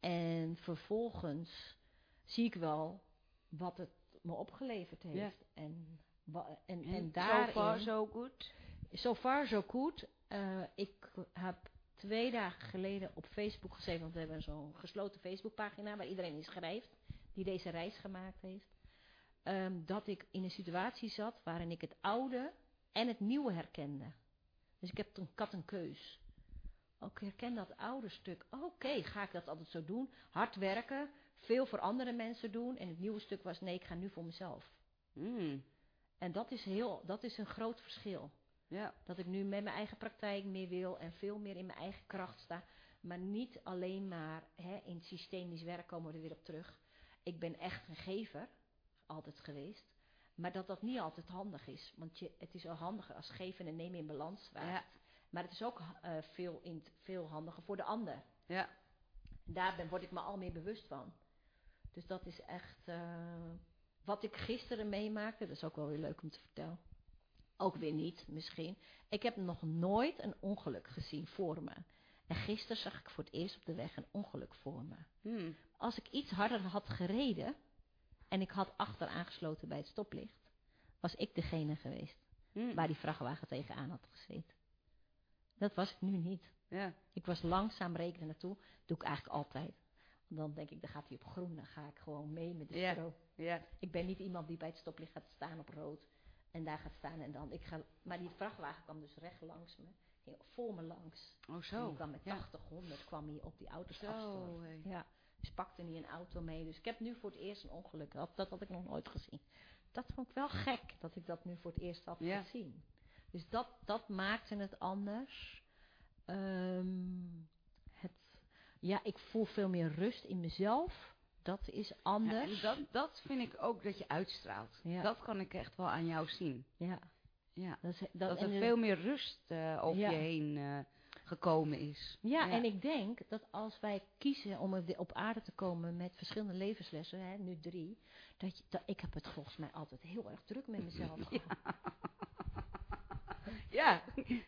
En 0.00 0.56
vervolgens 0.56 1.76
zie 2.24 2.44
ik 2.44 2.54
wel 2.54 3.02
wat 3.48 3.76
het 3.76 3.90
me 4.22 4.32
opgeleverd 4.32 5.02
heeft. 5.02 5.44
En, 5.54 5.98
en, 6.26 6.58
en, 6.66 6.84
En 6.84 7.12
daarin... 7.12 7.46
so 7.46 7.60
far 7.60 7.80
so 7.80 8.06
good. 8.06 8.52
So 8.92 9.14
far, 9.14 9.46
so 9.46 9.62
good. 9.66 10.06
Eh, 10.28 10.62
ik 10.74 11.10
heb 11.32 11.70
twee 11.96 12.30
dagen 12.30 12.68
geleden 12.68 13.10
op 13.14 13.26
Facebook 13.26 13.74
gezeten, 13.74 14.00
want 14.00 14.12
we 14.12 14.18
hebben 14.18 14.42
zo'n 14.42 14.74
gesloten 14.76 15.20
Facebookpagina 15.20 15.96
waar 15.96 16.06
iedereen 16.06 16.36
in 16.36 16.44
schrijft 16.44 16.96
die 17.32 17.44
deze 17.44 17.70
reis 17.70 17.96
gemaakt 17.96 18.40
heeft. 18.40 18.78
Ehm, 19.42 19.84
dat 19.84 20.06
ik 20.06 20.26
in 20.30 20.44
een 20.44 20.50
situatie 20.50 21.08
zat 21.08 21.40
waarin 21.44 21.70
ik 21.70 21.80
het 21.80 21.96
oude 22.00 22.52
en 22.92 23.08
het 23.08 23.20
nieuwe 23.20 23.52
herkende. 23.52 24.12
Dus 24.80 24.90
ik, 24.90 24.96
heb 24.96 25.14
toen, 25.14 25.28
ik 25.32 25.38
had 25.38 25.52
een 25.52 25.64
keus. 25.64 26.20
Ook 26.98 27.20
herken 27.20 27.54
dat 27.54 27.76
oude 27.76 28.08
stuk. 28.08 28.46
Oké, 28.50 29.02
ga 29.02 29.22
ik 29.22 29.32
dat 29.32 29.48
altijd 29.48 29.68
zo 29.68 29.84
doen? 29.84 30.12
Hard 30.30 30.56
werken, 30.56 31.10
veel 31.38 31.66
voor 31.66 31.80
andere 31.80 32.12
mensen 32.12 32.52
doen. 32.52 32.76
En 32.76 32.88
het 32.88 32.98
nieuwe 32.98 33.20
stuk 33.20 33.42
was 33.42 33.60
nee, 33.60 33.74
ik 33.74 33.84
ga 33.84 33.94
nu 33.94 34.10
voor 34.10 34.24
mezelf. 34.24 34.70
Hm. 35.12 35.58
En 36.18 36.32
dat 36.32 36.50
is, 36.50 36.64
heel, 36.64 37.02
dat 37.06 37.22
is 37.22 37.38
een 37.38 37.46
groot 37.46 37.80
verschil. 37.80 38.30
Ja. 38.68 38.94
Dat 39.04 39.18
ik 39.18 39.26
nu 39.26 39.44
met 39.44 39.62
mijn 39.62 39.76
eigen 39.76 39.96
praktijk 39.96 40.44
meer 40.44 40.68
wil 40.68 40.98
en 40.98 41.12
veel 41.12 41.38
meer 41.38 41.56
in 41.56 41.66
mijn 41.66 41.78
eigen 41.78 42.06
kracht 42.06 42.40
sta. 42.40 42.64
Maar 43.00 43.18
niet 43.18 43.60
alleen 43.62 44.08
maar 44.08 44.44
hè, 44.54 44.80
in 44.84 45.00
systemisch 45.00 45.62
werk 45.62 45.86
komen 45.86 46.10
we 46.10 46.16
er 46.16 46.22
weer 46.22 46.32
op 46.32 46.44
terug. 46.44 46.76
Ik 47.22 47.38
ben 47.38 47.58
echt 47.58 47.88
een 47.88 47.96
gever, 47.96 48.48
altijd 49.06 49.40
geweest. 49.40 49.86
Maar 50.40 50.52
dat 50.52 50.66
dat 50.66 50.82
niet 50.82 50.98
altijd 50.98 51.26
handig 51.26 51.66
is. 51.66 51.94
Want 51.96 52.18
je, 52.18 52.30
het 52.38 52.54
is 52.54 52.62
wel 52.62 52.74
handiger 52.74 53.14
als 53.14 53.30
geven 53.30 53.66
en 53.66 53.76
nemen 53.76 53.98
in 53.98 54.06
balans. 54.06 54.50
Ja. 54.54 54.84
Maar 55.30 55.42
het 55.42 55.52
is 55.52 55.62
ook 55.62 55.82
eh, 56.02 56.12
veel, 56.32 56.60
in, 56.62 56.84
veel 57.02 57.28
handiger 57.28 57.62
voor 57.62 57.76
de 57.76 57.84
ander. 57.84 58.22
Ja. 58.46 58.68
Daar 59.44 59.76
ben, 59.76 59.88
word 59.88 60.02
ik 60.02 60.10
me 60.10 60.20
al 60.20 60.36
meer 60.36 60.52
bewust 60.52 60.86
van. 60.86 61.12
Dus 61.92 62.06
dat 62.06 62.26
is 62.26 62.40
echt 62.40 62.88
eh, 62.88 63.50
wat 64.04 64.22
ik 64.22 64.36
gisteren 64.36 64.88
meemaakte. 64.88 65.46
Dat 65.46 65.56
is 65.56 65.64
ook 65.64 65.76
wel 65.76 65.86
weer 65.86 65.98
leuk 65.98 66.22
om 66.22 66.30
te 66.30 66.40
vertellen. 66.40 66.80
Ook 67.56 67.76
weer 67.76 67.92
niet, 67.92 68.24
misschien. 68.28 68.78
Ik 69.08 69.22
heb 69.22 69.36
nog 69.36 69.62
nooit 69.62 70.22
een 70.22 70.34
ongeluk 70.40 70.86
gezien 70.86 71.26
voor 71.26 71.62
me. 71.62 71.74
En 72.26 72.36
gisteren 72.36 72.76
zag 72.76 73.00
ik 73.00 73.10
voor 73.10 73.24
het 73.24 73.32
eerst 73.32 73.56
op 73.56 73.64
de 73.64 73.74
weg 73.74 73.96
een 73.96 74.06
ongeluk 74.10 74.54
voor 74.54 74.84
me. 74.84 74.96
Hmm. 75.20 75.56
Als 75.76 75.98
ik 75.98 76.08
iets 76.10 76.30
harder 76.30 76.60
had 76.60 76.88
gereden 76.88 77.56
en 78.30 78.40
ik 78.40 78.50
had 78.50 78.72
achter 78.76 79.06
aangesloten 79.06 79.68
bij 79.68 79.78
het 79.78 79.86
stoplicht, 79.86 80.38
was 81.00 81.14
ik 81.14 81.34
degene 81.34 81.76
geweest 81.76 82.16
Hmm. 82.52 82.74
waar 82.74 82.86
die 82.86 82.96
vrachtwagen 82.96 83.48
tegenaan 83.48 83.90
had 83.90 84.06
gezeten. 84.10 84.54
Dat 85.58 85.74
was 85.74 85.90
ik 85.90 86.00
nu 86.00 86.16
niet. 86.16 86.42
Ja. 86.68 86.92
Ik 87.12 87.26
was 87.26 87.42
langzaam 87.42 87.96
rekenen 87.96 88.26
naartoe. 88.26 88.56
Doe 88.86 88.96
ik 88.96 89.02
eigenlijk 89.02 89.34
altijd. 89.36 89.74
Want 90.26 90.40
dan 90.40 90.54
denk 90.54 90.70
ik, 90.70 90.80
dan 90.80 90.90
gaat 90.90 91.08
hij 91.08 91.16
op 91.16 91.24
groen. 91.24 91.54
Dan 91.56 91.66
ga 91.66 91.88
ik 91.88 91.98
gewoon 91.98 92.32
mee 92.32 92.54
met 92.54 92.68
de 92.68 92.78
Ja. 92.78 92.92
stroom. 92.92 93.14
Ja. 93.34 93.62
Ik 93.78 93.90
ben 93.92 94.06
niet 94.06 94.18
iemand 94.18 94.48
die 94.48 94.56
bij 94.56 94.68
het 94.68 94.76
stoplicht 94.78 95.12
gaat 95.12 95.28
staan 95.34 95.58
op 95.58 95.68
rood. 95.68 96.00
En 96.50 96.64
daar 96.64 96.78
gaat 96.78 96.94
staan 96.94 97.20
en 97.20 97.32
dan. 97.32 97.52
Ik 97.52 97.64
ga, 97.64 97.80
maar 98.02 98.18
die 98.18 98.30
vrachtwagen 98.30 98.82
kwam 98.84 99.00
dus 99.00 99.14
recht 99.16 99.40
langs 99.40 99.76
me. 99.76 99.86
Ging 100.22 100.36
voor 100.54 100.74
me 100.74 100.82
langs. 100.82 101.36
Oh 101.48 101.54
En 101.54 101.64
zo. 101.64 101.86
die 101.86 101.94
kwam 101.94 102.10
met 102.10 102.24
Ja. 102.24 102.36
80, 102.36 102.60
100 102.68 103.04
kwam 103.04 103.28
hij 103.28 103.40
op 103.42 103.58
die 103.58 103.68
auto's 103.68 103.98
Zo. 103.98 104.06
afstorten. 104.06 104.82
Ja, 104.84 105.06
dus 105.40 105.50
pakte 105.50 105.82
niet 105.82 105.96
een 105.96 106.06
auto 106.10 106.40
mee. 106.40 106.64
Dus 106.64 106.78
ik 106.78 106.84
heb 106.84 107.00
nu 107.00 107.14
voor 107.14 107.30
het 107.30 107.38
eerst 107.38 107.64
een 107.64 107.70
ongeluk 107.70 108.10
gehad. 108.10 108.30
Dat 108.36 108.50
had 108.50 108.62
ik 108.62 108.68
nog 108.68 108.84
nooit 108.84 109.08
gezien. 109.08 109.40
Dat 109.92 110.04
vond 110.14 110.28
ik 110.28 110.34
wel 110.34 110.48
gek, 110.48 110.80
dat 110.98 111.16
ik 111.16 111.26
dat 111.26 111.44
nu 111.44 111.56
voor 111.56 111.70
het 111.70 111.80
eerst 111.80 112.04
had 112.04 112.16
Ja. 112.18 112.42
gezien. 112.42 112.82
Dus 113.30 113.48
dat, 113.48 113.66
dat 113.84 114.08
maakte 114.08 114.56
het 114.56 114.78
anders. 114.78 115.62
Ehm, 116.24 116.86
het, 117.92 118.12
ja, 118.80 119.00
ik 119.04 119.18
voel 119.18 119.44
veel 119.44 119.68
meer 119.68 119.92
rust 119.94 120.24
in 120.24 120.40
mezelf. 120.40 121.14
Dat 121.42 121.68
is 121.68 121.88
Ja, 121.88 121.96
anders. 122.02 122.62
en 122.62 122.62
dat, 122.62 122.78
dat 122.92 123.22
vind 123.26 123.40
ik 123.52 123.62
ook 123.62 123.82
dat 123.82 123.98
je 123.98 124.08
uitstraalt. 124.08 124.80
Ja. 124.82 125.02
Dat 125.02 125.18
kan 125.22 125.40
ik 125.40 125.54
echt 125.54 125.76
wel 125.76 125.88
aan 125.88 126.06
jou 126.06 126.28
zien. 126.28 126.64
ja, 126.76 126.98
Ja. 127.52 127.78
dat, 127.82 127.92
is, 127.92 128.08
dat, 128.12 128.42
er 128.42 128.48
veel 128.48 128.76
meer 128.76 129.00
rust 129.00 129.44
eh, 129.46 129.78
over 129.82 130.00
je 130.00 130.06
heen 130.06 130.56
eh, 130.56 130.78
gekomen 131.30 131.78
is. 131.78 132.18
Ja, 132.20 132.50
en 132.50 132.64
ik 132.64 132.82
denk 132.82 133.18
dat 133.28 133.42
als 133.50 133.80
wij 133.80 134.02
kiezen 134.18 134.58
om 134.58 134.74
op 134.96 135.12
aarde 135.12 135.42
te 135.42 135.52
komen 135.52 135.96
met 135.96 136.16
verschillende 136.16 136.54
levenslessen, 136.54 137.20
hè, 137.20 137.36
nu 137.36 137.58
drie, 137.60 137.98
dat, 138.36 138.58
je, 138.58 138.64
dat 138.68 138.82
ik 138.86 139.00
heb 139.00 139.12
het 139.14 139.28
volgens 139.28 139.56
mij 139.56 139.70
altijd 139.72 140.02
heel 140.02 140.30
erg 140.30 140.42
druk 140.44 140.66
met 140.66 140.84
mezelf 140.84 141.18
gehad. 141.28 141.42
Ja, 143.70 144.02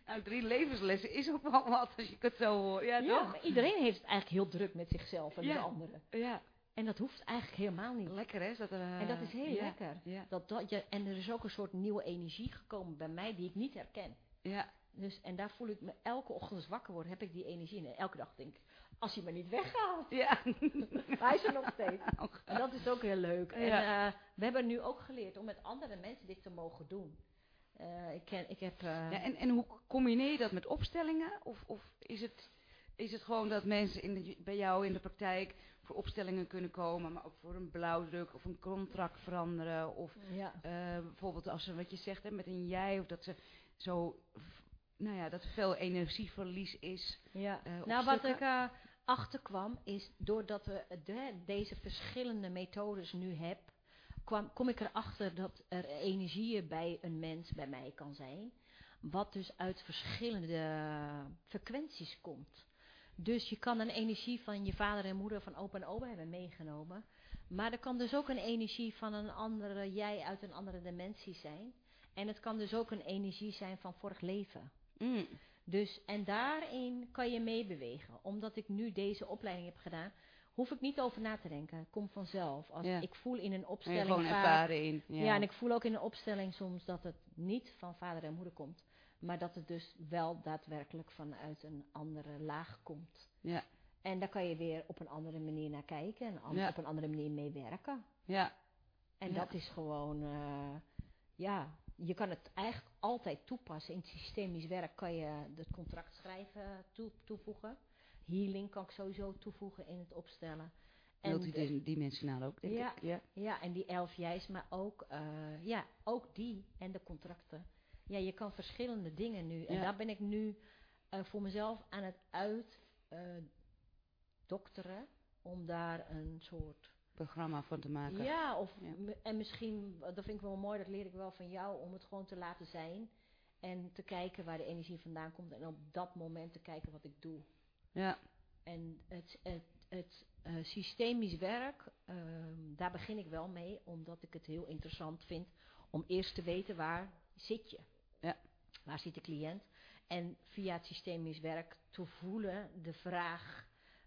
nou 0.06 0.22
drie 0.22 0.42
levenslessen 0.42 1.12
is 1.12 1.30
ook 1.30 1.42
wel 1.42 1.68
wat 1.68 1.92
als 1.96 2.08
je 2.08 2.16
het 2.18 2.36
zo 2.36 2.60
hoort. 2.62 2.84
Ja, 2.84 2.98
Ja, 2.98 3.18
toch? 3.18 3.30
maar 3.30 3.44
iedereen 3.44 3.82
heeft 3.82 3.98
het 3.98 4.06
eigenlijk 4.06 4.28
heel 4.42 4.58
druk 4.58 4.74
met 4.74 4.88
zichzelf 4.88 5.36
en 5.36 5.42
de 5.42 5.58
anderen. 5.58 6.02
Ja, 6.10 6.42
En 6.74 6.84
dat 6.84 6.98
hoeft 6.98 7.24
eigenlijk 7.24 7.58
helemaal 7.58 7.94
niet. 7.94 8.08
lekker 8.10 8.40
hè? 8.40 8.48
is 8.50 8.58
Dat, 8.58 8.70
er, 8.70 8.80
En 8.80 9.06
dat 9.06 9.20
is 9.20 9.32
heel 9.32 9.60
lekker. 9.60 10.00
Dat, 10.28 10.48
dat 10.48 10.70
je, 10.70 10.84
en 10.88 11.06
er 11.06 11.16
is 11.16 11.30
ook 11.30 11.44
een 11.44 11.50
soort 11.50 11.72
nieuwe 11.72 12.02
energie 12.02 12.52
gekomen 12.52 12.96
bij 12.96 13.08
mij 13.08 13.34
die 13.34 13.48
ik 13.48 13.54
niet 13.54 13.74
herken. 13.74 14.16
ja, 14.42 14.72
Dus, 14.94 15.20
en 15.20 15.36
daar 15.36 15.50
voel 15.50 15.68
ik 15.68 15.80
me 15.80 15.92
elke 16.02 16.32
ochtend 16.32 16.66
wakker 16.66 16.92
word, 16.92 17.08
heb 17.08 17.22
ik 17.22 17.32
die 17.32 17.44
energie. 17.44 17.86
En 17.86 17.96
elke 17.96 18.16
dag 18.16 18.34
denk 18.34 18.54
ik, 18.54 18.60
als 18.98 19.14
hij 19.14 19.22
maar 19.24 19.32
niet 19.32 19.48
weggaat. 19.48 20.06
ja. 20.10 20.38
Hij 21.24 21.34
is 21.34 21.44
er 21.44 21.52
nog 21.52 21.70
steeds. 21.72 22.02
En 22.44 22.58
dat 22.58 22.72
is 22.72 22.88
ook 22.88 23.02
heel 23.02 23.16
leuk. 23.16 23.52
En 23.52 23.64
Ja. 23.66 24.06
eh, 24.06 24.12
we 24.34 24.44
hebben 24.44 24.66
nu 24.66 24.80
ook 24.80 25.00
geleerd 25.00 25.36
om 25.36 25.44
met 25.44 25.62
andere 25.62 25.96
mensen 25.96 26.26
dit 26.26 26.42
te 26.42 26.50
mogen 26.50 26.88
doen. 26.88 27.16
Eh, 27.76 28.14
ik, 28.14 28.24
ken, 28.24 28.50
ik 28.50 28.60
heb... 28.60 28.82
eh, 28.82 29.10
Ja, 29.10 29.22
en, 29.22 29.36
en 29.36 29.48
hoe 29.48 29.66
combineer 29.86 30.32
je 30.32 30.38
dat 30.38 30.52
met 30.52 30.66
opstellingen? 30.66 31.32
Of, 31.42 31.62
of 31.66 31.82
is, 31.98 32.20
het, 32.20 32.50
is 32.96 33.12
het 33.12 33.22
gewoon 33.22 33.48
dat 33.48 33.64
mensen 33.64 34.02
in 34.02 34.14
de, 34.14 34.36
bij 34.38 34.56
jou 34.56 34.86
in 34.86 34.92
de 34.92 35.00
praktijk 35.00 35.54
voor 35.82 35.96
opstellingen 35.96 36.46
kunnen 36.46 36.70
komen, 36.70 37.12
maar 37.12 37.24
ook 37.24 37.36
voor 37.40 37.54
een 37.54 37.70
blauwdruk 37.70 38.34
of 38.34 38.44
een 38.44 38.58
contract 38.60 39.20
veranderen? 39.20 39.96
Of 39.96 40.16
ja. 40.30 40.52
bijvoorbeeld 41.02 41.48
als 41.48 41.64
ze 41.64 41.74
wat 41.74 41.90
je 41.90 41.96
zegt 41.96 42.22
hè, 42.22 42.30
met 42.30 42.46
een 42.46 42.66
jij, 42.66 43.00
of 43.00 43.06
dat 43.06 43.24
ze 43.24 43.34
zo, 43.76 44.22
nou 45.02 45.16
ja, 45.16 45.28
dat 45.28 45.46
veel 45.46 45.74
energieverlies 45.74 46.78
is. 46.78 47.20
Ja. 47.32 47.60
eh, 47.64 47.84
nou, 47.84 48.04
wat 48.04 48.24
ik 48.24 48.40
eh, 48.40 48.64
achterkwam 49.04 49.78
is 49.84 50.10
doordat 50.16 50.66
we 50.66 50.84
de, 51.04 51.42
deze 51.46 51.76
verschillende 51.76 52.48
methodes 52.48 53.12
nu 53.12 53.34
heb, 53.34 53.58
kwam, 54.24 54.52
kom 54.52 54.68
ik 54.68 54.80
erachter 54.80 55.34
dat 55.34 55.62
er 55.68 55.84
energieën 55.84 56.68
bij 56.68 56.98
een 57.00 57.18
mens, 57.18 57.52
bij 57.52 57.66
mij 57.66 57.92
kan 57.94 58.14
zijn, 58.14 58.52
wat 59.00 59.32
dus 59.32 59.56
uit 59.56 59.82
verschillende 59.82 60.90
frequenties 61.46 62.20
komt. 62.20 62.66
Dus 63.14 63.48
je 63.48 63.56
kan 63.56 63.80
een 63.80 63.90
energie 63.90 64.40
van 64.40 64.64
je 64.64 64.72
vader 64.72 65.04
en 65.04 65.16
moeder, 65.16 65.40
van 65.40 65.56
opa 65.56 65.78
en 65.78 65.86
oma 65.86 66.06
hebben 66.06 66.30
meegenomen. 66.30 67.04
Maar 67.48 67.72
er 67.72 67.78
kan 67.78 67.98
dus 67.98 68.14
ook 68.14 68.28
een 68.28 68.38
energie 68.38 68.94
van 68.94 69.12
een 69.12 69.30
andere 69.30 69.92
jij 69.92 70.20
uit 70.20 70.42
een 70.42 70.52
andere 70.52 70.82
dimensie 70.82 71.34
zijn. 71.34 71.72
En 72.14 72.28
het 72.28 72.40
kan 72.40 72.58
dus 72.58 72.74
ook 72.74 72.90
een 72.90 73.00
energie 73.00 73.52
zijn 73.52 73.78
van 73.78 73.94
vorig 73.94 74.20
leven. 74.20 74.70
Mm, 75.04 75.26
Dus, 75.64 76.00
en 76.06 76.24
daarin 76.24 77.08
kan 77.12 77.32
je 77.32 77.40
meebewegen. 77.40 78.18
Omdat 78.22 78.56
ik 78.56 78.68
nu 78.68 78.92
deze 78.92 79.26
opleiding 79.26 79.66
heb 79.68 79.76
gedaan, 79.76 80.12
hoef 80.54 80.70
ik 80.70 80.80
niet 80.80 81.00
over 81.00 81.20
na 81.20 81.36
te 81.36 81.48
denken. 81.48 81.78
Het 81.78 81.90
komt 81.90 82.12
vanzelf. 82.12 82.70
Als 82.70 82.86
Ja. 82.86 83.00
Ik 83.00 83.14
voel 83.14 83.34
in 83.36 83.52
een 83.52 83.62
en 83.62 83.66
opstelling 83.66 84.06
gewoon 84.06 84.22
vaak- 84.24 84.32
ervaren 84.34 84.84
in. 84.84 85.02
Ja, 85.06 85.22
ja. 85.24 85.34
en 85.34 85.42
ik 85.42 85.52
voel 85.52 85.72
ook 85.72 85.84
in 85.84 85.94
een 85.94 86.00
opstelling 86.00 86.54
soms 86.54 86.84
dat 86.84 87.02
het 87.02 87.16
niet 87.34 87.74
van 87.78 87.94
vader 87.94 88.24
en 88.24 88.34
moeder 88.34 88.52
komt. 88.52 88.84
Maar 89.18 89.38
dat 89.38 89.54
het 89.54 89.68
dus 89.68 89.94
wel 90.08 90.40
daadwerkelijk 90.42 91.10
vanuit 91.10 91.62
een 91.62 91.84
andere 91.92 92.38
laag 92.38 92.80
komt. 92.82 93.30
ja, 93.40 93.64
En 94.02 94.18
daar 94.18 94.28
kan 94.28 94.48
je 94.48 94.56
weer 94.56 94.84
op 94.86 95.00
een 95.00 95.08
andere 95.08 95.38
manier 95.38 95.70
naar 95.70 95.82
kijken 95.84 96.26
en 96.26 96.42
an- 96.42 96.56
Ja. 96.56 96.68
op 96.68 96.76
een 96.76 96.86
andere 96.86 97.08
manier 97.08 97.30
mee 97.30 97.50
werken. 97.50 98.04
ja, 98.24 98.52
En 99.18 99.32
dat 99.32 99.52
is 99.54 99.68
gewoon, 99.68 100.22
eh, 100.22 100.74
ja, 101.34 101.74
je 101.96 102.14
kan 102.14 102.28
het 102.30 102.50
eigenlijk 102.54 102.90
altijd 103.00 103.46
toepassen. 103.46 103.94
In 103.94 104.00
het 104.00 104.08
systemisch 104.08 104.66
werk 104.66 104.96
kan 104.96 105.14
je 105.14 105.44
het 105.56 105.70
contract 105.72 106.14
schrijven 106.14 106.84
toe, 106.92 107.10
toevoegen. 107.24 107.78
Healing 108.24 108.70
kan 108.70 108.82
ik 108.82 108.90
sowieso 108.90 109.38
toevoegen 109.38 109.86
in 109.86 109.98
het 109.98 110.12
opstellen. 110.12 110.72
En 111.20 111.30
multidimensionaal 111.38 112.42
ook, 112.42 112.60
denk 112.60 112.74
Ja. 112.74 112.94
ik. 112.96 113.02
Ja. 113.02 113.20
ja, 113.32 113.60
en 113.60 113.72
die 113.72 113.86
elf 113.86 114.14
jij's, 114.14 114.46
maar 114.46 114.66
ook, 114.70 115.04
eh, 115.08 115.64
ja, 115.64 115.86
ook 116.04 116.34
die 116.34 116.64
en 116.78 116.92
de 116.92 117.02
contracten. 117.02 117.66
Ja, 118.06 118.18
je 118.18 118.32
kan 118.32 118.52
verschillende 118.52 119.14
dingen 119.14 119.46
nu. 119.46 119.64
En 119.64 119.74
Ja. 119.74 119.80
daar 119.80 119.96
ben 119.96 120.08
ik 120.08 120.18
nu 120.18 120.58
eh, 121.08 121.24
voor 121.24 121.42
mezelf 121.42 121.84
aan 121.88 122.02
het 122.02 122.18
uit 122.30 122.78
eh, 123.08 123.20
dokteren. 124.46 125.06
Om 125.42 125.66
daar 125.66 126.10
een 126.10 126.36
soort 126.40 126.91
Programma 127.14 127.62
van 127.62 127.80
te 127.80 127.88
maken. 127.88 128.24
ja, 128.24 128.58
of 128.58 128.70
Ja. 128.80 129.12
en 129.22 129.36
misschien, 129.36 129.98
dat 129.98 130.24
vind 130.24 130.36
ik 130.36 130.40
wel 130.40 130.56
mooi, 130.56 130.78
dat 130.78 130.88
leer 130.88 131.06
ik 131.06 131.12
wel 131.12 131.30
van 131.30 131.48
jou, 131.50 131.80
om 131.80 131.92
het 131.92 132.04
gewoon 132.04 132.26
te 132.26 132.36
laten 132.36 132.66
zijn. 132.66 133.10
En 133.60 133.90
te 133.92 134.02
kijken 134.02 134.44
waar 134.44 134.58
de 134.58 134.64
energie 134.64 134.98
vandaan 135.00 135.32
komt. 135.32 135.52
En 135.52 135.66
op 135.66 135.76
dat 135.92 136.14
moment 136.14 136.52
te 136.52 136.58
kijken 136.58 136.92
wat 136.92 137.04
ik 137.04 137.20
doe. 137.22 137.40
ja. 137.92 138.18
En 138.62 139.00
het, 139.08 139.38
het, 139.42 139.64
het 139.88 140.26
eh, 140.42 140.54
systemisch 140.64 141.36
werk, 141.36 141.84
ehm, 142.06 142.74
daar 142.76 142.90
begin 142.90 143.18
ik 143.18 143.26
wel 143.26 143.48
mee, 143.48 143.80
omdat 143.84 144.22
ik 144.22 144.32
het 144.32 144.46
heel 144.46 144.64
interessant 144.66 145.24
vind 145.24 145.48
om 145.90 146.04
eerst 146.06 146.34
te 146.34 146.42
weten 146.42 146.76
waar 146.76 147.12
zit 147.34 147.70
je. 147.70 147.78
Ja. 148.20 148.36
Waar 148.84 148.98
zit 148.98 149.14
de 149.14 149.20
cliënt? 149.20 149.62
En 150.06 150.36
via 150.46 150.72
het 150.72 150.84
systemisch 150.84 151.40
werk 151.40 151.76
te 151.90 152.06
voelen 152.06 152.82
de 152.82 152.92
vraag 152.92 153.66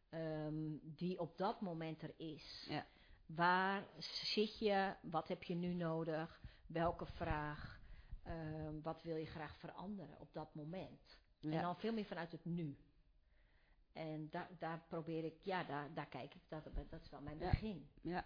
ehm, 0.10 0.78
die 0.82 1.20
op 1.20 1.38
dat 1.38 1.62
moment 1.62 2.02
er 2.02 2.14
is. 2.18 2.66
Ja. 2.70 2.86
Waar 3.26 3.84
zit 3.98 4.60
je? 4.60 4.94
Wat 5.02 5.28
heb 5.28 5.44
je 5.44 5.56
nu 5.56 5.74
nodig? 5.74 6.42
Welke 6.68 7.06
vraag? 7.06 7.80
Ehm, 8.24 8.82
wat 8.82 9.02
wil 9.02 9.16
je 9.16 9.26
graag 9.26 9.58
veranderen 9.58 10.20
op 10.20 10.34
dat 10.34 10.56
moment? 10.56 11.20
En 11.42 11.62
dan 11.62 11.76
veel 11.78 11.94
meer 11.94 12.06
vanuit 12.06 12.32
het 12.32 12.46
nu. 12.46 12.78
En 13.94 14.30
daar, 14.30 14.50
daar 14.60 14.84
probeer 14.88 15.24
ik, 15.24 15.36
ja, 15.42 15.64
daar, 15.64 15.94
daar 15.94 16.08
kijk 16.08 16.34
ik, 16.36 16.42
dat, 16.48 16.64
dat 16.90 17.02
is 17.02 17.10
wel 17.10 17.22
mijn 17.22 17.40
Ja. 17.40 17.50
begin. 17.50 17.90
Ja. 18.02 18.26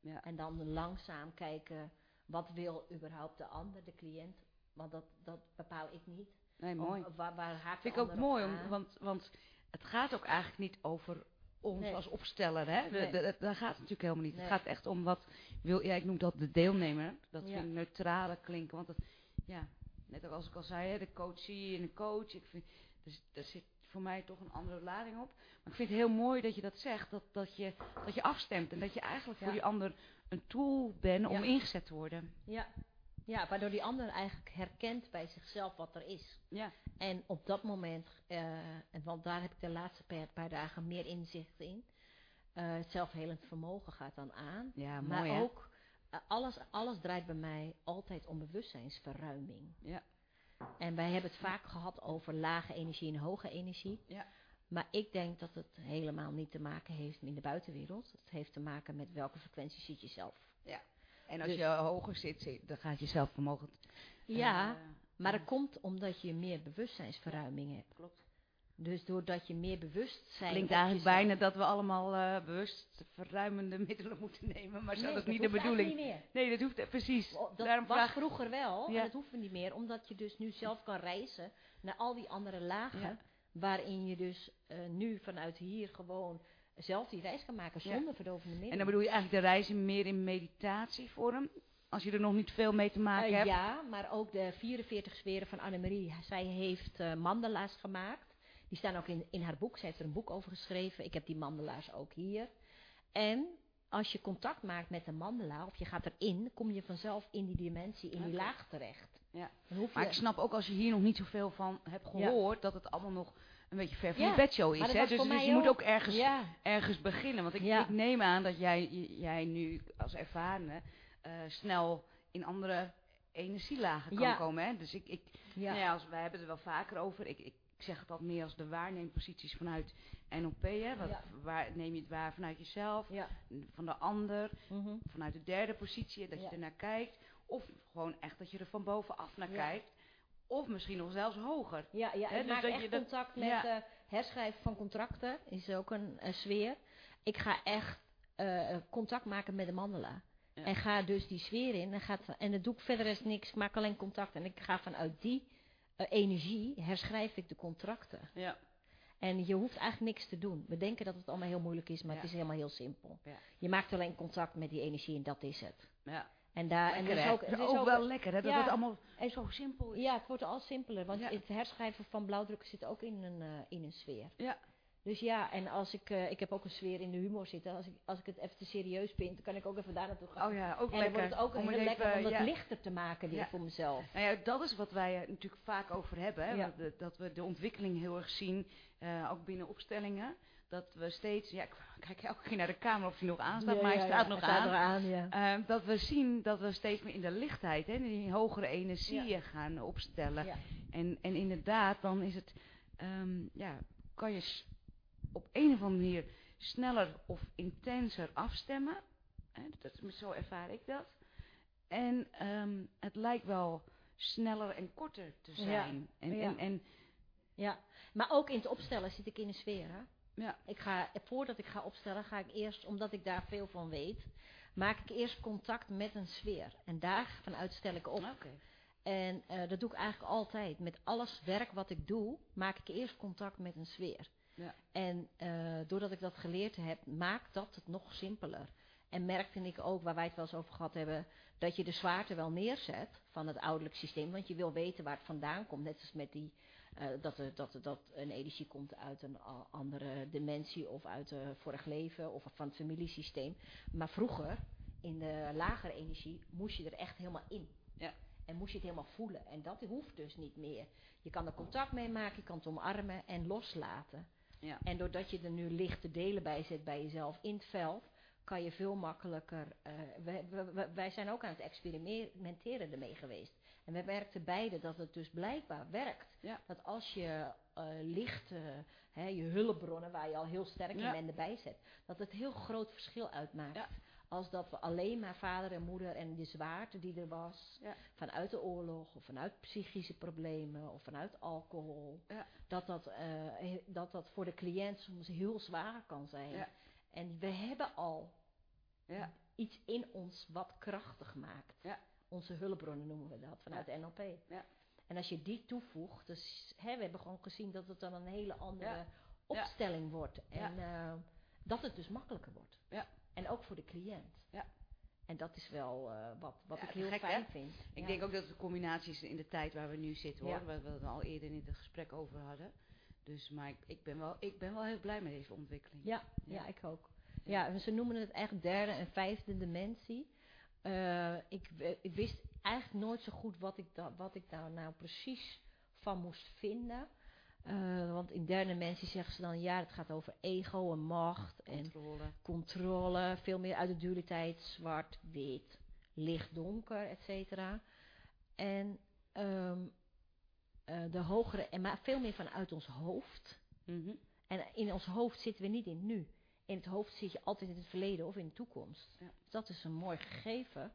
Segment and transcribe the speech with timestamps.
[0.00, 0.22] Ja.
[0.22, 1.92] En dan langzaam kijken,
[2.26, 4.36] wat wil überhaupt de ander, de cliënt?
[4.72, 6.28] Want dat, dat bepaal ik niet.
[6.56, 7.04] Nee, Om- mooi.
[7.16, 9.30] waar, waar haakt Vind ik ook mooi, om, want, want
[9.70, 11.26] het gaat ook eigenlijk niet over
[11.60, 11.94] ons Nee.
[11.94, 12.68] als opsteller.
[12.70, 12.82] Hè?
[12.90, 13.10] De- Nee.
[13.10, 14.34] de- de- daar gaat het natuurlijk helemaal niet.
[14.34, 14.44] Nee.
[14.44, 15.26] Het gaat echt om wat
[15.62, 17.14] wil, ja, ik noem dat de deelnemer.
[17.30, 17.52] Dat Ja.
[17.54, 18.74] vind ik neutrale klinken.
[18.76, 18.96] Want dat,
[19.44, 19.68] ja,
[20.06, 22.34] net als ik al zei, hè, de coachie en de coach.
[22.34, 22.64] Ik vind,
[23.02, 25.30] dus, er zit voor mij toch een andere lading op.
[25.36, 27.10] Maar ik vind het heel mooi dat je dat zegt.
[27.10, 27.72] Dat, dat, je,
[28.04, 28.72] dat je afstemt.
[28.72, 29.44] En dat je eigenlijk Ja.
[29.44, 29.94] voor die ander
[30.28, 31.42] een tool bent om Ja.
[31.42, 32.32] ingezet te worden.
[32.44, 32.66] Ja.
[33.28, 36.38] Ja, waardoor die ander eigenlijk herkent bij zichzelf wat er is.
[36.48, 36.72] Ja.
[36.96, 40.02] En op dat moment, en want daar heb ik de laatste
[40.32, 41.84] paar, dagen meer inzicht in.
[42.52, 44.72] eh, het zelfhelend vermogen gaat dan aan.
[44.74, 45.40] Ja, maar mooi hè?
[45.40, 45.70] ook,
[46.10, 49.74] eh, alles, alles draait bij mij altijd om bewustzijnsverruiming.
[49.80, 50.02] Ja.
[50.78, 54.04] En wij hebben het vaak gehad over lage energie en hoge energie.
[54.06, 54.26] Ja.
[54.68, 58.12] Maar ik denk dat het helemaal niet te maken heeft in de buitenwereld.
[58.12, 60.34] Het heeft te maken met welke frequentie zit je zelf.
[61.28, 63.68] En als Dus- je hoger zit, dan gaat je zelfvermogen...
[64.26, 64.80] Ja, eh,
[65.16, 67.94] maar dat komt omdat je meer bewustzijnsverruiming hebt.
[67.94, 68.26] klopt.
[68.74, 70.50] Dus doordat je meer bewustzijn...
[70.50, 75.14] Klinkt eigenlijk bijna dat we allemaal eh, bewust verruimende middelen moeten nemen, maar zo Nee,
[75.14, 75.88] dat is niet de bedoeling.
[75.88, 76.20] niet meer.
[76.32, 77.34] Nee, dat hoeft precies.
[77.34, 78.96] Oh, Dat Daarom was vraag vroeger wel, Ja.
[78.96, 82.28] en dat hoeft niet meer, omdat je dus nu zelf kan reizen naar al die
[82.28, 83.18] andere lagen, Ja.
[83.52, 86.40] waarin je dus eh, nu vanuit hier gewoon
[86.78, 87.94] zelf die reis kan maken Ja.
[87.94, 88.70] zonder verdovende middelen.
[88.72, 91.48] En dan bedoel je eigenlijk de reizen meer in meditatievorm,
[91.88, 93.46] als je er nog niet veel mee te maken Eh, hebt.
[93.48, 96.14] ja, maar ook de 44 sferen van Annemarie.
[96.22, 98.34] Zij heeft eh, mandala's gemaakt.
[98.68, 99.78] Die staan ook in, in haar boek.
[99.78, 101.04] Ze heeft er een boek over geschreven.
[101.04, 102.48] Ik heb die mandala's ook hier.
[103.12, 103.46] En
[103.88, 107.44] als je contact maakt met een mandala, of je gaat erin, kom je vanzelf in
[107.46, 109.18] die dimensie, in die laag terecht.
[109.30, 109.50] Ja.
[109.92, 112.90] Maar ik snap ook als je hier nog niet zoveel van hebt gehoord, dat het
[112.90, 113.32] allemaal nog
[113.68, 114.80] een beetje ver van je bedshow is.
[114.92, 115.06] Hè?
[115.06, 115.80] Dus, dus je moet ook.
[115.80, 116.20] ergens,
[116.62, 117.42] ergens beginnen.
[117.42, 120.82] Want ik, ik neem aan dat jij, jij nu als ervarene
[121.20, 122.92] eh, snel in andere
[123.32, 124.64] energielagen kan komen.
[124.64, 124.76] Hè?
[124.76, 125.22] Dus ik, ik.
[125.54, 127.26] Nou ja, als, wij hebben het er wel vaker over.
[127.26, 129.94] Ik, ik, ik zeg het altijd meer als de waarneemposities vanuit
[130.30, 130.62] NLP.
[130.62, 130.96] Hè?
[130.96, 131.22] Wat, Ja.
[131.42, 133.28] waar, neem je het waar vanuit jezelf, ja.
[133.74, 134.96] van de ander, mhm.
[135.10, 136.44] vanuit de derde positie, dat Ja.
[136.44, 137.18] je er naar kijkt.
[137.46, 139.86] Of gewoon echt dat je er van bovenaf naar kijkt.
[140.48, 141.86] Of misschien nog zelfs hoger.
[141.90, 143.64] Ja, ja ik dus maak dat echt je dat- contact met ja.
[143.76, 145.38] eh, herschrijven van contracten.
[145.48, 146.76] Is ook een, een sfeer.
[147.22, 147.98] Ik ga echt
[148.36, 150.22] eh, contact maken met de mandala.
[150.54, 150.64] Ja.
[150.64, 151.92] En ga dus die sfeer in.
[151.92, 153.48] En, gaat, en dat doe ik verder is niks.
[153.48, 154.34] Ik maak alleen contact.
[154.34, 155.46] En ik ga vanuit die
[155.96, 158.30] eh, energie herschrijf ik de contracten.
[158.34, 158.56] Ja.
[159.18, 160.64] En je hoeft eigenlijk niks te doen.
[160.68, 162.20] We denken dat het allemaal heel moeilijk is, maar Ja.
[162.20, 163.18] het is helemaal heel simpel.
[163.22, 163.36] Ja.
[163.58, 165.88] Je maakt alleen contact met die energie en dat is het.
[166.02, 166.30] ja.
[166.58, 168.40] En daar en Lekker, is ook, er is ook, wel lekker, hè?
[168.42, 168.58] Dat ja.
[168.58, 170.02] het allemaal en- zo simpel is.
[170.02, 171.28] ja, het wordt al simpeler, want Ja.
[171.28, 174.30] het herschrijven van blauwdrukken zit ook in een, eh, in een sfeer.
[174.36, 174.58] Ja.
[175.02, 177.76] Dus ja, en als ik, eh, ik heb ook een sfeer in de humor zitten.
[177.76, 180.06] Als ik, als ik het even te serieus vind, dan kan ik ook even daar
[180.06, 180.48] naartoe gaan.
[180.48, 181.12] Oh ja, ook en dan lekker.
[181.18, 182.42] wordt het ook Om heel het lekker om het ja.
[182.44, 183.48] lichter te maken weer Ja.
[183.48, 184.04] voor mezelf.
[184.12, 186.44] Nou ja, dat is wat wij er natuurlijk vaak over hebben.
[186.44, 186.52] Hè?
[186.54, 186.72] Ja.
[186.98, 188.66] Dat, we de ontwikkeling heel erg zien,
[188.98, 190.36] eh, ook binnen opstellingen.
[190.68, 193.76] Dat we steeds, ja, ik kijk elke keer naar de camera of die nog aanstaat,
[193.76, 194.68] Ja, maar hij staat ja, nog hij staat aan.
[194.68, 195.56] er aan, ja.
[195.56, 198.66] Eh, dat we zien dat we steeds meer in de lichtheid, hè, in die hogere
[198.66, 200.46] energieën gaan opstellen.
[200.90, 202.54] En, en inderdaad, dan is het,
[202.96, 203.78] ehm, ja,
[204.14, 204.62] kan je
[205.32, 206.24] op een of andere manier
[206.56, 208.96] sneller of intenser afstemmen.
[209.52, 211.06] Hè, dat, zo ervaar ik dat.
[211.88, 213.82] En ehm, het lijkt wel
[214.16, 216.08] sneller en korter te zijn.
[216.18, 216.42] En, ja.
[216.42, 216.82] en, en
[217.54, 217.78] ja.
[218.12, 219.88] Maar ook in het opstellen zit ik in een sfeer.
[219.88, 220.00] Hè?
[220.38, 223.88] Ja, Ik ga, voordat ik ga opstellen, ga ik eerst, omdat ik daar veel van
[223.88, 224.24] weet,
[224.74, 226.72] maak ik eerst contact met een sfeer.
[226.84, 228.22] En daarvanuit stel ik op.
[228.22, 228.58] oké.
[229.02, 230.78] En eh, dat doe ik eigenlijk altijd.
[230.78, 234.28] Met alles werk wat ik doe, maak ik eerst contact met een sfeer.
[234.54, 234.74] Ja.
[234.92, 238.68] En eh, doordat ik dat geleerd heb, maakt dat het nog simpeler.
[239.08, 241.26] En merkte ik ook, waar wij het wel eens over gehad hebben,
[241.58, 244.30] dat je de zwaarte wel neerzet van het ouderlijk systeem.
[244.30, 245.84] Want je wil weten waar het vandaan komt.
[245.84, 246.52] Net als met die,
[246.94, 249.38] eh, dat, er, dat, dat een energie komt uit een
[249.70, 253.56] andere dimensie of uit een vorig leven of van het familiesysteem.
[253.92, 254.58] Maar vroeger,
[255.00, 257.68] in de lagere energie, moest je er echt helemaal in.
[257.98, 258.14] Ja.
[258.44, 259.46] En moest je het helemaal voelen.
[259.46, 260.86] En dat hoeft dus niet meer.
[261.22, 264.26] Je kan er contact mee maken, je kan het omarmen en loslaten.
[264.60, 264.78] Ja.
[264.82, 268.10] En doordat je er nu lichte delen bij zet bij jezelf in het veld,
[268.48, 269.66] kan je veel makkelijker.
[269.82, 269.92] eh,
[270.24, 273.52] wij, wij- wij zijn ook aan het experimenteren ermee geweest.
[273.84, 276.36] En we merkten beide dat het dus blijkbaar werkt.
[276.40, 276.60] Ja.
[276.66, 281.06] Dat als je eh lichte, hè, je hulpbronnen, waar je al heel sterk Ja.
[281.06, 283.76] in bent, erbij zet, dat het heel groot verschil uitmaakt.
[283.76, 283.88] Ja.
[284.28, 287.94] Als dat we alleen maar vader en moeder en de zwaarte die er was, Ja.
[288.14, 292.46] vanuit de oorlog, of vanuit psychische problemen, of vanuit alcohol, Ja.
[292.66, 296.50] dat, dat, eh, dat dat voor de cliënt soms heel zwaar kan zijn.
[296.50, 296.68] Ja.
[297.10, 298.30] En we hebben al
[299.14, 299.32] Ja.
[299.54, 301.74] iets in ons wat krachtig maakt.
[301.82, 301.98] Ja.
[302.28, 304.22] Onze hulpbronnen noemen we dat, vanuit NLP.
[304.48, 304.64] Ja.
[305.06, 308.26] En als je die toevoegt, dus, hè, we hebben gewoon gezien dat het dan een
[308.26, 309.04] hele andere
[309.46, 310.40] opstelling wordt.
[310.48, 311.14] En eh,
[311.62, 312.78] dat het dus makkelijker wordt.
[312.90, 313.06] Ja.
[313.34, 314.34] En ook voor de cliënt.
[314.50, 314.66] Ja.
[315.26, 317.50] En dat is wel eh, wat, wat Ja, ik heel gek, fijn hè?
[317.50, 317.74] vind.
[317.74, 318.06] Ik Ja.
[318.06, 320.54] denk ook dat het een combinatie is in de tijd waar we nu zitten hoor.
[320.54, 320.64] Ja.
[320.64, 322.72] Waar we het al eerder in het gesprek over hadden.
[323.24, 326.04] Dus, maar ik, ik, ben wel, ik ben wel heel blij met deze ontwikkeling.
[326.04, 326.24] Ja.
[326.44, 326.66] ja.
[326.66, 327.10] ik ook.
[327.48, 330.26] Ja, ze noemen het echt derde en vijfde dimensie.
[330.82, 334.70] Eh, ik, we- ik wist eigenlijk nooit zo goed wat ik, da, wat ik daar
[334.70, 335.60] nou precies
[336.00, 337.08] van moest vinden.
[337.62, 341.62] Eh, want in derde dimensie zeggen ze dan, ja, het gaat over ego en macht
[341.62, 341.90] en
[342.42, 343.36] Controle.
[343.42, 345.78] Veel meer uit de dualiteit, zwart, wit,
[346.14, 347.80] licht, donker, et cetera.
[348.54, 348.98] En
[349.32, 349.86] ehm,
[350.84, 353.58] eh, de hogere, en maar veel meer vanuit ons hoofd.
[353.84, 354.14] Mhm.
[354.46, 356.28] En in ons hoofd zitten we niet in nu.
[356.68, 359.16] In het hoofd zit je altijd in het verleden of in de toekomst.
[359.18, 359.30] Ja.
[359.48, 360.92] Dat is een mooi gegeven.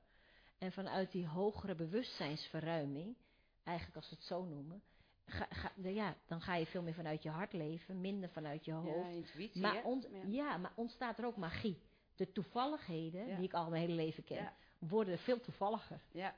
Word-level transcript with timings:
En 0.57 0.71
vanuit 0.71 1.11
die 1.11 1.27
hogere 1.27 1.75
bewustzijnsverruiming, 1.75 3.15
eigenlijk 3.63 3.97
als 3.97 4.09
we 4.09 4.15
het 4.15 4.25
zo 4.25 4.43
noemen, 4.45 4.81
ga, 5.25 5.47
ga, 5.49 5.71
ja, 5.81 6.15
dan 6.25 6.41
ga 6.41 6.55
je 6.55 6.65
veel 6.65 6.81
meer 6.81 6.93
vanuit 6.93 7.23
je 7.23 7.29
hart 7.29 7.53
leven, 7.53 8.01
minder 8.01 8.29
vanuit 8.29 8.65
je 8.65 8.71
Ja, 8.71 8.77
hoofd. 8.77 9.09
intuïtie, 9.15 9.61
maar, 9.61 9.83
ont- 9.83 10.07
Ja. 10.11 10.23
ja, 10.27 10.57
maar 10.57 10.71
ontstaat 10.75 11.19
er 11.19 11.25
ook 11.25 11.37
magie. 11.37 11.77
De 12.15 12.31
toevalligheden, 12.31 13.27
Ja. 13.27 13.35
die 13.35 13.45
ik 13.45 13.53
al 13.53 13.69
mijn 13.69 13.81
hele 13.81 13.95
leven 13.95 14.23
ken, 14.23 14.37
Ja. 14.37 14.53
worden 14.79 15.17
veel 15.17 15.39
toevalliger. 15.39 15.99
Ja, 16.11 16.35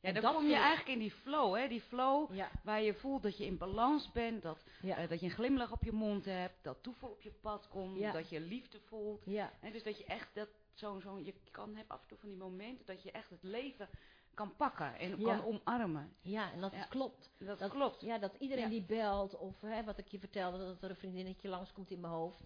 ja 0.00 0.08
En 0.08 0.20
dan 0.22 0.34
kom 0.34 0.46
je 0.46 0.54
eigenlijk 0.54 0.88
in 0.88 0.98
die 0.98 1.10
flow, 1.10 1.56
hè? 1.56 1.68
Die 1.68 1.80
flow 1.80 2.34
Ja, 2.34 2.50
waar 2.62 2.82
je 2.82 2.94
voelt 2.94 3.22
dat 3.22 3.38
je 3.38 3.44
in 3.44 3.58
balans 3.58 4.12
bent, 4.12 4.42
dat, 4.42 4.64
ja, 4.82 4.96
eh, 4.96 5.08
dat 5.08 5.20
je 5.20 5.26
een 5.26 5.32
glimlach 5.32 5.72
op 5.72 5.82
je 5.84 5.92
mond 5.92 6.24
hebt, 6.24 6.54
dat 6.62 6.82
toeval 6.82 7.08
op 7.10 7.20
je 7.22 7.30
pad 7.40 7.68
komt, 7.68 7.98
Ja. 7.98 8.12
dat 8.12 8.28
je 8.28 8.40
liefde 8.40 8.80
voelt. 8.80 9.22
ja, 9.24 9.52
Hè? 9.60 9.70
Dus 9.70 9.82
dat 9.82 9.98
je 9.98 10.04
echt 10.04 10.34
dat 10.34 10.48
zo'n, 10.74 11.00
zo'n, 11.00 11.24
je 11.24 11.34
kan 11.50 11.76
hebben 11.76 11.96
af 11.96 12.02
en 12.02 12.08
toe 12.08 12.18
van 12.18 12.28
die 12.28 12.38
momenten 12.38 12.86
dat 12.86 13.02
je 13.02 13.10
echt 13.10 13.30
het 13.30 13.42
leven 13.42 13.88
kan 14.34 14.56
pakken 14.56 14.98
en 14.98 15.22
kan 15.22 15.44
omarmen. 15.44 16.12
ja, 16.20 16.52
en 16.52 16.60
dat 16.60 16.74
klopt. 16.88 17.30
Dat, 17.38 17.58
Dat- 17.58 17.70
klopt. 17.70 18.00
Ja, 18.00 18.18
dat 18.18 18.34
iedereen 18.38 18.68
die 18.68 18.82
belt, 18.84 19.36
of 19.36 19.60
hè, 19.60 19.84
wat 19.84 19.98
ik 19.98 20.06
je 20.08 20.18
vertelde, 20.18 20.58
dat 20.58 20.82
er 20.82 20.90
een 20.90 20.96
vriendinnetje 20.96 21.48
langskomt 21.48 21.90
in 21.90 22.00
mijn 22.00 22.12
hoofd, 22.12 22.40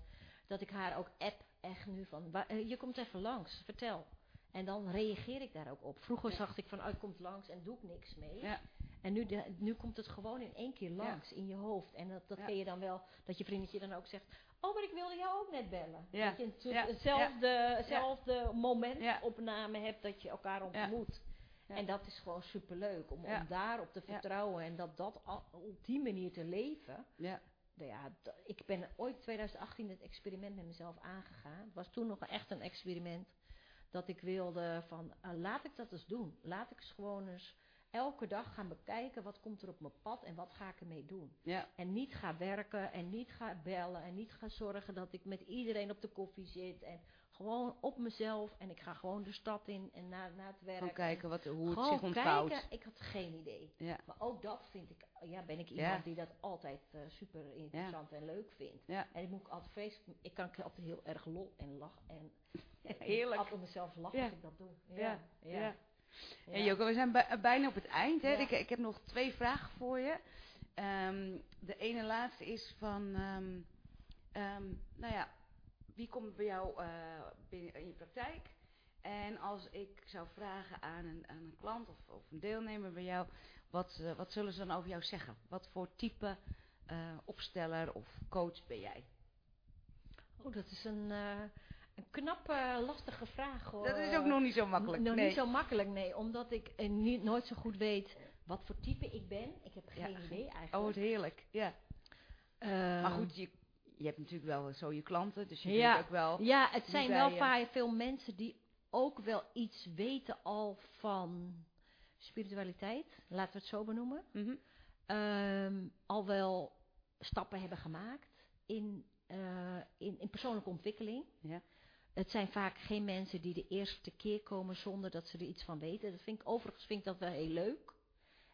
dat 0.46 0.61
ik 0.61 0.70
haar 0.70 0.98
ook 0.98 1.11
app 1.18 1.40
echt 1.61 1.86
nu 1.86 2.05
van, 2.05 2.30
"Wa- 2.30 2.48
eh, 2.48 2.68
je 2.68 2.76
komt 2.76 2.96
even 2.98 3.20
langs, 3.20 3.62
vertel. 3.64 4.07
En 4.53 4.64
dan 4.64 4.90
reageer 4.90 5.40
ik 5.42 5.53
daar 5.53 5.70
ook 5.70 5.84
op. 5.84 6.03
Vroeger 6.03 6.30
Ja. 6.30 6.36
zag 6.36 6.57
ik 6.57 6.66
van, 6.68 6.78
oh, 6.78 6.88
komt 6.98 7.20
langs 7.20 7.48
en 7.48 7.62
doe 7.62 7.76
ik 7.76 7.82
niks 7.82 8.14
mee. 8.14 8.40
Ja. 8.40 8.61
En 9.03 9.12
nu, 9.12 9.26
de- 9.26 9.55
nu 9.59 9.74
komt 9.74 9.96
het 9.96 10.09
gewoon 10.09 10.40
in 10.40 10.55
één 10.55 10.72
keer 10.72 10.90
langs 10.90 11.32
in 11.32 11.46
je 11.46 11.55
hoofd. 11.55 11.94
En 11.94 12.09
dat, 12.09 12.28
dat 12.28 12.44
ken 12.44 12.57
je 12.57 12.64
dan 12.64 12.78
wel, 12.80 13.00
dat 13.24 13.38
je 13.38 13.44
vriendetje 13.44 13.78
dan 13.78 13.92
ook 13.92 14.07
zegt, 14.07 14.24
oh, 14.61 14.74
maar 14.74 14.82
ik 14.82 14.92
wilde 14.92 15.16
jou 15.16 15.40
ook 15.40 15.50
net 15.50 15.70
bellen. 15.70 16.07
Dat 16.11 16.36
je 16.36 16.44
een 16.44 16.55
Ja. 16.72 16.86
hetzelfde, 16.86 17.48
hetzelfde 17.76 18.50
momentopname 18.55 19.78
hebt 19.78 20.03
dat 20.03 20.22
je 20.22 20.28
elkaar 20.28 20.62
ontmoet. 20.62 21.22
En 21.66 21.86
dat 21.86 22.07
is 22.07 22.18
gewoon 22.18 22.42
superleuk, 22.42 23.11
om, 23.11 23.24
om 23.24 23.46
daarop 23.48 23.92
te 23.92 24.00
vertrouwen 24.00 24.64
en 24.64 24.76
dat, 24.76 24.96
dat 24.96 25.20
al- 25.24 25.44
op 25.50 25.84
die 25.84 26.03
manier 26.03 26.32
te 26.32 26.44
leven. 26.44 27.07
Ja. 27.16 27.40
Nou 27.74 27.90
ja, 27.90 28.12
ik 28.44 28.62
ben 28.66 28.88
ooit 28.96 29.20
2018 29.20 29.88
het 29.88 30.00
experiment 30.03 30.57
met 30.57 30.64
mezelf 30.64 30.98
aangegaan. 30.98 31.64
Het 31.64 31.74
was 31.74 31.88
toen 31.90 32.07
nog 32.07 32.18
echt 32.18 32.50
een 32.50 32.61
experiment 32.62 33.28
dat 33.93 34.09
ik 34.09 34.20
wilde 34.20 34.82
van, 34.86 35.12
ah, 35.20 35.38
laat 35.38 35.64
ik 35.64 35.76
dat 35.76 35.93
eens 35.93 36.07
doen. 36.07 36.38
Laat 36.43 36.70
ik 36.70 36.78
eens 36.78 36.93
gewoon 36.93 37.28
eens 37.28 37.57
elke 37.90 38.26
dag 38.26 38.55
gaan 38.55 38.68
bekijken 38.68 39.22
wat 39.22 39.40
komt 39.40 39.62
er 39.62 39.68
op 39.68 39.80
mijn 39.80 40.01
pad 40.03 40.24
en 40.24 40.34
wat 40.34 40.53
ga 40.53 40.68
ik 40.68 40.80
ermee 40.80 41.05
doen. 41.05 41.36
Ja. 41.43 41.68
En 41.76 41.93
niet 41.93 42.14
ga 42.14 42.36
werken 42.36 42.93
en 42.93 43.09
niet 43.09 43.30
ga 43.30 43.61
bellen 43.62 44.03
en 44.03 44.14
niet 44.14 44.32
ga 44.32 44.49
zorgen 44.49 44.95
dat 44.95 45.12
ik 45.12 45.24
met 45.24 45.40
iedereen 45.40 45.90
op 45.90 46.01
de 46.01 46.09
koffie 46.09 46.47
zit. 46.47 46.82
En 46.82 47.01
gewoon 47.33 47.76
op 47.80 47.99
mezelf 47.99 48.55
en 48.59 48.70
ik 48.70 48.80
ga 48.80 48.95
gewoon 48.95 49.22
de 49.22 49.33
stad 49.33 49.68
in 49.68 49.91
en 49.95 50.09
naar, 50.09 50.33
naar 50.37 50.47
het 50.47 50.62
werk. 50.62 50.78
Gewoon 50.78 50.93
kijken 50.95 51.28
wat, 51.28 51.45
hoe 51.45 51.64
het 51.68 51.72
Gewoon 51.78 51.93
zich 51.93 52.03
ontvouwt. 52.03 52.49
kijken, 52.51 52.70
ik 52.70 52.83
had 52.83 53.01
geen 53.01 53.35
idee. 53.35 53.72
Ja. 53.76 53.97
Maar 54.07 54.16
ook 54.18 54.43
dat 54.43 54.66
vind 54.70 54.91
ik, 54.91 55.05
ja, 55.22 55.43
ben 55.43 55.59
ik 55.59 55.68
Ja. 55.68 55.85
iemand 55.85 56.05
die 56.05 56.14
dat 56.14 56.35
altijd 56.41 56.80
eh, 56.91 57.01
super 57.09 57.55
interessant 57.57 58.12
en 58.12 58.24
leuk 58.24 58.53
vindt. 58.57 58.85
En 58.87 59.22
ik 59.22 59.28
moet 59.28 59.51
altijd 59.51 59.72
vreselijk, 59.72 60.18
ik 60.22 60.35
kan 60.35 60.51
altijd 60.62 60.87
heel 60.87 61.01
erg 61.05 61.24
lol 61.26 61.55
en 61.57 61.78
lach 61.78 61.99
en 62.07 62.33
Heerlijk. 62.99 63.41
altijd 63.41 63.61
mezelf 63.61 63.97
lachen 63.97 64.22
als 64.22 64.33
ik 64.33 64.43
dat 64.43 64.57
doe. 64.59 64.70
Ja. 64.95 65.18
Ja, 65.43 65.51
Ja. 65.59 65.74
Hey 66.51 66.64
Joko, 66.64 66.85
we 66.87 66.93
zijn 66.93 67.12
bij- 67.12 67.39
bijna 67.41 67.68
op 67.68 67.74
het 67.74 67.87
eind. 67.87 68.22
Hè? 68.22 68.33
Ja. 68.33 68.39
Ik, 68.39 68.51
ik 68.51 68.68
heb 68.68 68.78
nog 68.78 69.01
twee 69.01 69.33
vragen 69.33 69.70
voor 69.70 69.99
je. 69.99 70.18
Ehm, 70.74 71.37
de 71.61 71.76
ene 71.76 72.05
laatste 72.05 72.47
is 72.47 72.74
van, 72.78 73.14
ehm, 73.14 73.61
ehm, 74.33 74.62
nou 74.97 75.12
ja, 75.12 75.28
wie 76.03 76.11
komt 76.11 76.36
bij 76.36 76.44
jou 76.44 76.82
eh, 76.82 76.86
binnen 77.48 77.74
in 77.74 77.86
je 77.86 77.92
praktijk? 77.92 78.50
En 79.00 79.38
als 79.38 79.68
ik 79.70 80.03
zou 80.07 80.26
vragen 80.34 80.82
aan 80.82 81.05
een, 81.05 81.24
aan 81.26 81.36
een 81.36 81.57
klant 81.61 81.88
of, 81.88 81.96
of 82.07 82.30
een 82.30 82.40
deelnemer 82.40 82.92
bij 82.92 83.05
jou, 83.05 83.26
wat, 83.70 84.00
eh, 84.03 84.12
wat 84.12 84.32
zullen 84.32 84.53
ze 84.53 84.66
dan 84.66 84.76
over 84.76 84.88
jou 84.88 85.03
zeggen? 85.03 85.36
Wat 85.48 85.68
voor 85.72 85.96
type 85.96 86.36
eh, 86.86 86.96
opsteller 87.24 87.92
of 87.92 88.18
coach 88.28 88.66
ben 88.66 88.80
jij? 88.80 89.05
Oh, 90.42 90.55
dat 90.55 90.66
is 90.66 90.84
een, 90.84 91.11
een 91.11 92.11
knappe, 92.11 92.82
lastige 92.86 93.26
vraag 93.26 93.70
hoor. 93.70 93.86
Dat 93.86 93.96
is 93.96 94.16
ook 94.16 94.24
nog 94.24 94.40
niet 94.40 94.55
zo 94.55 94.66
makkelijk. 94.66 95.03
Nog 95.03 95.14
nee. 95.14 95.26
niet 95.26 95.36
zo 95.36 95.46
makkelijk, 95.46 95.88
nee. 95.88 96.16
Omdat 96.16 96.53
ik 96.53 96.88
niet, 96.88 97.22
nooit 97.22 97.46
zo 97.46 97.57
goed 97.57 97.76
weet 97.76 98.16
wat 98.44 98.62
voor 98.64 98.80
type 98.80 99.07
ik 99.07 99.28
ben. 99.28 99.55
Ik 99.62 99.74
heb 99.74 99.88
geen 99.88 100.24
idee 100.24 100.48
eigenlijk. 100.48 100.74
Oh, 100.74 100.82
wat 100.82 100.94
heerlijk. 100.94 101.46
Ja. 101.50 101.74
Ehm, 102.59 103.03
maar 103.03 103.11
goed, 103.11 103.36
je, 103.36 103.48
je 104.03 104.09
hebt 104.09 104.18
natuurlijk 104.18 104.44
wel 104.50 104.72
zo 104.72 104.92
je 104.92 105.03
klanten, 105.03 105.48
dus 105.48 105.62
je 105.62 105.70
Ja. 105.72 105.94
weet 105.94 106.05
ook 106.05 106.11
wel. 106.11 106.42
Ja, 106.42 106.68
het 106.70 106.84
zijn 106.86 107.09
wel 107.09 107.30
je- 107.30 107.36
vaak 107.36 107.66
veel 107.70 107.88
mensen 107.88 108.36
die 108.36 108.61
ook 108.90 109.18
wel 109.18 109.42
iets 109.53 109.86
weten 109.94 110.42
al 110.42 110.78
van 110.98 111.55
spiritualiteit. 112.18 113.07
Laten 113.28 113.53
we 113.53 113.59
het 113.59 113.68
zo 113.68 113.84
benoemen. 113.84 114.24
Mhm. 114.32 114.55
Ehm, 115.07 115.86
al 116.07 116.26
wel 116.26 116.72
stappen 117.20 117.61
hebben 117.61 117.78
gemaakt 117.78 118.28
in, 118.66 119.05
eh, 119.26 119.76
in, 119.98 120.18
in 120.20 120.30
persoonlijke 120.30 120.68
ontwikkeling. 120.70 121.24
Ja. 121.40 121.62
Het 122.14 122.30
zijn 122.30 122.48
vaak 122.48 122.78
geen 122.78 123.05
mensen 123.05 123.40
die 123.40 123.55
de 123.55 123.66
eerste 123.68 124.11
keer 124.11 124.40
komen 124.42 124.76
zonder 124.76 125.11
dat 125.11 125.26
ze 125.28 125.38
er 125.38 125.44
iets 125.44 125.64
van 125.64 125.78
weten. 125.78 126.11
Dat 126.11 126.20
vind 126.22 126.40
ik, 126.40 126.48
overigens 126.48 126.84
vind 126.86 126.98
ik 126.98 127.05
dat 127.05 127.18
wel 127.18 127.30
heel 127.30 127.48
leuk. 127.48 127.92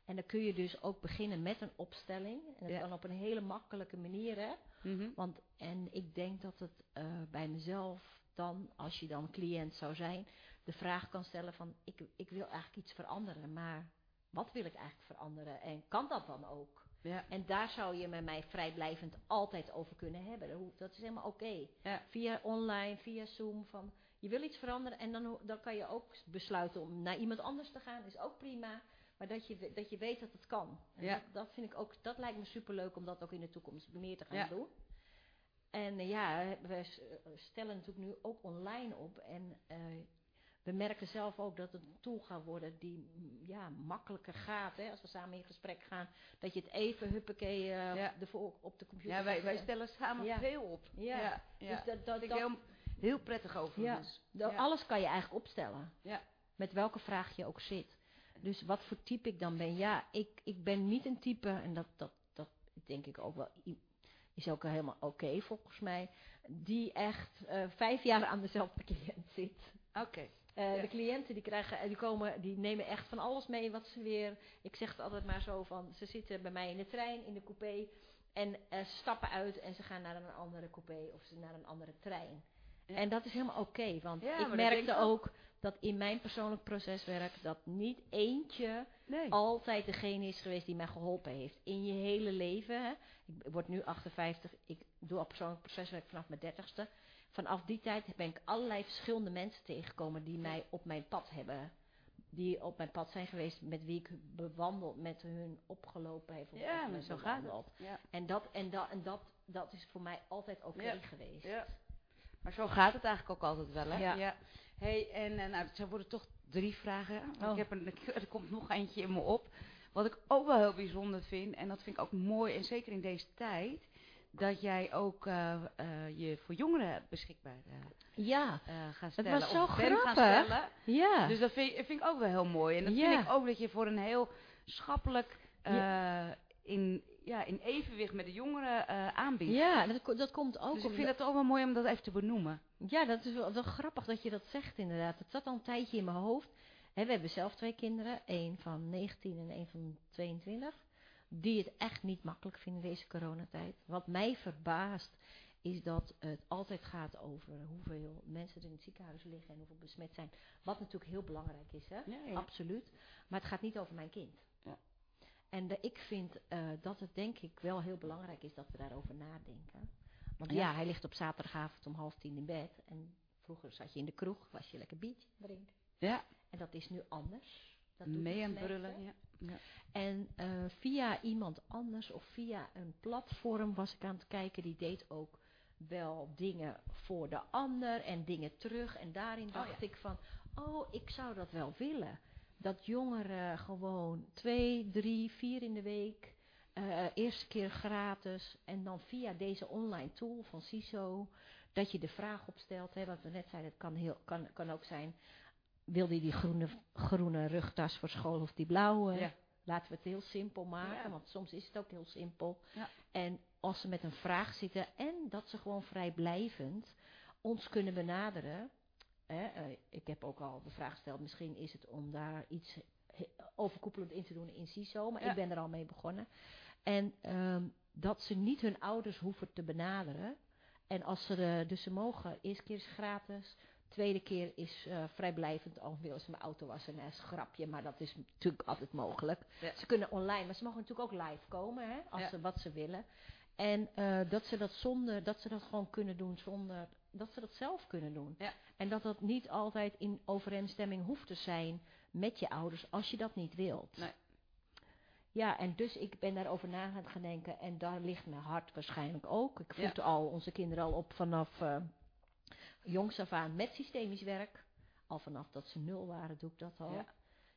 En 0.09 0.15
dan 0.15 0.27
kun 0.27 0.41
je 0.41 0.53
dus 0.55 0.83
ook 0.83 1.01
beginnen 1.01 1.43
met 1.43 1.61
een 1.61 1.71
opstelling. 1.77 2.41
En 2.47 2.55
dat 2.59 2.69
Ja. 2.69 2.81
kan 2.81 2.93
op 2.93 3.05
een 3.05 3.11
hele 3.11 3.41
makkelijke 3.41 3.97
manier. 3.97 4.37
Hè? 4.37 4.53
Mhm. 4.83 5.11
Want, 5.15 5.41
en 5.57 5.89
ik 5.91 6.15
denk 6.15 6.41
dat 6.43 6.59
het 6.59 6.85
eh, 6.93 7.05
bij 7.31 7.49
mezelf 7.49 8.01
dan, 8.35 8.71
als 8.77 9.01
je 9.01 9.07
dan 9.07 9.31
cliënt 9.31 9.75
zou 9.75 9.95
zijn, 9.95 10.27
de 10.65 10.73
vraag 10.73 11.09
kan 11.09 11.25
stellen 11.25 11.53
van, 11.55 11.75
ik, 11.85 12.01
ik 12.17 12.31
wil 12.31 12.47
eigenlijk 12.47 12.77
iets 12.77 12.93
veranderen, 12.93 13.53
maar 13.53 13.89
wat 14.31 14.53
wil 14.53 14.65
ik 14.65 14.75
eigenlijk 14.75 15.07
veranderen? 15.07 15.61
En 15.61 15.85
kan 15.89 16.09
dat 16.09 16.27
dan 16.27 16.45
ook? 16.45 16.87
Ja. 17.03 17.25
En 17.29 17.47
daar 17.47 17.69
zou 17.69 17.97
je 17.97 18.09
met 18.09 18.25
mij 18.25 18.43
vrijblijvend 18.43 19.15
altijd 19.27 19.73
over 19.73 19.97
kunnen 19.97 20.25
hebben. 20.25 20.73
Dat 20.79 20.91
is 20.91 20.99
helemaal 20.99 21.25
oké. 21.27 21.67
Ja. 21.83 22.03
Via 22.11 22.41
online, 22.43 22.97
via 22.97 23.27
Zoom, 23.27 23.65
van 23.71 23.93
je 24.19 24.29
wil 24.29 24.43
iets 24.43 24.57
veranderen 24.57 24.99
en 24.99 25.13
dan, 25.13 25.39
dan 25.43 25.61
kan 25.61 25.77
je 25.77 25.87
ook 25.89 26.15
besluiten 26.27 26.81
om 26.81 27.03
naar 27.03 27.17
iemand 27.17 27.41
anders 27.41 27.71
te 27.71 27.81
gaan, 27.81 28.05
is 28.05 28.19
ook 28.19 28.39
prima. 28.39 28.83
Maar 29.19 29.29
dat 29.29 29.47
je, 29.47 29.73
dat 29.75 29.91
je 29.91 29.99
weet 29.99 30.21
dat 30.21 30.33
het 30.33 30.47
kan. 30.47 30.81
En 30.95 31.05
Ja. 31.05 31.15
dat, 31.15 31.23
dat 31.33 31.53
vind 31.53 31.73
ik 31.73 31.79
ook, 31.79 31.95
dat 32.03 32.19
lijkt 32.19 32.39
me 32.39 32.45
superleuk 32.45 32.97
om 32.97 33.05
dat 33.05 33.23
ook 33.23 33.33
in 33.33 33.41
de 33.41 33.51
toekomst 33.51 33.93
meer 33.93 34.17
te 34.17 34.25
gaan 34.25 34.37
Ja. 34.37 34.49
doen. 34.49 34.67
En 35.71 35.99
eh, 35.99 36.09
ja, 36.09 36.57
we 36.63 36.75
eh, 36.75 37.33
stellen 37.37 37.77
natuurlijk 37.77 38.07
nu 38.07 38.15
ook 38.23 38.43
online 38.45 38.97
op. 38.97 39.19
En 39.19 39.61
eh, 39.67 39.77
we 40.63 40.73
merken 40.73 41.07
zelf 41.07 41.39
ook 41.39 41.57
dat 41.57 41.73
het 41.73 41.83
een 41.83 41.99
tool 42.01 42.19
gaat 42.19 42.45
worden 42.45 42.79
die 42.79 43.11
mm, 43.15 43.39
ja, 43.47 43.69
makkelijker 43.69 44.35
gaat. 44.35 44.77
Hè, 44.77 44.91
als 44.91 45.01
we 45.01 45.07
samen 45.09 45.37
in 45.39 45.45
gesprek 45.45 45.83
gaan. 45.83 46.09
Dat 46.39 46.55
je 46.55 46.61
het 46.61 46.71
even 46.71 47.09
huppakee 47.11 47.63
Ja. 47.65 48.15
ervoor 48.21 48.55
op 48.61 48.79
de 48.79 48.87
computer 48.87 49.17
Ja, 49.19 49.25
wij, 49.43 49.57
stellen 49.57 49.89
samen 49.89 50.25
Ja. 50.27 50.39
veel 50.39 50.63
op. 50.63 50.89
Ja. 50.95 51.21
ja. 51.21 51.43
Dus 51.59 51.85
dat, 51.85 52.07
dat, 52.07 52.19
vind 52.19 52.33
ik 52.33 52.39
heel, 52.39 52.59
heel 53.01 53.19
prettig 53.19 53.57
overigens. 53.57 54.23
dat- 54.31 54.51
Ja. 54.51 54.57
alles 54.59 54.87
kan 54.87 55.01
je 55.01 55.07
eigenlijk 55.07 55.35
opstellen. 55.45 55.93
Ja. 56.03 56.23
Met 56.57 56.73
welke 56.73 56.99
vraag 56.99 57.37
je 57.37 57.47
ook 57.47 57.61
zit. 57.61 57.98
Dus 58.41 58.63
wat 58.63 58.85
voor 58.85 59.03
type 59.03 59.29
ik 59.29 59.39
dan 59.39 59.57
ben. 59.57 59.77
Ja, 59.77 60.05
ik, 60.13 60.41
ik 60.45 60.65
ben 60.65 60.87
niet 60.87 61.07
een 61.07 61.19
type, 61.19 61.49
en 61.49 61.75
dat, 61.75 61.87
dat, 61.97 62.11
dat 62.33 62.49
denk 62.87 63.07
ik 63.07 63.19
ook 63.19 63.37
wel, 63.37 63.49
is 64.35 64.49
ook 64.49 64.63
helemaal 64.63 64.97
oké 65.01 65.41
volgens 65.41 65.81
mij, 65.81 66.11
die 66.49 66.93
echt 66.93 67.45
eh, 67.47 67.65
vijf 67.77 68.03
jaar 68.03 68.25
aan 68.25 68.41
dezelfde 68.41 68.85
cliënt 68.85 69.27
zit. 69.35 69.73
Oké. 69.95 70.29
Eh, 70.55 70.75
Ja. 70.77 70.81
De 70.83 70.89
cliënten 70.89 71.35
die 71.35 71.43
krijgen, 71.43 71.87
die 71.89 71.97
komen, 71.97 72.41
die 72.41 72.59
nemen 72.59 72.87
echt 72.87 73.09
van 73.09 73.19
alles 73.19 73.47
mee 73.47 73.71
wat 73.71 73.87
ze 73.87 74.03
weer. 74.03 74.37
Ik 74.63 74.77
zeg 74.77 74.91
het 74.91 75.01
altijd 75.01 75.25
maar 75.25 75.43
zo 75.43 75.63
van, 75.63 75.95
ze 75.95 76.07
zitten 76.07 76.43
bij 76.43 76.51
mij 76.51 76.71
in 76.71 76.77
de 76.77 76.87
trein, 76.87 77.25
in 77.27 77.35
de 77.35 77.43
coupé. 77.43 77.87
En 78.33 78.57
eh, 78.69 78.85
stappen 78.85 79.31
uit 79.31 79.59
en 79.61 79.75
ze 79.75 79.83
gaan 79.83 80.03
naar 80.03 80.17
een 80.17 80.33
andere 80.35 80.71
coupé 80.71 81.11
of 81.15 81.23
ze 81.25 81.37
naar 81.37 81.55
een 81.55 81.67
andere 81.67 81.95
trein. 82.01 82.43
En 82.97 83.09
dat 83.09 83.25
is 83.25 83.33
helemaal 83.33 83.61
oké, 83.61 84.01
want 84.01 84.23
Ja, 84.23 84.39
ik 84.39 84.55
merkte 84.55 84.91
ik 84.93 84.99
ook. 84.99 85.31
dat 85.61 85.77
in 85.81 85.97
mijn 85.97 86.21
persoonlijk 86.21 86.63
proceswerk 86.63 87.33
dat 87.43 87.59
niet 87.67 88.01
eentje 88.11 88.87
Nee. 89.07 89.33
altijd 89.33 89.85
degene 89.87 90.27
is 90.27 90.41
geweest 90.41 90.67
die 90.67 90.75
mij 90.75 90.87
geholpen 90.87 91.33
heeft. 91.33 91.59
In 91.65 91.85
je 91.87 91.93
hele 91.93 92.33
leven. 92.33 92.85
Hè. 92.85 92.91
Ik 93.27 93.53
word 93.53 93.69
nu 93.69 93.83
58. 93.83 94.51
Ik 94.67 94.79
doe 94.99 95.19
al 95.19 95.27
persoonlijk 95.27 95.61
proceswerk 95.61 96.05
vanaf 96.09 96.29
mijn 96.29 96.41
30ste. 96.41 96.87
Vanaf 97.31 97.65
die 97.65 97.81
tijd 97.81 98.05
ben 98.17 98.27
ik 98.29 98.41
allerlei 98.45 98.85
verschillende 98.85 99.31
mensen 99.31 99.65
tegengekomen 99.65 100.25
die 100.25 100.39
mij 100.39 100.65
op 100.71 100.85
mijn 100.85 101.09
pad 101.09 101.31
hebben. 101.31 101.73
Die 102.31 102.65
op 102.65 102.77
mijn 102.77 102.91
pad 102.91 103.11
zijn 103.11 103.27
geweest, 103.27 103.61
met 103.63 103.85
wie 103.85 103.99
ik 103.99 104.11
bewandeld, 104.37 104.97
met 104.97 105.23
hun 105.23 105.59
opgelopen 105.67 106.35
heeft. 106.35 106.53
of 106.53 106.61
Ja, 106.61 106.87
maar 106.87 107.01
zo 107.01 107.17
gaat 107.17 107.43
het. 107.43 107.53
Ja. 107.77 108.01
En, 108.11 108.27
dat, 108.27 108.49
en, 108.53 108.71
dat, 108.71 108.89
en 108.91 109.03
dat, 109.03 109.21
dat 109.45 109.73
is 109.73 109.87
voor 109.91 110.01
mij 110.03 110.21
altijd 110.29 110.63
oké 110.65 110.83
Ja. 110.83 110.99
geweest. 111.01 111.43
ja. 111.45 111.67
Maar 112.43 112.53
zo 112.53 112.67
gaat 112.67 112.93
het 112.93 113.05
eigenlijk 113.05 113.45
ook 113.45 113.49
altijd 113.51 113.73
wel, 113.73 113.91
hè? 113.91 114.15
Ja. 114.15 114.35
Hey, 114.79 115.11
en 115.13 115.39
eh, 115.39 115.49
nou, 115.51 115.67
het 115.67 115.89
worden 115.89 116.09
toch 116.09 116.27
drie 116.51 116.75
vragen. 116.77 117.23
Oh. 117.43 117.51
Ik 117.51 117.57
heb 117.57 117.71
er, 117.71 117.93
er 118.15 118.27
komt 118.27 118.51
nog 118.51 118.71
eentje 118.71 119.03
in 119.03 119.13
me 119.13 119.21
op. 119.21 119.49
Wat 119.93 120.07
ik 120.07 120.19
ook 120.29 120.47
wel 120.47 120.59
heel 120.59 120.75
bijzonder 120.75 121.23
vind, 121.23 121.55
en 121.55 121.69
dat 121.69 121.83
vind 121.83 121.97
ik 121.97 122.03
ook 122.03 122.13
mooi, 122.13 122.55
en 122.57 122.65
zeker 122.65 122.93
in 122.93 123.01
deze 123.01 123.27
tijd, 123.35 123.87
dat 124.31 124.61
jij 124.61 124.95
ook 124.95 125.27
eh, 125.27 125.55
eh, 125.77 126.19
je 126.19 126.37
voor 126.45 126.55
jongeren 126.55 127.07
beschikbaar 127.11 127.63
eh, 127.67 128.27
Ja, 128.27 128.61
gaat 128.93 129.01
Dat 129.01 129.13
stellen. 129.13 129.41
was 129.41 129.51
zo 129.51 129.63
of 129.63 129.77
bent 129.77 129.99
gaan 130.01 130.15
grappig. 130.17 130.45
stellen. 130.45 130.69
ja. 130.85 131.27
Dus 131.27 131.39
dat 131.39 131.53
vind, 131.53 131.73
vind 131.75 131.89
ik 132.01 132.05
ook 132.07 132.19
wel 132.19 132.29
heel 132.29 132.45
mooi. 132.47 132.79
En 132.79 132.85
dat 132.85 132.97
Ja. 132.97 133.09
vind 133.11 133.23
ik 133.25 133.31
ook 133.33 133.47
dat 133.47 133.59
je 133.59 133.69
voor 133.69 133.87
een 133.87 133.99
heel 133.99 134.29
schappelijk 134.65 135.39
eh, 135.63 136.27
in, 136.63 137.03
ja, 137.29 137.45
in 137.45 137.59
evenwicht 137.59 138.13
met 138.13 138.25
de 138.25 138.33
jongeren 138.33 138.87
aanbiedt. 139.15 139.53
ja, 139.53 139.87
dat, 139.87 140.19
dat 140.19 140.31
komt 140.31 140.59
ook 140.59 140.75
dus 140.75 140.85
ik 140.85 140.95
vind 140.95 141.09
het 141.09 141.23
ook 141.23 141.35
wel 141.35 141.43
mooi 141.45 141.65
om 141.65 141.73
dat 141.73 141.85
even 141.85 142.03
te 142.03 142.11
benoemen. 142.11 142.61
Ja, 142.77 143.05
dat 143.05 143.25
is 143.25 143.35
wel, 143.35 143.53
wel 143.53 143.63
grappig 143.63 144.05
dat 144.05 144.23
je 144.23 144.31
dat 144.31 144.47
zegt 144.47 144.79
inderdaad. 144.79 145.19
Het 145.19 145.31
zat 145.31 145.45
al 145.47 145.55
een 145.55 145.63
tijdje 145.63 145.97
in 145.97 146.05
mijn 146.05 146.17
hoofd. 146.17 146.49
We 146.95 147.05
hebben 147.05 147.31
zelf 147.31 147.55
twee 147.55 147.75
kinderen, 147.75 148.21
één 148.27 148.59
van 148.59 148.89
19 148.91 149.39
en 149.39 149.51
één 149.51 149.67
van 149.67 149.99
22, 150.11 150.79
die 151.29 151.59
het 151.59 151.73
echt 151.79 152.03
niet 152.03 152.23
makkelijk 152.23 152.59
vinden 152.59 152.83
deze 152.83 153.07
coronatijd. 153.07 153.77
Wat 153.85 154.07
mij 154.07 154.37
verbaast 154.37 155.17
is 155.63 155.83
dat 155.83 156.15
het 156.19 156.45
altijd 156.49 156.85
gaat 156.85 157.19
over 157.19 157.53
hoeveel 157.69 158.23
mensen 158.25 158.61
er 158.61 158.67
in 158.67 158.73
het 158.73 158.83
ziekenhuis 158.83 159.23
liggen 159.23 159.51
en 159.51 159.57
hoeveel 159.57 159.77
besmet 159.81 160.15
zijn. 160.15 160.31
Wat 160.63 160.81
natuurlijk 160.81 161.11
heel 161.11 161.23
belangrijk 161.23 161.73
is, 161.73 161.89
hè? 161.89 162.01
Absoluut. 162.37 162.93
Maar 163.29 163.41
het 163.41 163.49
gaat 163.49 163.61
niet 163.63 163.79
over 163.79 163.95
mijn 163.95 164.11
kind. 164.11 164.35
En 165.49 165.67
de, 165.69 165.79
ik 165.81 165.99
vind 165.99 166.37
eh, 166.49 166.69
dat 166.81 167.01
het 167.01 167.15
denk 167.15 167.39
ik 167.39 167.61
wel 167.61 167.83
heel 167.83 167.97
belangrijk 167.97 168.43
is 168.43 168.55
dat 168.55 168.69
we 168.71 168.79
daarover 168.79 169.15
nadenken. 169.15 169.91
Want 170.37 170.51
Ja. 170.51 170.57
ja. 170.57 170.75
hij 170.75 170.87
ligt 170.87 171.05
op 171.05 171.15
zaterdagavond 171.15 171.87
om 171.87 171.95
half 171.95 172.19
tien 172.19 172.37
in 172.37 172.45
bed. 172.45 172.83
En 172.85 173.15
vroeger 173.41 173.73
zat 173.73 173.93
je 173.93 173.99
in 173.99 174.05
de 174.05 174.13
kroeg, 174.13 174.49
was 174.51 174.71
je 174.71 174.79
lekker 174.79 174.99
biertje 174.99 175.29
drinken. 175.37 175.75
Ja, 175.99 176.25
En 176.51 176.59
dat 176.59 176.75
is 176.75 176.89
nu 176.89 177.03
anders. 177.09 177.77
Dat 177.97 178.07
doet 178.07 178.23
mee 178.23 178.45
aan 178.45 178.55
brullen. 178.55 179.03
Ja. 179.03 179.13
Ja. 179.39 179.59
En 179.93 180.29
eh, 180.37 180.65
via 180.69 181.23
iemand 181.23 181.69
anders 181.69 182.11
of 182.11 182.25
via 182.25 182.69
een 182.75 182.95
platform 183.01 183.75
was 183.75 183.95
ik 183.95 184.05
aan 184.05 184.15
het 184.15 184.27
kijken, 184.27 184.63
die 184.63 184.77
deed 184.77 185.11
ook 185.11 185.39
wel 185.77 186.33
dingen 186.37 186.81
voor 186.87 187.29
de 187.29 187.41
ander 187.51 188.01
en 188.01 188.25
dingen 188.25 188.57
terug. 188.57 188.97
En 188.97 189.13
daarin 189.13 189.51
dacht 189.51 189.71
Oh 189.71 189.77
ja. 189.81 189.87
ik 189.87 189.97
van, 189.97 190.17
oh, 190.55 190.89
ik 190.91 191.11
zou 191.11 191.35
dat 191.35 191.51
wel 191.51 191.75
willen. 191.77 192.19
Dat 192.61 192.87
jongeren 192.87 193.59
gewoon 193.59 194.27
twee, 194.33 194.91
drie, 194.91 195.31
vier 195.31 195.63
in 195.63 195.75
de 195.75 195.83
week, 195.83 196.35
eh, 196.73 197.07
eerste 197.15 197.47
keer 197.47 197.71
gratis 197.71 198.57
en 198.65 198.85
dan 198.85 199.01
via 199.01 199.33
deze 199.33 199.69
online 199.69 200.13
tool 200.13 200.43
van 200.43 200.63
CISO, 200.63 201.29
dat 201.73 201.91
je 201.91 201.99
de 201.99 202.09
vraag 202.09 202.47
opstelt, 202.47 202.95
hè, 202.95 203.05
wat 203.05 203.23
we 203.23 203.29
net 203.29 203.49
zeiden, 203.49 203.71
het 203.71 203.81
kan, 203.81 203.95
heel, 203.95 204.17
kan, 204.25 204.53
kan 204.53 204.71
ook 204.71 204.85
zijn, 204.85 205.15
wil 205.85 206.07
die 206.09 206.21
die 206.21 206.33
groene, 206.33 206.69
groene 206.95 207.47
rugtas 207.47 207.97
voor 207.99 208.09
school 208.09 208.41
of 208.41 208.53
die 208.53 208.67
blauwe? 208.67 209.13
Ja. 209.13 209.33
Laten 209.65 209.89
we 209.89 209.95
het 209.95 210.05
heel 210.05 210.21
simpel 210.21 210.65
maken, 210.65 211.03
Ja. 211.03 211.11
want 211.11 211.29
soms 211.29 211.53
is 211.53 211.67
het 211.67 211.79
ook 211.79 211.91
heel 211.91 212.07
simpel. 212.07 212.61
Ja. 212.75 212.89
En 213.13 213.41
als 213.61 213.81
ze 213.81 213.89
met 213.89 214.03
een 214.03 214.13
vraag 214.13 214.55
zitten 214.55 214.87
en 214.97 215.15
dat 215.29 215.49
ze 215.49 215.59
gewoon 215.59 215.83
vrijblijvend 215.83 216.95
ons 217.41 217.69
kunnen 217.69 217.95
benaderen. 217.95 218.71
Hè, 219.29 219.47
eh, 219.47 219.77
ik 219.89 220.07
heb 220.07 220.25
ook 220.25 220.41
al 220.41 220.63
de 220.65 220.71
vraag 220.71 220.91
gesteld, 220.93 221.21
misschien 221.21 221.57
is 221.57 221.73
het 221.73 221.87
om 221.87 222.11
daar 222.11 222.45
iets 222.49 222.79
overkoepelend 223.55 224.11
in 224.13 224.25
te 224.25 224.35
doen 224.35 224.51
in 224.51 224.67
CISO, 224.67 225.11
maar 225.11 225.23
Ja. 225.23 225.29
ik 225.31 225.35
ben 225.35 225.51
er 225.51 225.59
al 225.59 225.69
mee 225.69 225.85
begonnen. 225.85 226.27
En 226.83 227.15
ehm, 227.21 227.63
dat 227.93 228.23
ze 228.23 228.35
niet 228.35 228.61
hun 228.61 228.81
ouders 228.81 229.19
hoeven 229.19 229.53
te 229.53 229.63
benaderen. 229.63 230.37
En 230.87 231.03
als 231.03 231.27
ze, 231.27 231.65
dus 231.67 231.83
ze 231.83 231.91
mogen, 231.91 232.39
eerste 232.43 232.63
keer 232.63 232.77
is 232.77 232.87
gratis, 232.87 233.57
tweede 233.89 234.21
keer 234.21 234.53
is 234.55 234.87
eh, 234.87 235.05
vrijblijvend, 235.15 235.81
al 235.81 235.99
willen 236.03 236.21
ze 236.21 236.31
mijn 236.31 236.43
auto 236.43 236.67
wassen, 236.67 236.99
een 236.99 237.13
grapje, 237.13 237.67
maar 237.67 237.83
dat 237.83 238.01
is 238.01 238.15
natuurlijk 238.33 238.69
altijd 238.69 238.93
mogelijk. 238.93 239.41
Ja. 239.61 239.77
Ze 239.77 239.87
kunnen 239.87 240.11
online, 240.11 240.45
maar 240.47 240.55
ze 240.55 240.65
mogen 240.65 240.81
natuurlijk 240.81 241.13
ook 241.13 241.21
live 241.23 241.49
komen, 241.49 241.89
hè, 241.91 241.99
als 242.11 242.21
Ja. 242.21 242.29
ze 242.29 242.41
wat 242.41 242.61
ze 242.61 242.71
willen. 242.73 243.05
En 243.57 243.89
eh, 243.95 244.21
dat 244.31 244.45
ze 244.45 244.57
dat 244.57 244.73
zonder, 244.73 245.23
dat 245.23 245.41
ze 245.41 245.49
dat 245.49 245.63
gewoon 245.63 245.91
kunnen 245.91 246.17
doen 246.17 246.39
zonder, 246.39 246.89
dat 247.11 247.33
ze 247.33 247.41
dat 247.41 247.55
zelf 247.55 247.87
kunnen 247.87 248.13
doen. 248.15 248.35
Ja. 248.39 248.53
En 248.77 248.89
dat 248.89 249.03
dat 249.03 249.21
niet 249.21 249.49
altijd 249.49 249.95
in 249.99 250.21
overeenstemming 250.25 251.05
hoeft 251.07 251.27
te 251.27 251.35
zijn 251.35 251.81
met 252.11 252.39
je 252.39 252.51
ouders, 252.51 252.91
als 252.91 253.11
je 253.11 253.17
dat 253.17 253.35
niet 253.35 253.55
wilt. 253.55 253.97
Nee. 253.97 254.13
Ja, 255.33 255.59
en 255.59 255.75
dus 255.77 255.97
ik 255.97 256.19
ben 256.19 256.35
daarover 256.35 256.69
na 256.69 256.91
gaan 256.91 257.09
gaan 257.09 257.23
denken 257.23 257.61
en 257.61 257.79
daar 257.79 258.01
ligt 258.01 258.27
mijn 258.27 258.43
hart 258.43 258.75
waarschijnlijk 258.75 259.27
ook. 259.27 259.61
Ik 259.61 259.77
Ja. 259.77 259.89
voed 259.89 259.99
al 260.01 260.27
onze 260.27 260.51
kinderen 260.51 260.85
al 260.85 260.93
op 260.93 261.13
vanaf 261.13 261.61
eh, 261.61 261.77
jongs 262.85 263.19
af 263.21 263.33
aan 263.33 263.57
met 263.57 263.75
systemisch 263.75 264.23
werk. 264.23 264.65
Al 265.07 265.19
vanaf 265.19 265.51
dat 265.51 265.69
ze 265.69 265.79
nul 265.79 266.07
waren 266.07 266.39
doe 266.39 266.51
ik 266.51 266.59
dat 266.59 266.73
al. 266.79 266.93
Ja. 266.93 267.05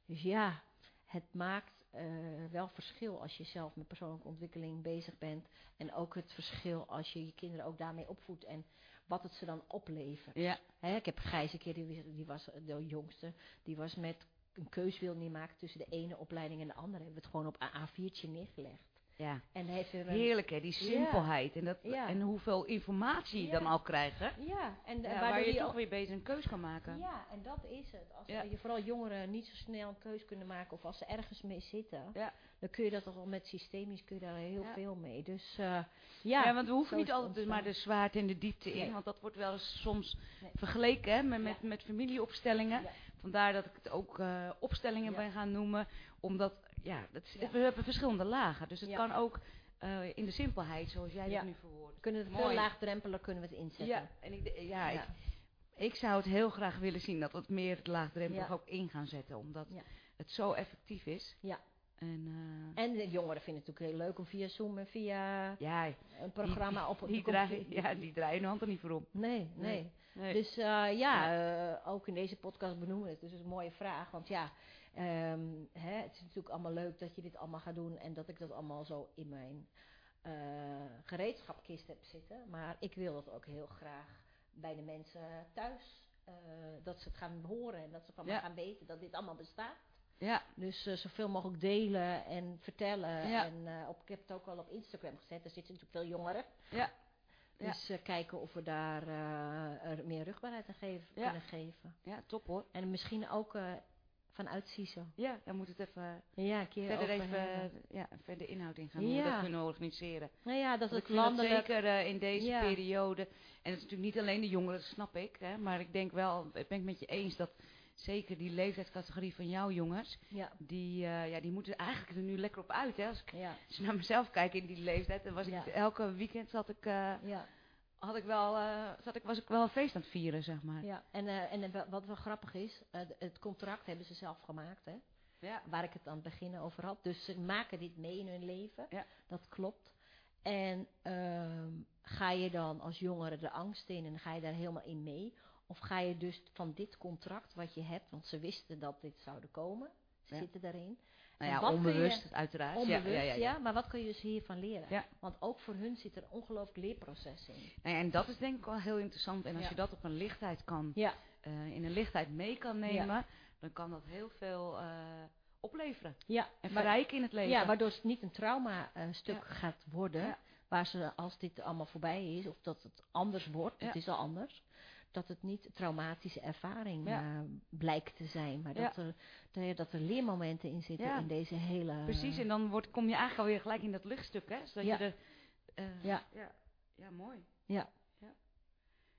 Dus 0.05 0.21
ja, 0.21 0.61
het 1.05 1.33
maakt 1.33 1.71
eh, 1.91 2.03
wel 2.51 2.67
verschil 2.67 3.21
als 3.21 3.37
je 3.37 3.43
zelf 3.43 3.75
met 3.75 3.87
persoonlijke 3.87 4.27
ontwikkeling 4.27 4.81
bezig 4.81 5.17
bent. 5.17 5.47
En 5.77 5.93
ook 5.93 6.15
het 6.15 6.31
verschil 6.33 6.85
als 6.87 7.13
je 7.13 7.25
je 7.25 7.33
kinderen 7.33 7.65
ook 7.65 7.77
daarmee 7.77 8.09
opvoedt 8.09 8.43
en 8.43 8.65
wat 9.11 9.23
het 9.23 9.33
ze 9.33 9.45
dan 9.45 9.63
oplevert. 9.67 10.35
Ja. 10.35 10.59
Ik 10.81 11.05
heb 11.05 11.17
Gijs 11.17 11.53
een 11.53 11.59
keer, 11.59 11.73
die, 11.73 11.85
was- 11.85 12.13
die 12.15 12.25
was 12.25 12.45
de 12.65 12.85
jongste, 12.85 13.33
die 13.63 13.75
was 13.75 13.95
met 13.95 14.25
een 14.53 14.69
keus 14.69 14.99
wil 14.99 15.15
niet 15.15 15.31
maken 15.31 15.57
tussen 15.57 15.79
de 15.79 15.85
ene 15.89 16.17
opleiding 16.17 16.61
en 16.61 16.67
de 16.67 16.73
andere. 16.73 17.03
Hebben 17.03 17.13
we 17.13 17.19
het 17.21 17.29
gewoon 17.29 17.47
op 17.47 17.55
een 17.59 17.87
A4'tje 17.87 18.29
neergelegd. 18.29 18.90
Ja. 19.15 19.41
En 19.53 19.65
heeft 19.65 19.93
er 19.93 19.99
een, 19.99 20.07
Heerlijk 20.07 20.49
hè, 20.49 20.59
die 20.61 20.71
simpelheid. 20.73 21.55
En, 21.55 21.65
dat, 21.65 21.77
Ja. 21.83 22.07
en 22.07 22.21
hoeveel 22.21 22.65
informatie 22.65 23.45
je 23.45 23.51
dan 23.51 23.65
al 23.65 23.79
krijgt. 23.79 24.19
Hè? 24.19 24.29
ja, 24.39 24.77
en 24.85 25.01
waar 25.01 25.47
je 25.47 25.55
toch 25.55 25.73
weer 25.73 25.89
beter 25.89 26.13
een 26.13 26.23
keus 26.23 26.47
kan 26.47 26.59
maken. 26.59 26.97
Ja, 26.97 27.25
en 27.31 27.41
dat 27.43 27.65
is 27.69 27.91
het. 27.91 28.13
Als 28.17 28.49
je 28.51 28.57
vooral 28.57 28.79
jongeren 28.81 29.31
niet 29.31 29.45
zo 29.45 29.55
snel 29.55 29.89
een 29.89 29.97
keus 29.99 30.25
kunnen 30.25 30.47
maken 30.47 30.71
of 30.77 30.85
als 30.85 30.97
ze 30.97 31.05
ergens 31.05 31.41
mee 31.41 31.59
zitten, 31.59 32.11
Ja. 32.13 32.33
dan 32.59 32.69
kun 32.69 32.83
je 32.83 32.89
dat 32.89 33.03
toch 33.03 33.17
al 33.17 33.25
met 33.25 33.47
systemisch 33.47 34.03
kun 34.03 34.15
je 34.15 34.25
daar 34.25 34.35
heel 34.35 34.65
veel 34.73 34.95
mee. 34.95 35.23
Dus 35.23 35.55
eh, 35.57 35.65
ja, 36.21 36.43
Ja, 36.43 36.53
want 36.53 36.67
we 36.67 36.73
hoeven 36.73 36.97
niet 36.97 37.11
altijd 37.11 37.35
dus 37.35 37.45
maar 37.45 37.63
de 37.63 37.73
zwaarte 37.73 38.19
en 38.19 38.27
de 38.27 38.37
diepte 38.37 38.71
in. 38.71 38.77
Nee. 38.77 38.91
Want 38.91 39.05
dat 39.05 39.19
wordt 39.21 39.35
wel 39.35 39.51
eens 39.53 39.79
soms 39.81 40.17
Nee. 40.41 40.51
vergeleken 40.55 41.13
hè, 41.13 41.23
met, 41.23 41.41
met, 41.41 41.61
met 41.61 41.83
familieopstellingen. 41.83 42.81
Vandaar 43.21 43.53
dat 43.53 43.65
ik 43.65 43.71
het 43.75 43.89
ook 43.89 44.19
eh, 44.19 44.49
opstellingen 44.59 45.11
Ja. 45.11 45.17
ben 45.17 45.31
gaan 45.31 45.51
noemen. 45.51 45.87
Omdat, 46.19 46.53
ja, 46.83 47.07
dat 47.11 47.23
is- 47.23 47.33
Ja. 47.39 47.49
we 47.51 47.57
hebben 47.59 47.83
verschillende 47.83 48.23
lagen. 48.25 48.67
Dus 48.67 48.81
het 48.81 48.89
Ja. 48.89 48.95
kan 48.95 49.11
ook 49.11 49.39
eh, 49.77 50.17
in 50.17 50.25
de 50.25 50.31
simpelheid, 50.31 50.89
zoals 50.89 51.13
jij 51.13 51.29
dat 51.29 51.43
nu 51.43 51.53
verwoordt. 51.59 51.99
kunnen 51.99 52.21
we 52.21 52.27
het 52.27 52.35
Mooi. 52.37 52.47
veel 52.53 52.61
laagdrempelig 52.63 53.21
kunnen 53.21 53.43
we 53.43 53.49
het 53.49 53.57
inzetten. 53.57 53.87
Ja, 53.87 54.07
en 54.19 54.33
ik, 54.33 54.59
ja. 54.59 54.89
Ik, 54.89 55.01
ik 55.75 55.95
zou 55.95 56.15
het 56.15 56.25
heel 56.25 56.49
graag 56.49 56.77
willen 56.79 56.99
zien 56.99 57.19
dat 57.19 57.31
we 57.31 57.37
het 57.37 57.49
meer 57.49 57.79
laagdrempelig 57.83 58.47
Ja. 58.47 58.53
ook 58.53 58.65
in 58.67 58.89
gaan 58.89 59.07
zetten. 59.07 59.37
Omdat 59.37 59.67
het 60.17 60.31
zo 60.31 60.51
effectief 60.51 61.05
is. 61.05 61.35
Ja. 61.39 61.59
En 61.97 62.25
eh, 62.75 62.83
En 62.83 62.91
de 62.93 63.09
jongeren 63.09 63.41
vinden 63.41 63.63
het 63.63 63.67
natuurlijk 63.67 63.79
heel 63.79 64.07
leuk 64.07 64.17
om 64.19 64.25
via 64.25 64.47
Zoom 64.47 64.77
en 64.77 64.87
via 64.87 65.55
ja, 65.59 65.85
een 66.21 66.31
programma 66.33 66.89
op 66.89 66.99
die, 67.07 67.21
computer- 67.21 67.65
ja, 67.73 67.93
die 67.93 68.13
draaien 68.13 68.39
hun 68.39 68.49
hand 68.49 68.61
er 68.61 68.67
niet 68.67 68.79
voor 68.79 68.89
om. 68.91 69.05
Nee, 69.11 69.49
nee. 69.55 69.71
Nee. 69.81 69.91
Nee. 70.13 70.33
Dus 70.33 70.57
eh, 70.57 70.97
ja, 70.97 71.33
eh, 71.33 71.87
ook 71.87 72.07
in 72.07 72.13
deze 72.13 72.35
podcast 72.35 72.79
benoemen 72.79 73.05
we 73.05 73.11
het. 73.11 73.19
Dus 73.19 73.31
is 73.31 73.39
een 73.39 73.45
mooie 73.45 73.71
vraag. 73.71 74.11
Want 74.11 74.27
ja, 74.27 74.51
ehm, 74.93 75.49
hè, 75.71 75.93
het 76.01 76.13
is 76.13 76.21
natuurlijk 76.21 76.49
allemaal 76.49 76.73
leuk 76.73 76.99
dat 76.99 77.15
je 77.15 77.21
dit 77.21 77.37
allemaal 77.37 77.59
gaat 77.59 77.75
doen. 77.75 77.97
En 77.97 78.13
dat 78.13 78.27
ik 78.27 78.39
dat 78.39 78.51
allemaal 78.51 78.85
zo 78.85 79.11
in 79.15 79.29
mijn 79.29 79.67
eh, 80.21 80.31
gereedschapkist 81.03 81.87
heb 81.87 82.03
zitten. 82.03 82.49
Maar 82.49 82.75
ik 82.79 82.93
wil 82.93 83.13
dat 83.13 83.29
ook 83.29 83.45
heel 83.45 83.67
graag 83.67 84.19
bij 84.53 84.75
de 84.75 84.81
mensen 84.81 85.47
thuis. 85.53 86.03
dat 86.83 87.01
ze 87.01 87.07
het 87.07 87.17
gaan 87.17 87.43
horen 87.47 87.83
en 87.83 87.91
dat 87.91 88.05
ze 88.05 88.11
van 88.11 88.25
me 88.25 88.31
gaan 88.31 88.55
weten 88.55 88.87
dat 88.87 88.99
dit 88.99 89.13
allemaal 89.13 89.35
bestaat. 89.35 89.77
ja, 90.17 90.43
Dus 90.55 90.85
eh, 90.85 90.93
zoveel 90.93 91.29
mogelijk 91.29 91.59
delen 91.59 92.25
en 92.25 92.57
vertellen. 92.59 93.27
Ja. 93.27 93.45
En 93.45 93.87
op, 93.87 94.01
ik 94.01 94.07
heb 94.07 94.19
het 94.19 94.31
ook 94.31 94.47
al 94.47 94.57
op 94.57 94.69
Instagram 94.69 95.17
gezet. 95.17 95.43
Er 95.43 95.49
zitten 95.49 95.73
natuurlijk 95.73 95.91
veel 95.91 96.17
jongeren. 96.17 96.45
ja, 96.69 96.91
Ja. 97.57 97.65
Dus 97.65 97.89
eh, 97.89 97.97
kijken 98.03 98.39
of 98.41 98.53
we 98.53 98.63
daar 98.63 99.07
eh, 99.07 99.91
er 99.91 100.05
meer 100.05 100.23
rugbaarheid 100.23 100.67
aan 100.67 100.73
geven, 100.73 101.07
Ja. 101.13 101.23
kunnen 101.23 101.41
geven. 101.41 101.95
ja, 102.03 102.23
top 102.25 102.47
hoor. 102.47 102.65
En 102.71 102.89
misschien 102.89 103.29
ook 103.29 103.55
eh, 103.55 103.73
vanuit 104.31 104.67
CISO. 104.67 105.05
Ja, 105.15 105.39
dan 105.45 105.55
moet 105.55 105.67
het 105.67 105.79
even 105.79 106.23
Ja, 106.33 106.65
keer 106.65 106.87
verder 106.87 107.09
even 107.09 107.71
ja, 107.89 108.07
verder 108.23 108.49
inhoud 108.49 108.77
in 108.77 108.89
gaan 108.89 109.03
hoe 109.03 109.15
we 109.15 109.23
dat 109.23 109.39
kunnen 109.39 109.63
organiseren. 109.63 110.29
Nou 110.43 110.57
ja, 110.57 110.77
dat 110.77 110.89
het 110.89 111.07
dat 111.07 111.09
landelijk... 111.15 111.65
zeker 111.65 111.85
eh, 111.85 112.07
in 112.07 112.19
deze 112.19 112.57
periode. 112.61 113.21
En 113.61 113.71
het 113.71 113.77
is 113.77 113.83
natuurlijk 113.83 114.13
niet 114.13 114.19
alleen 114.19 114.41
de 114.41 114.49
jongeren, 114.49 114.79
dat 114.79 114.87
snap 114.89 115.15
ik. 115.15 115.35
Hè, 115.39 115.57
maar 115.57 115.79
ik 115.79 115.93
denk 115.93 116.11
wel, 116.11 116.45
ik 116.53 116.67
ben 116.67 116.77
het 116.77 116.83
met 116.83 116.99
je 116.99 117.05
eens 117.05 117.35
dat 117.35 117.51
zeker 118.01 118.37
die 118.37 118.49
leeftijdscategorie 118.51 119.35
van 119.35 119.49
jouw 119.49 119.69
jongens, 119.71 120.17
Ja, 120.27 120.51
die, 120.57 121.05
eh, 121.05 121.29
ja, 121.31 121.39
die 121.39 121.51
moeten 121.51 121.75
eigenlijk 121.75 122.17
er 122.17 122.23
nu 122.23 122.37
lekker 122.37 122.61
op 122.61 122.71
uit. 122.71 122.97
Hè. 122.97 123.07
Als 123.07 123.21
ik 123.21 123.31
ja, 123.31 123.49
als 123.67 123.79
ik 123.79 123.85
naar 123.85 123.95
mezelf 123.95 124.29
kijk 124.31 124.53
in 124.53 124.65
die 124.65 124.83
leeftijd, 124.83 125.23
dan 125.23 125.33
was 125.33 125.47
Ja. 125.47 125.65
ik 125.65 125.73
elke 125.73 126.13
weekend 126.13 126.49
zat 126.49 126.69
ik, 126.69 126.85
eh, 126.85 127.13
had 127.99 128.15
ik 128.15 128.23
wel, 128.23 128.57
eh, 128.57 128.91
zat 129.03 129.15
ik, 129.15 129.23
was 129.23 129.37
ik 129.41 129.47
wel 129.47 129.61
een 129.61 129.69
feest 129.69 129.95
aan 129.95 130.01
het 130.01 130.09
vieren, 130.09 130.43
zeg 130.43 130.63
maar. 130.63 130.83
ja. 130.85 131.03
En, 131.11 131.27
en 131.27 131.89
wat 131.89 132.05
wel 132.05 132.15
grappig 132.15 132.53
is, 132.53 132.81
het 133.19 133.39
contract 133.39 133.85
hebben 133.85 134.05
ze 134.05 134.13
zelf 134.13 134.39
gemaakt, 134.41 134.85
hè. 134.85 134.95
Ja. 135.39 135.61
Waar 135.65 135.83
ik 135.83 135.93
het 135.93 136.07
aan 136.07 136.13
het 136.13 136.23
begin 136.23 136.59
over 136.59 136.85
had. 136.85 137.03
Dus 137.03 137.25
ze 137.25 137.39
maken 137.39 137.79
dit 137.79 137.97
mee 137.97 138.19
in 138.19 138.27
hun 138.27 138.45
leven. 138.45 138.85
Ja. 138.89 139.05
Dat 139.27 139.47
klopt. 139.49 139.91
En 140.41 140.87
ehm, 141.01 141.69
ga 142.01 142.31
je 142.31 142.49
dan 142.49 142.81
als 142.81 142.99
jongere 142.99 143.37
de 143.37 143.51
angst 143.51 143.89
in 143.89 144.05
en 144.05 144.19
ga 144.19 144.33
je 144.33 144.41
daar 144.41 144.53
helemaal 144.53 144.83
in 144.85 145.03
mee? 145.03 145.33
Of 145.71 145.77
ga 145.79 145.99
je 145.99 146.17
dus 146.17 146.41
van 146.53 146.73
dit 146.73 146.97
contract 146.97 147.53
wat 147.53 147.73
je 147.73 147.81
hebt, 147.81 148.09
want 148.09 148.27
ze 148.27 148.39
wisten 148.39 148.79
dat 148.79 149.01
dit 149.01 149.19
zouden 149.19 149.51
komen, 149.51 149.89
ze 150.23 150.33
Ja. 150.33 150.39
zitten 150.39 150.61
daarin. 150.61 150.97
Nou 151.37 151.51
ja, 151.51 151.59
je- 151.59 151.75
onbewust 151.75 152.33
uiteraard. 152.33 152.77
Onbewust, 152.77 153.05
ja, 153.05 153.21
ja, 153.21 153.21
ja, 153.21 153.33
ja. 153.33 153.57
maar 153.57 153.73
wat 153.73 153.87
kun 153.87 153.99
je 153.99 154.05
dus 154.05 154.21
hiervan 154.21 154.59
leren? 154.59 154.85
Ja. 154.89 155.05
Want 155.19 155.35
ook 155.41 155.59
voor 155.59 155.73
hun 155.73 155.95
zit 155.95 156.15
er 156.15 156.23
een 156.23 156.29
ongelooflijk 156.29 156.77
leerproces 156.77 157.47
in. 157.47 157.71
Nou 157.83 157.95
ja, 157.95 158.01
en 158.01 158.11
dat 158.11 158.27
is 158.27 158.37
denk 158.37 158.57
ik 158.57 158.65
wel 158.65 158.79
heel 158.79 158.97
interessant. 158.97 159.45
En 159.45 159.55
als 159.55 159.69
je 159.69 159.75
dat 159.75 159.91
op 159.91 160.03
een 160.03 160.17
lichtheid 160.17 160.63
kan, 160.63 160.91
eh, 160.95 161.65
in 161.75 161.83
een 161.85 161.91
lichtheid 161.91 162.29
mee 162.29 162.57
kan 162.57 162.79
nemen, 162.79 163.25
dan 163.59 163.73
kan 163.73 163.89
dat 163.89 164.03
heel 164.05 164.29
veel 164.29 164.77
eh, 164.79 164.85
opleveren. 165.59 166.15
ja. 166.25 166.49
En 166.61 166.69
verrijken 166.69 167.17
in 167.17 167.23
het 167.23 167.31
leven. 167.33 167.51
Ja, 167.51 167.65
waardoor 167.65 167.87
het 167.87 168.03
niet 168.03 168.21
een 168.21 168.31
trauma-stuk 168.31 169.35
Ja. 169.47 169.53
gaat 169.53 169.85
worden. 169.91 170.37
Waar 170.67 170.85
ze, 170.85 171.11
als 171.15 171.37
dit 171.37 171.59
allemaal 171.59 171.85
voorbij 171.85 172.35
is, 172.37 172.47
of 172.47 172.61
dat 172.61 172.83
het 172.83 173.03
anders 173.11 173.47
wordt, 173.47 173.81
het 173.81 173.95
is 173.95 174.07
al 174.07 174.17
anders. 174.17 174.63
Dat 175.11 175.27
het 175.27 175.43
niet 175.43 175.69
traumatische 175.73 176.39
ervaring 176.39 177.07
Ja. 177.07 177.19
eh, 177.21 177.39
blijkt 177.69 178.15
te 178.15 178.25
zijn. 178.25 178.61
Maar 178.61 178.75
Ja. 178.75 178.81
dat, 178.81 178.97
er, 178.97 179.15
dat, 179.51 179.63
er- 179.63 179.75
dat 179.75 179.93
er 179.93 179.99
leermomenten 179.99 180.69
in 180.69 180.81
zitten 180.83 181.07
Ja. 181.07 181.17
in 181.19 181.27
deze 181.27 181.55
hele... 181.55 182.03
Precies, 182.03 182.37
en 182.37 182.47
dan 182.47 182.69
wordt, 182.69 182.91
kom 182.91 183.03
je 183.03 183.09
eigenlijk 183.15 183.39
alweer 183.39 183.61
gelijk 183.61 183.81
in 183.81 183.91
dat 183.91 184.05
luchtstuk, 184.05 184.49
hè? 184.49 184.65
Zodat 184.65 184.83
Ja. 184.85 184.97
je 184.97 185.03
er... 185.03 185.15
eh, 185.73 186.03
Ja. 186.03 186.23
ja. 186.33 186.51
Ja, 186.95 187.09
mooi. 187.09 187.37
Ja. 187.65 187.89
Ja, 188.19 188.33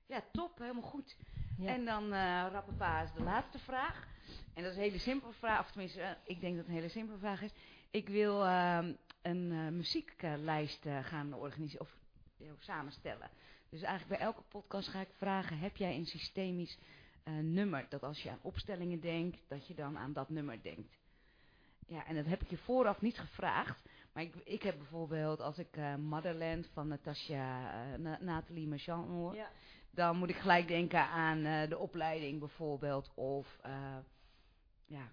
ja 0.05 0.23
top, 0.31 0.57
helemaal 0.59 0.81
goed. 0.81 1.17
En 1.65 1.85
dan, 1.85 2.03
eh 2.13 2.45
Rappapa, 2.51 3.01
is 3.01 3.11
de 3.13 3.23
laatste 3.23 3.59
vraag. 3.59 4.07
En 4.53 4.63
dat 4.63 4.71
is 4.71 4.77
een 4.77 4.83
hele 4.83 4.97
simpele 4.99 5.33
vraag, 5.33 5.59
of 5.59 5.71
tenminste, 5.71 6.17
ik 6.23 6.39
denk 6.41 6.55
dat 6.55 6.61
het 6.65 6.67
een 6.67 6.79
hele 6.79 6.89
simpele 6.89 7.17
vraag 7.17 7.41
is. 7.41 7.51
Ik 7.91 8.09
wil 8.09 8.45
ehm, 8.45 8.93
een 9.21 9.75
muzieklijst 9.75 10.85
gaan 11.01 11.33
organiseren, 11.33 11.85
of 11.85 11.95
samenstellen. 12.59 13.29
Dus 13.73 13.81
eigenlijk 13.81 14.19
bij 14.19 14.27
elke 14.27 14.41
podcast 14.49 14.87
ga 14.87 14.99
ik 14.99 15.13
vragen, 15.17 15.57
heb 15.59 15.77
jij 15.77 15.95
een 15.95 16.05
systemisch 16.05 16.77
eh, 17.23 17.33
nummer? 17.33 17.85
Dat 17.89 18.03
als 18.03 18.21
je 18.23 18.29
aan 18.29 18.39
opstellingen 18.41 18.99
denkt, 18.99 19.39
dat 19.47 19.67
je 19.67 19.73
dan 19.73 19.97
aan 19.97 20.13
dat 20.13 20.29
nummer 20.29 20.63
denkt. 20.63 20.97
Ja, 21.87 22.05
en 22.05 22.15
dat 22.15 22.25
heb 22.25 22.41
ik 22.41 22.49
je 22.49 22.57
vooraf 22.57 23.01
niet 23.01 23.19
gevraagd. 23.19 23.83
Maar 24.13 24.23
ik, 24.23 24.35
ik 24.35 24.63
heb 24.63 24.77
bijvoorbeeld, 24.77 25.39
als 25.39 25.57
ik 25.57 25.77
eh, 25.77 25.95
Motherland 25.95 26.67
van 26.73 26.87
Natasha, 26.87 27.71
eh, 27.93 27.99
Na- 27.99 28.17
Nathalie 28.21 28.67
Marchand 28.67 29.07
hoor, 29.07 29.35
Ja. 29.35 29.49
dan 29.91 30.17
moet 30.17 30.29
ik 30.29 30.35
gelijk 30.37 30.67
denken 30.67 31.05
aan 31.07 31.69
de 31.69 31.77
opleiding 31.77 32.39
bijvoorbeeld. 32.39 33.11
Of, 33.15 33.59
ja, 34.85 35.11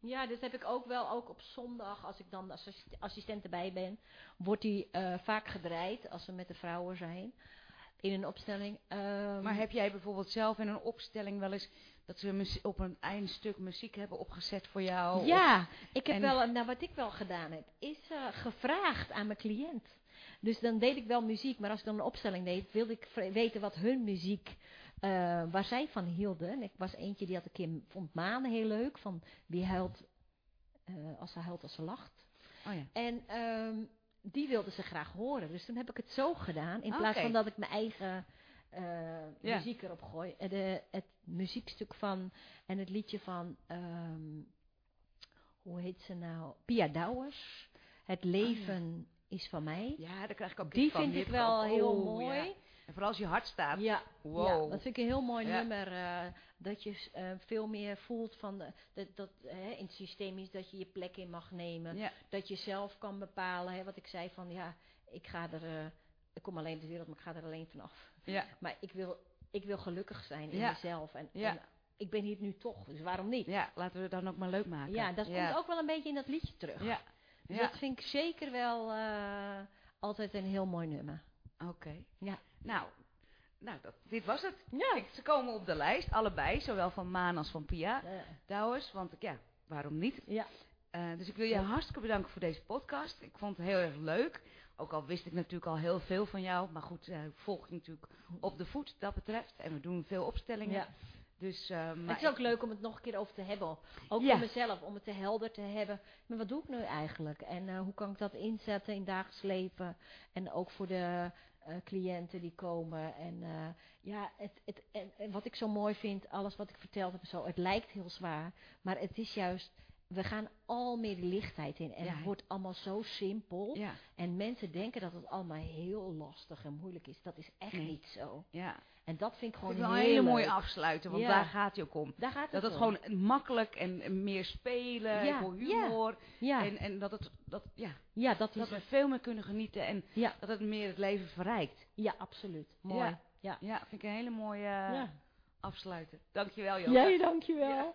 Ja, 0.00 0.26
dit 0.26 0.40
heb 0.40 0.54
ik 0.54 0.64
ook 0.64 0.86
wel. 0.86 1.10
Ook 1.10 1.28
op 1.28 1.40
zondag, 1.40 2.04
als 2.06 2.18
ik 2.20 2.30
dan 2.30 2.52
assistent 2.98 3.44
erbij 3.44 3.72
ben, 3.72 3.98
wordt 4.36 4.62
die 4.62 4.88
vaak 5.22 5.48
gedraaid 5.48 6.10
als 6.10 6.26
we 6.26 6.32
met 6.32 6.48
de 6.48 6.54
vrouwen 6.54 6.96
zijn. 6.96 7.32
In 8.00 8.12
een 8.12 8.26
opstelling. 8.26 8.78
Ehm, 8.88 9.42
maar 9.42 9.54
heb 9.56 9.70
jij 9.70 9.90
bijvoorbeeld 9.90 10.30
zelf 10.30 10.58
in 10.58 10.68
een 10.68 10.80
opstelling 10.80 11.38
wel 11.38 11.52
eens 11.52 11.68
dat 12.06 12.18
ze 12.18 12.58
op 12.62 12.78
een 12.78 12.96
eindstuk 13.00 13.58
muziek 13.58 13.94
hebben 13.94 14.18
opgezet 14.18 14.66
voor 14.66 14.82
jou? 14.82 15.20
Of- 15.20 15.26
Ja, 15.26 15.66
ik 15.92 16.06
heb 16.06 16.20
wel, 16.20 16.46
nou 16.46 16.66
wat 16.66 16.82
ik 16.82 16.90
wel 16.94 17.10
gedaan 17.10 17.52
heb, 17.52 17.64
is 17.78 17.98
eh, 18.10 18.26
gevraagd 18.30 19.12
aan 19.12 19.26
mijn 19.26 19.38
cliënt. 19.38 19.84
Dus 20.40 20.60
dan 20.60 20.78
deed 20.78 20.96
ik 20.96 21.06
wel 21.06 21.22
muziek, 21.22 21.58
maar 21.58 21.70
als 21.70 21.78
ik 21.78 21.84
dan 21.84 21.94
een 21.94 22.00
opstelling 22.04 22.44
deed, 22.44 22.72
wilde 22.72 22.92
ik 22.92 23.08
weten 23.32 23.60
wat 23.60 23.74
hun 23.74 24.04
muziek, 24.04 24.56
eh, 25.00 25.10
waar 25.50 25.64
zij 25.64 25.88
van 25.88 26.04
hielden. 26.04 26.50
En 26.50 26.62
ik 26.62 26.72
was 26.76 26.94
eentje 26.94 27.26
die 27.26 27.34
had 27.34 27.44
een 27.44 27.52
keer, 27.52 27.68
vond 27.88 28.14
manen 28.14 28.50
heel 28.50 28.66
leuk, 28.66 28.98
van 28.98 29.22
wie 29.46 29.64
huilt 29.66 30.02
eh, 30.84 30.94
als 31.20 31.32
ze 31.32 31.38
huilt 31.38 31.62
als 31.62 31.74
ze 31.74 31.82
lacht. 31.82 32.24
Oh 32.66 32.74
ja. 32.74 32.82
En 32.92 33.22
ehm, 33.26 33.76
die 34.22 34.48
wilden 34.48 34.72
ze 34.72 34.82
graag 34.82 35.12
horen. 35.12 35.50
Dus 35.50 35.64
toen 35.64 35.76
heb 35.76 35.90
ik 35.90 35.96
het 35.96 36.10
zo 36.10 36.34
gedaan. 36.34 36.82
In 36.82 36.96
plaats 36.96 37.18
van 37.20 37.32
dat 37.32 37.46
ik 37.46 37.56
mijn 37.56 37.70
eigen 37.72 38.26
eh, 38.70 38.82
Ja. 39.40 39.56
muziek 39.56 39.82
erop 39.82 40.02
gooi. 40.02 40.34
Eh, 40.38 40.50
De, 40.50 40.82
het 40.90 41.04
muziekstuk 41.24 41.94
van 41.94 42.30
en 42.66 42.78
het 42.78 42.88
liedje 42.88 43.18
van, 43.18 43.56
ehm, 43.66 44.40
hoe 45.62 45.80
heet 45.80 46.00
ze 46.00 46.14
nou? 46.14 46.54
Pia 46.64 46.88
Douwers. 46.88 47.68
Het 48.04 48.24
leven 48.24 49.08
is 49.28 49.48
van 49.48 49.62
mij. 49.62 49.94
ja, 49.98 50.26
daar 50.26 50.34
krijg 50.34 50.52
ik 50.52 50.60
ook 50.60 50.72
Die 50.74 50.90
van. 50.90 51.00
vind 51.02 51.14
ik 51.14 51.26
wel 51.32 51.62
heel 51.62 51.90
oh, 51.90 52.04
mooi. 52.04 52.36
ja. 52.36 52.52
En 52.90 52.96
vooral 52.96 53.08
als 53.12 53.20
je 53.20 53.26
hart 53.26 53.46
staat. 53.46 53.80
Ja, 53.80 54.02
Wow. 54.20 54.46
ja, 54.46 54.56
dat 54.58 54.82
vind 54.82 54.96
ik 54.96 54.96
een 54.96 55.08
heel 55.10 55.20
mooi 55.20 55.46
Ja. 55.46 55.56
nummer. 55.62 55.92
eh, 55.92 56.32
dat 56.56 56.82
je 56.82 57.08
eh, 57.12 57.30
veel 57.38 57.66
meer 57.66 57.96
voelt 57.96 58.36
van 58.36 58.58
de, 58.58 58.72
dat, 58.94 59.06
dat 59.16 59.30
hè, 59.46 59.70
in 59.70 59.84
het 59.84 59.92
systeem 59.94 60.38
is 60.38 60.50
dat 60.50 60.70
je 60.70 60.78
je 60.78 60.84
plek 60.84 61.16
in 61.16 61.30
mag 61.30 61.50
nemen. 61.50 61.96
Ja. 61.96 62.12
Dat 62.28 62.48
je 62.48 62.56
zelf 62.56 62.98
kan 62.98 63.18
bepalen. 63.18 63.72
Hè, 63.72 63.84
wat 63.84 63.96
ik 63.96 64.06
zei 64.06 64.30
van 64.30 64.50
ja, 64.50 64.74
ik 65.10 65.26
ga 65.26 65.48
er, 65.52 65.64
eh, 65.64 65.84
ik 66.32 66.42
kom 66.42 66.58
alleen 66.58 66.78
de 66.80 66.86
wereld, 66.86 67.06
maar 67.08 67.16
ik 67.16 67.22
ga 67.22 67.34
er 67.34 67.44
alleen 67.44 67.66
vanaf. 67.66 68.12
Ja. 68.24 68.44
Maar 68.58 68.76
ik 68.80 68.92
wil, 68.92 69.16
ik 69.50 69.64
wil 69.64 69.78
gelukkig 69.78 70.24
zijn 70.24 70.50
in 70.50 70.60
mezelf. 70.60 71.14
En, 71.14 71.28
Ja. 71.32 71.50
en 71.50 71.60
ik 71.96 72.10
ben 72.10 72.22
hier 72.22 72.36
nu 72.40 72.56
toch, 72.58 72.84
dus 72.84 73.00
waarom 73.00 73.28
niet? 73.28 73.46
ja, 73.46 73.70
laten 73.74 73.96
we 73.96 74.02
het 74.02 74.10
dan 74.10 74.28
ook 74.28 74.36
maar 74.36 74.48
leuk 74.50 74.66
maken. 74.66 74.94
Ja, 74.94 75.12
dat 75.12 75.26
komt 75.26 75.56
ook 75.56 75.66
wel 75.66 75.78
een 75.78 75.86
beetje 75.86 76.08
in 76.08 76.14
dat 76.14 76.26
liedje 76.28 76.56
terug. 76.56 76.82
Ja, 76.84 77.00
Dus 77.46 77.58
dat 77.58 77.78
vind 77.78 77.98
ik 77.98 78.04
zeker 78.06 78.50
wel 78.50 78.90
eh, 78.92 79.58
altijd 79.98 80.34
een 80.34 80.44
heel 80.44 80.66
mooi 80.66 80.86
nummer. 80.86 81.22
Oké. 81.68 82.04
Ja. 82.18 82.38
Nou, 82.62 82.86
nou 83.58 83.78
dat, 83.82 83.94
dit 84.02 84.24
was 84.24 84.42
het. 84.42 84.54
Ja. 84.70 85.02
Ze 85.12 85.22
komen 85.22 85.54
op 85.54 85.66
de 85.66 85.74
lijst, 85.74 86.10
allebei, 86.12 86.60
zowel 86.60 86.90
van 86.90 87.10
Maan 87.10 87.36
als 87.36 87.50
van 87.50 87.64
Pia. 87.64 88.02
Douwers, 88.46 88.92
want 88.92 89.12
ja, 89.18 89.36
waarom 89.66 89.98
niet? 89.98 90.20
ja. 90.26 90.46
Eh, 90.90 91.02
dus 91.18 91.28
ik 91.28 91.36
wil 91.36 91.46
je 91.46 91.54
Ja. 91.54 91.62
hartstikke 91.62 92.00
bedanken 92.00 92.30
voor 92.30 92.40
deze 92.40 92.62
podcast. 92.62 93.22
Ik 93.22 93.38
vond 93.38 93.56
het 93.56 93.66
heel 93.66 93.76
erg 93.78 93.96
leuk. 93.96 94.42
Ook 94.76 94.92
al 94.92 95.04
wist 95.04 95.26
ik 95.26 95.32
natuurlijk 95.32 95.66
al 95.66 95.78
heel 95.78 96.00
veel 96.00 96.26
van 96.26 96.42
jou. 96.42 96.70
Maar 96.70 96.82
goed, 96.82 97.08
ik 97.08 97.32
volg 97.34 97.68
je 97.68 97.74
natuurlijk 97.74 98.06
op 98.40 98.58
de 98.58 98.66
voet 98.66 98.94
dat 98.98 99.14
betreft. 99.14 99.54
En 99.56 99.72
we 99.74 99.80
doen 99.80 100.04
veel 100.04 100.24
opstellingen. 100.24 100.74
Ja. 100.74 100.88
Dus, 101.38 101.70
eh, 101.70 101.76
maar 101.92 102.14
het 102.14 102.22
is 102.22 102.28
ook 102.28 102.38
leuk 102.38 102.62
om 102.62 102.70
het 102.70 102.80
nog 102.80 102.96
een 102.96 103.02
keer 103.02 103.16
over 103.18 103.34
te 103.34 103.40
hebben. 103.42 103.76
Ook 104.08 104.22
Ja. 104.22 104.30
voor 104.30 104.38
mezelf, 104.38 104.82
om 104.82 104.94
het 104.94 105.04
te 105.04 105.12
helder 105.12 105.50
te 105.50 105.60
hebben. 105.60 106.00
Maar 106.26 106.38
wat 106.38 106.48
doe 106.48 106.62
ik 106.62 106.68
nu 106.68 106.82
eigenlijk? 106.82 107.40
En 107.40 107.76
hoe 107.78 107.94
kan 107.94 108.10
ik 108.10 108.18
dat 108.18 108.34
inzetten 108.34 108.94
in 108.94 109.04
dagelijks 109.04 109.42
leven? 109.42 109.96
En 110.32 110.52
ook 110.52 110.70
voor 110.70 110.86
de 110.86 111.30
eh, 111.64 111.74
cliënten 111.84 112.40
die 112.40 112.54
komen. 112.54 113.14
En 113.14 113.42
eh, 113.42 113.68
ja, 114.00 114.30
het, 114.36 114.60
het, 114.64 114.82
en, 114.92 115.10
en 115.18 115.30
wat 115.30 115.44
ik 115.44 115.54
zo 115.54 115.68
mooi 115.68 115.94
vind, 115.94 116.28
alles 116.28 116.56
wat 116.56 116.70
ik 116.70 116.76
verteld 116.78 117.12
heb, 117.12 117.24
zo, 117.24 117.46
het 117.46 117.56
lijkt 117.56 117.90
heel 117.90 118.10
zwaar. 118.10 118.52
Maar 118.82 118.98
het 118.98 119.18
is 119.18 119.34
juist, 119.34 119.70
we 120.10 120.24
gaan 120.24 120.48
al 120.66 120.96
meer 120.96 121.16
de 121.16 121.22
lichtheid 121.26 121.78
in. 121.78 121.94
En 121.94 122.04
Ja. 122.04 122.14
het 122.14 122.24
wordt 122.24 122.44
allemaal 122.46 122.74
zo 122.74 123.02
simpel. 123.02 123.76
ja, 123.76 123.92
En 124.14 124.36
mensen 124.36 124.72
denken 124.72 125.00
dat 125.00 125.12
het 125.12 125.26
allemaal 125.26 125.56
heel 125.62 126.12
lastig 126.12 126.64
en 126.64 126.78
moeilijk 126.80 127.06
is. 127.06 127.22
Dat 127.22 127.38
is 127.38 127.50
echt 127.58 127.72
Nee. 127.72 127.86
niet 127.86 128.04
zo. 128.04 128.44
ja. 128.50 128.76
En 129.04 129.16
dat 129.16 129.36
vind 129.38 129.54
ik 129.54 129.60
Ik 129.60 129.66
gewoon 129.66 129.74
wil 129.76 129.84
een 129.84 129.94
heel 130.00 130.04
hele 130.08 130.22
mooie 130.22 130.50
afsluiten, 130.50 131.10
want 131.10 131.22
daar 131.24 131.44
gaat 131.44 131.74
hij 131.74 131.84
ook 131.84 131.94
om. 131.94 132.12
Daar 132.16 132.30
gaat 132.30 132.50
Dat 132.50 132.62
het 132.62 132.72
het 132.72 132.80
om. 132.80 132.94
gewoon 132.96 133.20
makkelijk 133.26 133.74
en 133.74 134.22
meer 134.24 134.44
spelen, 134.44 135.22
wil 135.40 135.52
humor. 135.52 136.16
En, 136.40 136.76
en 136.78 136.98
dat, 136.98 137.10
het, 137.10 137.30
dat, 137.44 137.62
ja, 137.74 137.90
ja, 138.12 138.34
dat 138.34 138.48
is 138.48 138.54
dat 138.54 138.68
we 138.68 138.74
het. 138.74 138.84
veel 138.84 139.08
meer 139.08 139.18
kunnen 139.20 139.44
genieten 139.44 139.86
en 139.86 140.04
dat 140.40 140.48
het 140.48 140.60
meer 140.60 140.88
het 140.88 140.98
leven 140.98 141.28
verrijkt. 141.28 141.86
ja, 141.94 142.14
absoluut. 142.18 142.68
Mooi. 142.80 143.16
Ja. 143.40 143.58
Ja. 143.60 143.78
Vind 143.88 144.02
ik 144.02 144.08
een 144.08 144.14
hele 144.14 144.30
mooie 144.30 144.58
eh, 144.64 144.92
ja. 144.94 145.12
afsluiten. 145.60 146.18
Dankjewel, 146.32 146.78
Joke. 146.78 146.90
Jij, 146.92 147.18
dankjewel. 147.18 147.94